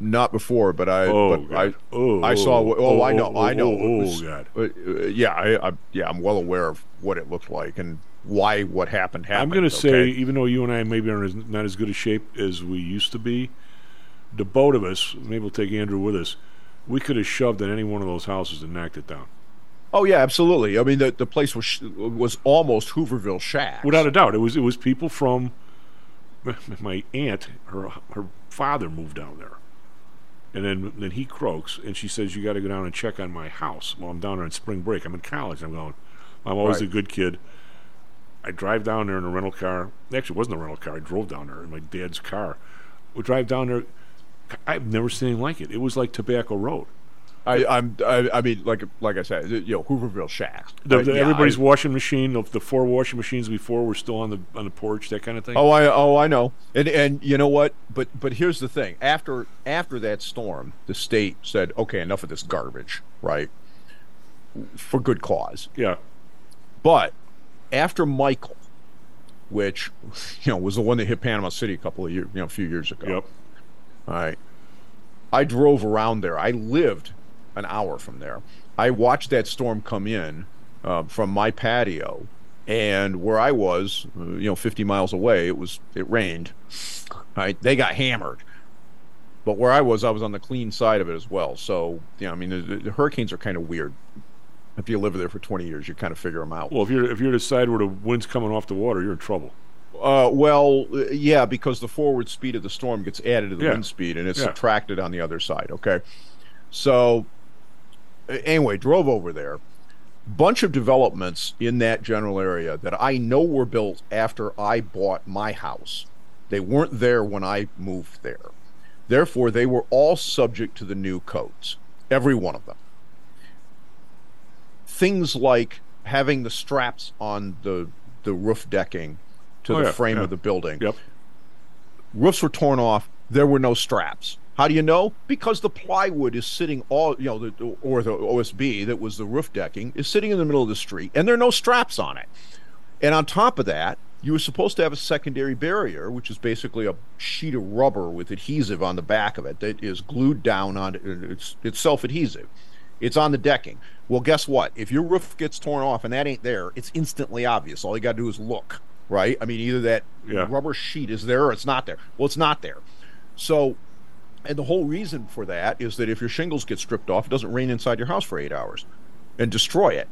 [0.00, 1.06] Not before, but I.
[1.06, 1.74] Oh, but I.
[1.92, 2.58] Oh, I saw.
[2.58, 3.32] oh, Oh, I know.
[3.34, 3.70] oh, I know.
[3.70, 4.46] oh, oh, was- God.
[4.56, 4.68] uh,
[5.06, 5.72] yeah, I, I.
[5.92, 9.42] Yeah, I'm well aware of what it looked like and why what happened happened.
[9.42, 11.92] I'm going to say, even though you and I maybe aren't not as good a
[11.92, 13.50] shape as we used to be,
[14.36, 16.34] the both of us, maybe we'll take Andrew with us,
[16.86, 19.26] we could have shoved in any one of those houses and knocked it down.
[19.94, 20.78] Oh yeah, absolutely.
[20.78, 23.84] I mean, the the place was sh- was almost Hooverville shack.
[23.84, 25.52] Without a doubt, it was it was people from
[26.80, 27.48] my aunt.
[27.66, 29.52] Her her father moved down there,
[30.54, 33.20] and then then he croaks, and she says you got to go down and check
[33.20, 33.96] on my house.
[33.98, 35.04] Well, I'm down there on spring break.
[35.04, 35.62] I'm in college.
[35.62, 35.94] I'm going.
[36.44, 36.88] I'm always Right.
[36.88, 37.38] a good kid.
[38.44, 39.92] I drive down there in a rental car.
[40.12, 40.96] Actually, it wasn't a rental car.
[40.96, 42.56] I drove down there in my dad's car.
[43.14, 43.84] We drive down there.
[44.66, 45.70] I've never seen anything like it.
[45.70, 46.86] It was like Tobacco Road.
[47.44, 47.96] I, I'm.
[48.06, 50.68] I, I mean, like like I said, you know, Hooverville shack.
[50.86, 54.16] The, the- yeah, everybody's I- washing machine, the, the four washing machines before were still
[54.20, 55.56] on the on the porch, that kind of thing.
[55.56, 57.74] Oh, I oh I know, and and you know what?
[57.92, 62.28] But but here's the thing: after after that storm, the state said, okay, enough of
[62.28, 63.50] this garbage, right?
[64.76, 65.68] For good cause.
[65.74, 65.96] Yeah.
[66.84, 67.12] But
[67.72, 68.56] after Michael,
[69.50, 69.90] which
[70.44, 72.44] you know was the one that hit Panama City a couple of years, you know,
[72.46, 73.14] a few years ago.
[73.16, 73.24] Yep.
[74.06, 74.38] All right.
[75.32, 76.38] I drove around there.
[76.38, 77.12] I lived
[77.56, 78.42] an hour from there.
[78.76, 80.46] I watched that storm come in
[80.84, 82.26] uh, from my patio,
[82.66, 86.52] and where I was, you know, 50 miles away, it was it rained.
[87.36, 88.40] Right, they got hammered.
[89.44, 91.56] But where I was, I was on the clean side of it as well.
[91.56, 93.92] So, you know, I mean, the, the hurricanes are kind of weird.
[94.76, 96.72] If you live there for 20 years, you kind of figure them out.
[96.72, 99.12] Well, if you're if you're the side where the wind's coming off the water, you're
[99.12, 99.52] in trouble.
[100.00, 103.70] Uh, well, yeah, because the forward speed of the storm gets added to the Yeah.
[103.72, 104.46] wind speed, and it's Yeah.
[104.46, 105.68] subtracted on the other side.
[105.70, 106.00] Okay,
[106.70, 107.26] so
[108.28, 109.58] anyway, drove over there.
[110.26, 115.26] Bunch of developments in that general area that I know were built after I bought
[115.26, 116.06] my house.
[116.48, 118.38] They weren't there when I moved there.
[119.08, 121.76] Therefore, they were all subject to the new codes.
[122.10, 122.76] Every one of them.
[124.86, 127.88] Things like having the straps on the
[128.24, 129.18] the roof decking
[129.64, 130.24] to Oh, the yeah, frame yeah.
[130.24, 130.78] of the building.
[130.80, 130.96] Yep.
[132.14, 133.08] Roofs were torn off.
[133.30, 134.38] There were no straps.
[134.58, 135.14] How do you know?
[135.26, 139.24] Because the plywood is sitting all, you know, the, or the OSB that was the
[139.24, 141.98] roof decking is sitting in the middle of the street, and there are no straps
[141.98, 142.26] on it.
[143.00, 146.38] And on top of that, you were supposed to have a secondary barrier, which is
[146.38, 150.42] basically a sheet of rubber with adhesive on the back of it that is glued
[150.42, 150.94] down on
[151.28, 152.46] it's it's self-adhesive.
[153.00, 153.78] It's on the decking.
[154.08, 154.70] Well, guess what?
[154.76, 157.84] If your roof gets torn off and that ain't there, it's instantly obvious.
[157.84, 158.80] All you got to do is look,
[159.12, 159.36] right?
[159.40, 160.46] I mean, either that Yeah.
[160.48, 161.98] rubber sheet is there or it's not there.
[162.18, 162.78] Well, it's not there.
[163.36, 163.76] So,
[164.44, 167.30] and the whole reason for that is that if your shingles get stripped off, it
[167.30, 168.86] doesn't rain inside your house for eight hours
[169.38, 170.08] and destroy it.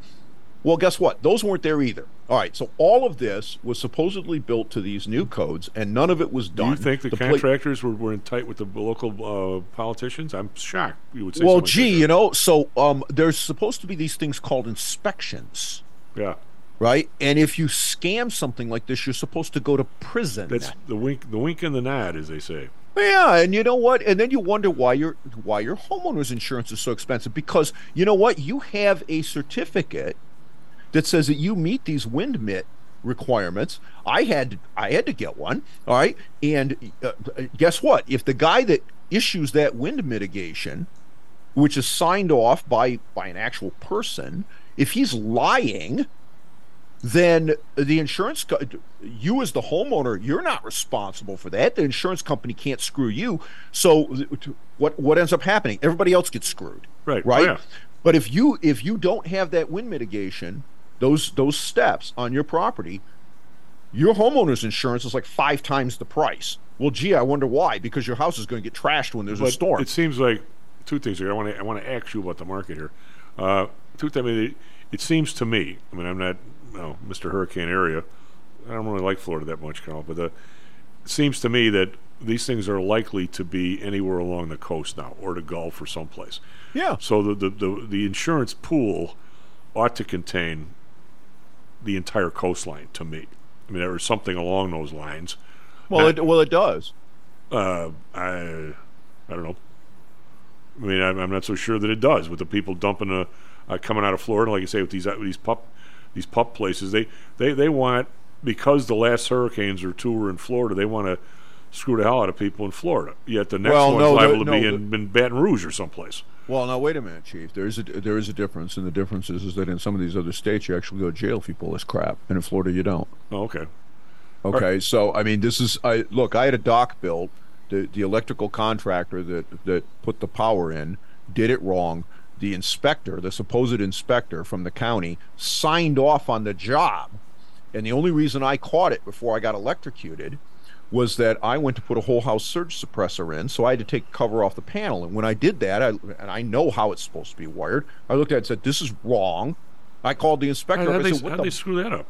[0.63, 1.23] Well, guess what?
[1.23, 2.07] Those weren't there either.
[2.29, 6.11] All right, so all of this was supposedly built to these new codes, and none
[6.11, 6.71] of it was Do done.
[6.73, 9.11] you think the, pla- contractors were, were in tight with the local
[9.59, 10.35] uh, politicians?
[10.35, 10.99] I'm shocked.
[11.15, 11.45] You would say.
[11.45, 14.69] well, something like gee, you know, so um, there's supposed to be these things called
[14.69, 15.83] inspections,
[16.15, 16.35] yeah.
[16.81, 17.09] Right?
[17.21, 20.49] And if you scam something like this, you're supposed to go to prison.
[20.49, 22.71] That's the wink, the wink and the nod, as they say.
[22.97, 24.03] Yeah, and you know what?
[24.03, 28.05] And then you wonder why your why your homeowner's insurance is so expensive because you
[28.05, 28.41] know what?
[28.41, 30.17] You have a certificate
[30.91, 32.67] that says that you meet these wind mitt
[33.05, 33.79] requirements.
[34.05, 35.63] I had I had to get one.
[35.87, 37.13] All right, and uh,
[37.57, 38.05] guess what?
[38.09, 40.89] If the guy that issues that wind mitigation,
[41.55, 44.45] which is signed off by by an actual person,
[44.77, 46.07] if he's lying,
[47.03, 48.59] then the insurance co-
[49.03, 53.41] you as the homeowner you're not responsible for that the insurance company can't screw you
[53.73, 54.05] so
[54.79, 57.25] what what ends up happening everybody else gets screwed Right.
[57.25, 57.59] right Oh, yeah.
[58.03, 60.63] but if you if you don't have that wind mitigation
[60.99, 63.01] those those steps on your property
[63.93, 68.07] your homeowner's insurance is like five times the price well gee i wonder why because
[68.07, 70.43] your house is going to get trashed when there's a storm It seems like
[70.87, 71.31] two things here.
[71.31, 72.91] I want to I want to ask you about the market here.
[73.39, 73.67] Uh,
[73.97, 74.25] two things.
[74.25, 74.55] I mean, it,
[74.91, 75.79] it seems to me.
[75.93, 76.37] I mean, I'm not
[76.73, 77.31] you know, Mr.
[77.31, 78.05] Hurricane area.
[78.69, 80.05] I don't really like Florida that much, Karl.
[80.07, 80.33] But the, it
[81.05, 85.15] seems to me that these things are likely to be anywhere along the coast now,
[85.21, 86.41] or the Gulf, or someplace.
[86.75, 86.97] Yeah.
[87.01, 89.17] So the the, the, the insurance pool
[89.75, 90.69] ought to contain
[91.83, 92.89] the entire coastline.
[92.95, 93.27] To me,
[93.69, 95.37] I mean, or something along those lines.
[95.89, 96.93] well Not- it well it does
[97.51, 98.75] uh, I,
[99.29, 99.57] I don't know.
[100.81, 103.25] I mean, I'm, I'm not so sure that it does with the people dumping uh,
[103.69, 105.67] uh, coming out of Florida, like you say, with these uh, these pup
[106.15, 106.93] these pup places.
[106.93, 108.09] They they they want
[108.43, 110.75] because the last hurricanes or two were in Florida.
[110.75, 111.19] They want to
[111.71, 113.15] screw the hell out of people in Florida.
[113.27, 115.65] Yet the next Well, one's no, liable the- to be no, in, in Baton Rouge
[115.65, 116.23] or someplace.
[116.49, 117.53] Well, now wait a minute, Chief.
[117.53, 119.95] There is a there is a difference, and the difference is, is that in some
[119.95, 122.37] of these other states you actually go to jail if you pull this crap, and
[122.37, 123.07] in Florida you don't.
[123.31, 123.67] Oh, okay.
[124.45, 126.35] Okay, so I mean, this is I look.
[126.35, 127.31] I had a dock built.
[127.69, 130.97] The the electrical contractor that that put the power in
[131.33, 132.03] did it wrong.
[132.41, 137.11] The inspector, the supposed inspector from the county, signed off on the job,
[137.73, 140.39] and the only reason I caught it before I got electrocuted
[140.91, 143.79] was that I went to put a whole house surge suppressor in, so I had
[143.79, 145.05] to take cover off the panel.
[145.05, 147.87] And when I did that, I, and I know how it's supposed to be wired,
[148.09, 149.57] I looked at it and said, "This is wrong."
[150.03, 150.91] I called the inspector.
[150.91, 151.03] How, up.
[151.03, 152.07] they, said, "What how'd the they screw that up?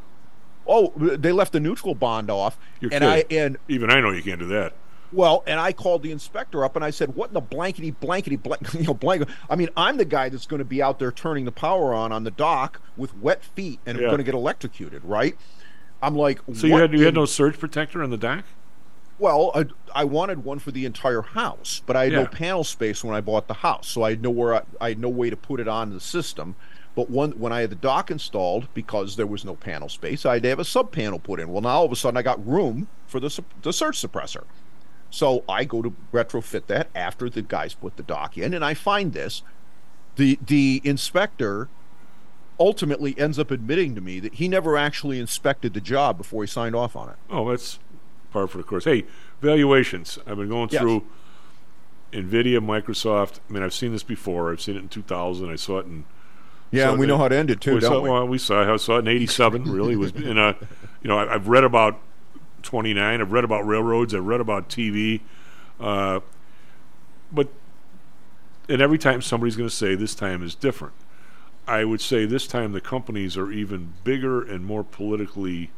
[0.65, 4.23] Oh, they left the neutral bond off, You're and I and Even I know you
[4.23, 4.73] can't do that.
[5.11, 8.35] Well, and I called the inspector up and I said, "What in the blankety blankety
[8.35, 9.27] blank, you know blank?
[9.49, 12.11] I mean, I'm the guy that's going to be out there turning the power on
[12.11, 15.35] on the dock with wet feet and I'm going to get electrocuted, right?"
[16.03, 18.43] I'm like, So you had you had no surge protector on the dock?
[19.19, 22.21] Well, I, I wanted one for the entire house, but I had Yeah.
[22.21, 24.99] no panel space when I bought the house, so I had nowhere I, I had
[24.99, 26.55] no way to put it on the system.
[26.95, 30.33] But one, when I had the dock installed, because there was no panel space, I
[30.33, 31.49] had to have a sub panel put in.
[31.49, 34.43] Well, now all of a sudden I got room for the the surge suppressor,
[35.11, 38.73] so I go to retrofit that after the guys put the dock in, and I
[38.73, 39.43] find this.
[40.15, 41.69] The the inspector
[42.59, 46.47] ultimately ends up admitting to me that he never actually inspected the job before he
[46.47, 47.15] signed off on it.
[47.29, 47.79] Oh, that's
[48.31, 48.85] par for the course.
[48.85, 49.05] Hey,
[49.41, 50.17] valuations.
[50.27, 50.81] I've been going Yes.
[50.81, 51.05] through
[52.11, 53.39] Nvidia, Microsoft.
[53.49, 54.51] I mean, I've seen this before.
[54.51, 55.49] I've seen it in 2000.
[55.49, 56.03] I saw it in.
[56.71, 58.09] Yeah, and we it know how it ended, too, we don't saw, we?
[58.09, 58.73] Well, we saw.
[58.73, 59.63] I saw it in '87.
[59.71, 60.55] Really, was in a.
[61.01, 61.99] You know, I, I've read about
[62.61, 63.21] 29.
[63.21, 64.13] I've read about railroads.
[64.13, 65.21] I've read about TV.
[65.79, 66.19] Uh,
[67.31, 67.47] but
[68.69, 70.93] and every time somebody's going to say this time is different.
[71.67, 75.71] I would say this time the companies are even bigger and more politically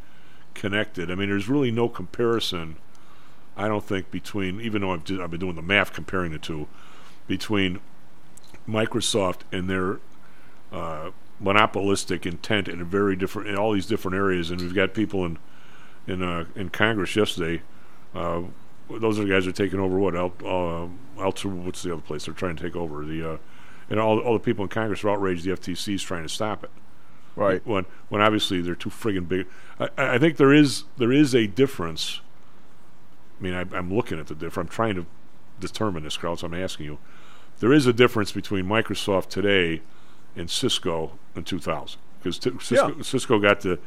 [0.53, 1.11] connected.
[1.11, 2.77] I mean, there's really no comparison.
[3.55, 6.39] I don't think between, even though I've, did, I've been doing the math comparing the
[6.39, 6.67] two,
[7.27, 7.79] between
[8.67, 9.99] Microsoft and their
[10.71, 14.49] uh, monopolistic intent in a very different in all these different areas.
[14.51, 15.37] And we've got people in
[16.07, 17.61] in uh, in Congress yesterday.
[18.13, 18.43] Uh,
[18.89, 20.15] those are the guys who are taking over what?
[20.15, 23.05] Al, uh, what's the other place they're trying to take over?
[23.05, 23.37] The uh,
[23.89, 25.43] and all all the people in Congress are outraged.
[25.43, 26.71] The FTC is trying to stop it.
[27.35, 27.65] Right.
[27.65, 29.47] When when obviously they're too friggin' big.
[29.79, 32.21] I, I think there is there is a difference.
[33.39, 34.69] I mean, I, I'm looking at the difference.
[34.69, 35.05] I'm trying to
[35.59, 36.43] determine this, Kraus.
[36.43, 36.99] I'm asking you.
[37.59, 39.81] There is a difference between Microsoft today
[40.35, 43.79] and Cisco in 2000 because t- Cisco, Cisco got to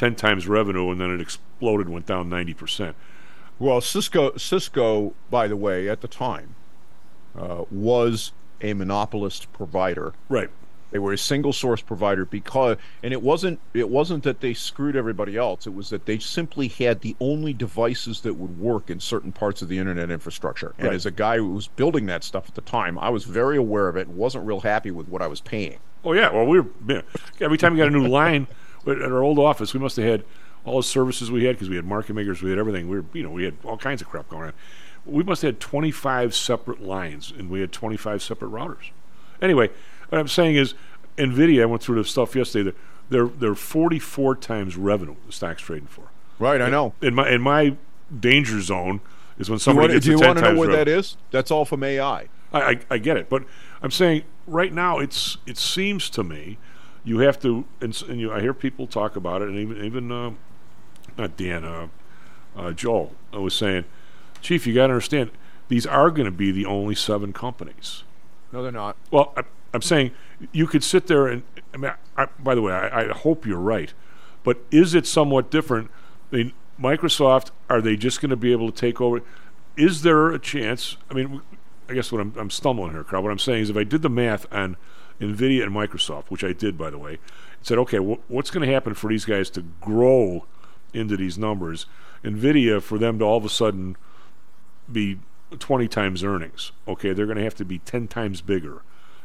[0.00, 2.96] 10 times revenue and then it exploded, went down 90 percent.
[3.58, 6.54] Well, Cisco, Cisco, by the way, at the time,
[7.38, 8.32] uh, was
[8.62, 10.14] a monopolist provider.
[10.30, 10.48] Right.
[10.90, 14.96] They were a single source provider because, and it wasn't it wasn't that they screwed
[14.96, 15.66] everybody else.
[15.66, 19.60] It was that they simply had the only devices that would work in certain parts
[19.60, 20.72] of the internet infrastructure.
[20.78, 20.94] And Right.
[20.96, 23.86] as a guy who was building that stuff at the time, I was very aware
[23.88, 24.08] of it.
[24.08, 25.78] and wasn't real happy with what I was paying.
[26.06, 27.02] Oh yeah, well we were
[27.38, 28.46] every time we got a new line
[28.86, 30.24] at our old office, we must have had
[30.64, 32.88] all the services we had because we had market makers, we had everything.
[32.88, 34.52] We were you know we had all kinds of crap going on.
[35.06, 38.90] We must have had 25 separate lines and we had 25 separate routers.
[39.40, 39.70] Anyway,
[40.10, 40.74] what I'm saying is,
[41.16, 41.62] Nvidia.
[41.62, 42.72] I went through the stuff yesterday.
[43.08, 46.04] They're they're, they're 44 times revenue the stock's trading for.
[46.38, 46.94] Right, I know.
[47.02, 47.76] In my in my
[48.18, 49.00] danger zone
[49.38, 50.84] is when Do you somebody gets do you to 10 want to know what revenue.
[50.84, 51.16] that is?
[51.30, 52.28] That's all from AI.
[52.52, 53.44] I, I, I get it, but
[53.82, 56.58] I'm saying right now it's it seems to me
[57.04, 60.12] you have to and, and you, I hear people talk about it, and even even
[60.12, 60.30] uh,
[61.16, 61.88] not Dan, uh,
[62.56, 63.84] uh, Joel, I was saying,
[64.40, 65.30] Chief, you got to understand
[65.68, 68.04] these are going to be the only seven companies.
[68.52, 68.96] No, they're not.
[69.10, 70.12] Well, I, I'm saying
[70.52, 73.58] you could sit there and I mean, I, by the way, I, I hope you're
[73.58, 73.92] right,
[74.42, 75.90] but is it somewhat different?
[76.32, 79.22] I mean, Microsoft are they just going to be able to take over?
[79.76, 80.96] Is there a chance?
[81.10, 81.42] I mean,
[81.88, 83.22] I guess what I'm, I'm stumbling here, Karl.
[83.22, 84.76] What I'm saying is, if I did the math on
[85.20, 87.18] Nvidia and Microsoft, which I did by the way,
[87.62, 90.46] said, okay, wh- what's going to happen for these guys to grow
[90.94, 91.86] into these numbers?
[92.24, 93.96] Nvidia for them to all of a sudden
[94.90, 95.18] be
[95.58, 96.72] 20 times earnings.
[96.88, 98.82] Okay, they're going to have to be 10 times bigger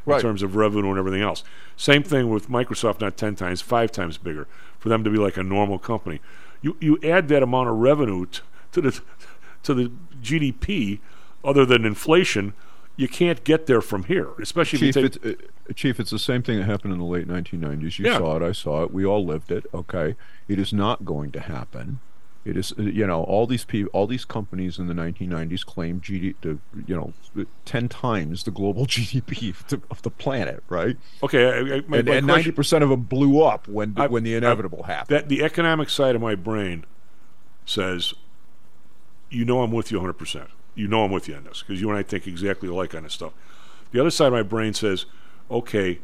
[0.07, 0.17] Right.
[0.17, 1.43] in terms of revenue and everything else.
[1.75, 4.47] Same thing with Microsoft, not 10 times, 5 times bigger
[4.77, 6.19] for them to be like a normal company.
[6.61, 8.41] You you add that amount of revenue t-
[8.73, 9.01] to the
[9.63, 9.91] to the
[10.21, 10.99] GDP
[11.43, 12.53] other than inflation,
[12.97, 16.11] you can't get there from here, especially Chief, if you take it's, uh, Chief, it's
[16.11, 17.99] the same thing that happened in the late 1990s.
[17.99, 18.17] You Yeah.
[18.17, 18.93] saw it, I saw it.
[18.93, 19.65] We all lived it.
[19.73, 20.15] Okay,
[20.47, 21.99] it is not going to happen.
[22.45, 26.03] It is, uh, you know, all these people, all these companies in the 1990s claimed
[26.03, 27.11] GDP, the, you know,
[27.65, 30.95] ten times the global GDP of the, of the planet, right?
[31.23, 34.07] Okay, I, I, my, and my and question- 90% of them blew up when I-
[34.07, 35.15] when the inevitable happened.
[35.17, 36.85] That the economic side of my brain
[37.65, 38.13] says,
[39.31, 40.13] you know, I'm with you 100.
[40.13, 42.93] percent You know, I'm with you on this because you and I think exactly alike
[42.93, 43.33] on this stuff.
[43.91, 45.05] The other side of my brain says,
[45.49, 45.99] okay,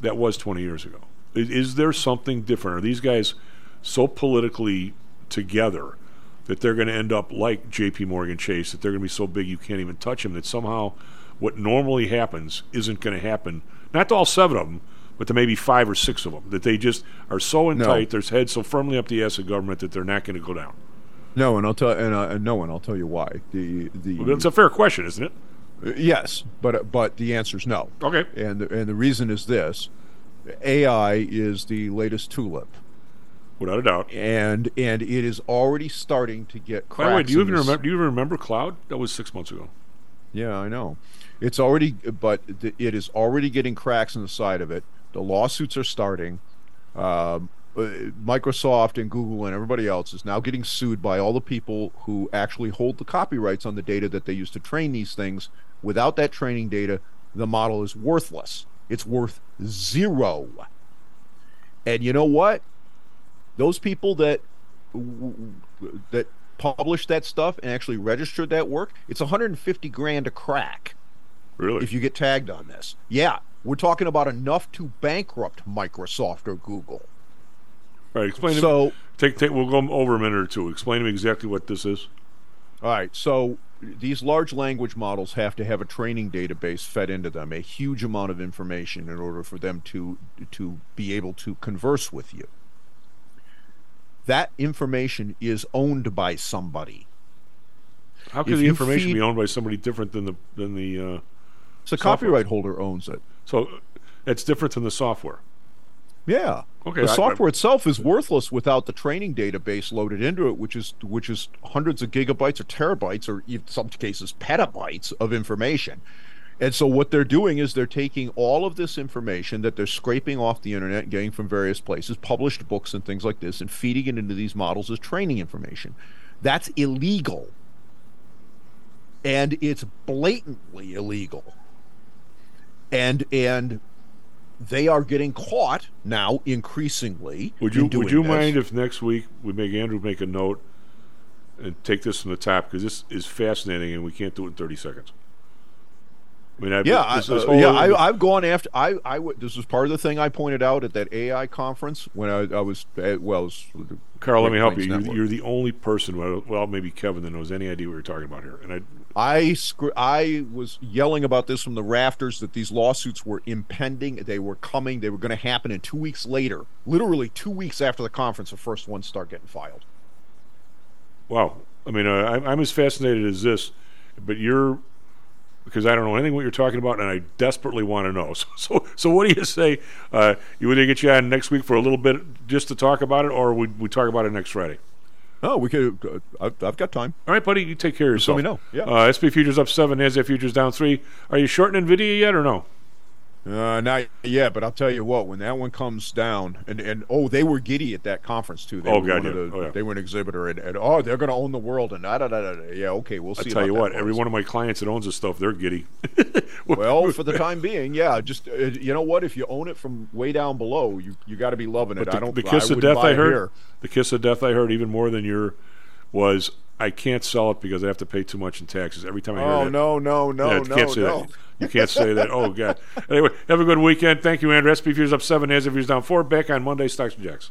[0.00, 0.98] that was 20 years ago.
[1.34, 2.78] Is, is there something different?
[2.78, 3.34] Are these guys
[3.82, 4.94] so politically
[5.28, 5.96] together
[6.46, 8.04] that they're going to end up like J.P.
[8.06, 10.44] Morgan Chase, that they're going to be so big you can't even touch them, that
[10.44, 10.92] somehow
[11.38, 13.62] what normally happens isn't going to happen?
[13.94, 14.80] Not to all seven of them,
[15.16, 17.86] but to maybe five or six of them, that they just are so in No.
[17.86, 20.44] tight, their heads so firmly up the ass of government that they're not going to
[20.44, 20.74] go down.
[21.36, 23.40] No, and I'll tell and, uh, and no, and I'll tell you why.
[23.52, 25.32] The the Well, that's a fair question, isn't it?
[25.84, 27.88] Uh, Yes, but but the answer is no.
[28.02, 28.26] Okay.
[28.36, 29.88] And the, and the reason is this:
[30.62, 32.68] AI is the latest tulip,
[33.58, 36.88] without a doubt, and and it is already starting to get.
[36.88, 37.82] By the way, cracks do you even remember?
[37.82, 38.76] Do you even remember Cloud?
[38.88, 39.68] That was six months ago.
[40.32, 40.96] Yeah, I know.
[41.40, 42.42] It's already, but
[42.78, 44.84] it is already getting cracks in the side of it.
[45.12, 46.40] The lawsuits are starting.
[46.94, 47.38] Um, uh,
[47.76, 51.92] Uh, Microsoft and Google and everybody else is now getting sued by all the people
[52.00, 55.48] who actually hold the copyrights on the data that they use to train these things.
[55.82, 57.00] Without that training data,
[57.34, 58.66] the model is worthless.
[58.88, 60.48] It's worth zero.
[61.86, 62.62] And you know what?
[63.56, 64.40] Those people that
[66.10, 66.26] that
[66.58, 70.96] published that stuff and actually registered that work, it's 150 grand a crack.
[71.56, 71.84] Really?
[71.84, 72.96] If you get tagged on this.
[73.08, 77.02] Yeah, we're talking about enough to bankrupt Microsoft or Google.
[78.14, 78.54] All right, explain.
[78.56, 79.50] to So- me, take take.
[79.50, 80.68] We'll go over a minute or two.
[80.68, 82.08] Explain to me exactly what this is.
[82.82, 87.30] All right, so these large language models have to have a training database fed into
[87.30, 90.18] them, a huge amount of information in order for them to
[90.50, 92.46] to be able to converse with you.
[94.26, 97.06] That information is owned by somebody.
[98.32, 100.98] How can If the information feed- be owned by somebody different than the than the?
[100.98, 101.20] Uh,
[101.84, 102.16] So software?
[102.16, 103.22] copyright holder owns it.
[103.44, 103.68] So
[104.26, 105.38] it's different than the software.
[106.30, 106.62] Yeah.
[106.86, 110.76] Okay, The I- software itself is worthless without the training database loaded into it, which
[110.76, 116.00] is which is hundreds of gigabytes or terabytes, or in some cases petabytes of information.
[116.60, 120.38] And so what they're doing is they're taking all of this information that they're scraping
[120.38, 124.06] off the internet, getting from various places, published books and things like this, and feeding
[124.06, 125.94] it into these models as training information.
[126.42, 127.48] That's illegal.
[129.24, 131.54] And it's blatantly illegal.
[132.92, 133.80] And and
[134.60, 137.54] they are getting caught now increasingly.
[137.60, 138.28] Would in you doing Would you this.
[138.28, 140.60] mind if next week we make Andrew make a note
[141.58, 144.48] and take this from the top because this is fascinating and we can't do it
[144.48, 145.12] in thirty seconds.
[146.60, 147.70] I mean, I, Yeah, I, this, this uh, whole- yeah.
[147.70, 148.68] I, I've gone after.
[148.74, 149.14] I, I.
[149.16, 152.28] w- This was part of the thing I pointed out at that AI conference when
[152.28, 152.86] I, I was.
[152.96, 153.50] At, well,
[154.20, 154.84] Karl, let me help you.
[154.84, 158.02] You're, you're the only person, well, well, maybe Kevin, that knows any idea what you're
[158.02, 158.60] talking about here.
[158.62, 158.80] And I,
[159.16, 164.16] I scr- I was yelling about this from the rafters that these lawsuits were impending.
[164.16, 165.00] They were coming.
[165.00, 165.70] They were going to happen.
[165.70, 169.46] And two weeks later, literally two weeks after the conference, the first ones start getting
[169.46, 169.84] filed.
[171.28, 171.56] wow.
[171.86, 173.72] I mean, uh, I'm, I'm as fascinated as this,
[174.24, 174.78] but you're
[175.70, 178.34] because I don't know anything what you're talking about, and I desperately want to know.
[178.34, 179.78] So, so, so what do you say?
[180.12, 183.00] Uh, you either get you on next week for a little bit just to talk
[183.00, 184.78] about it, or we we talk about it next Friday?
[185.42, 185.98] Oh, we could.
[186.04, 187.14] Uh, I've, I've got time.
[187.26, 188.60] All right, buddy, you take care of Just let me know.
[188.72, 188.82] Yeah.
[188.84, 191.02] Uh, SP futures up seven, Nasdaq futures down three.
[191.30, 192.64] Are you shorting Nvidia yet or no?
[193.46, 195.26] Uh, not yet, but I'll tell you what.
[195.26, 198.82] When that one comes down, and and oh, they were giddy at that conference too.
[198.82, 199.30] They Oh, were God, yeah.
[199.30, 199.70] the- Oh, yeah.
[199.70, 202.18] They were an exhibitor, and, and oh, they're going to own the world, and da
[202.18, 202.52] da da da.
[202.56, 202.72] da.
[202.74, 203.48] Yeah, okay, we'll see.
[203.50, 205.86] I tell you what, every one of my clients that owns this stuff, they're giddy.
[206.66, 208.20] well, for the time being, yeah.
[208.20, 209.24] Just uh, you know what?
[209.24, 212.04] If you own it from way down below, you you got to be loving it.
[212.10, 212.34] The, I don't.
[212.34, 213.50] the kiss I of death I heard, here.
[213.80, 215.54] the kiss of death I heard even more than your
[216.12, 216.50] was
[216.80, 219.04] I can't sell it because I have to pay too much in taxes.
[219.04, 221.00] Every time I hear it, Oh that, no no no Yeah, you no can't say
[221.02, 221.20] no.
[221.20, 221.30] that.
[221.60, 222.30] You can't say that.
[222.30, 222.78] Oh god.
[223.10, 224.22] Anyway, have a good weekend.
[224.22, 224.74] Thank you, Andrew.
[224.74, 226.24] SP futures up seven, Nasdaq futures down four.
[226.24, 227.50] Back on Monday, stocks and jocks.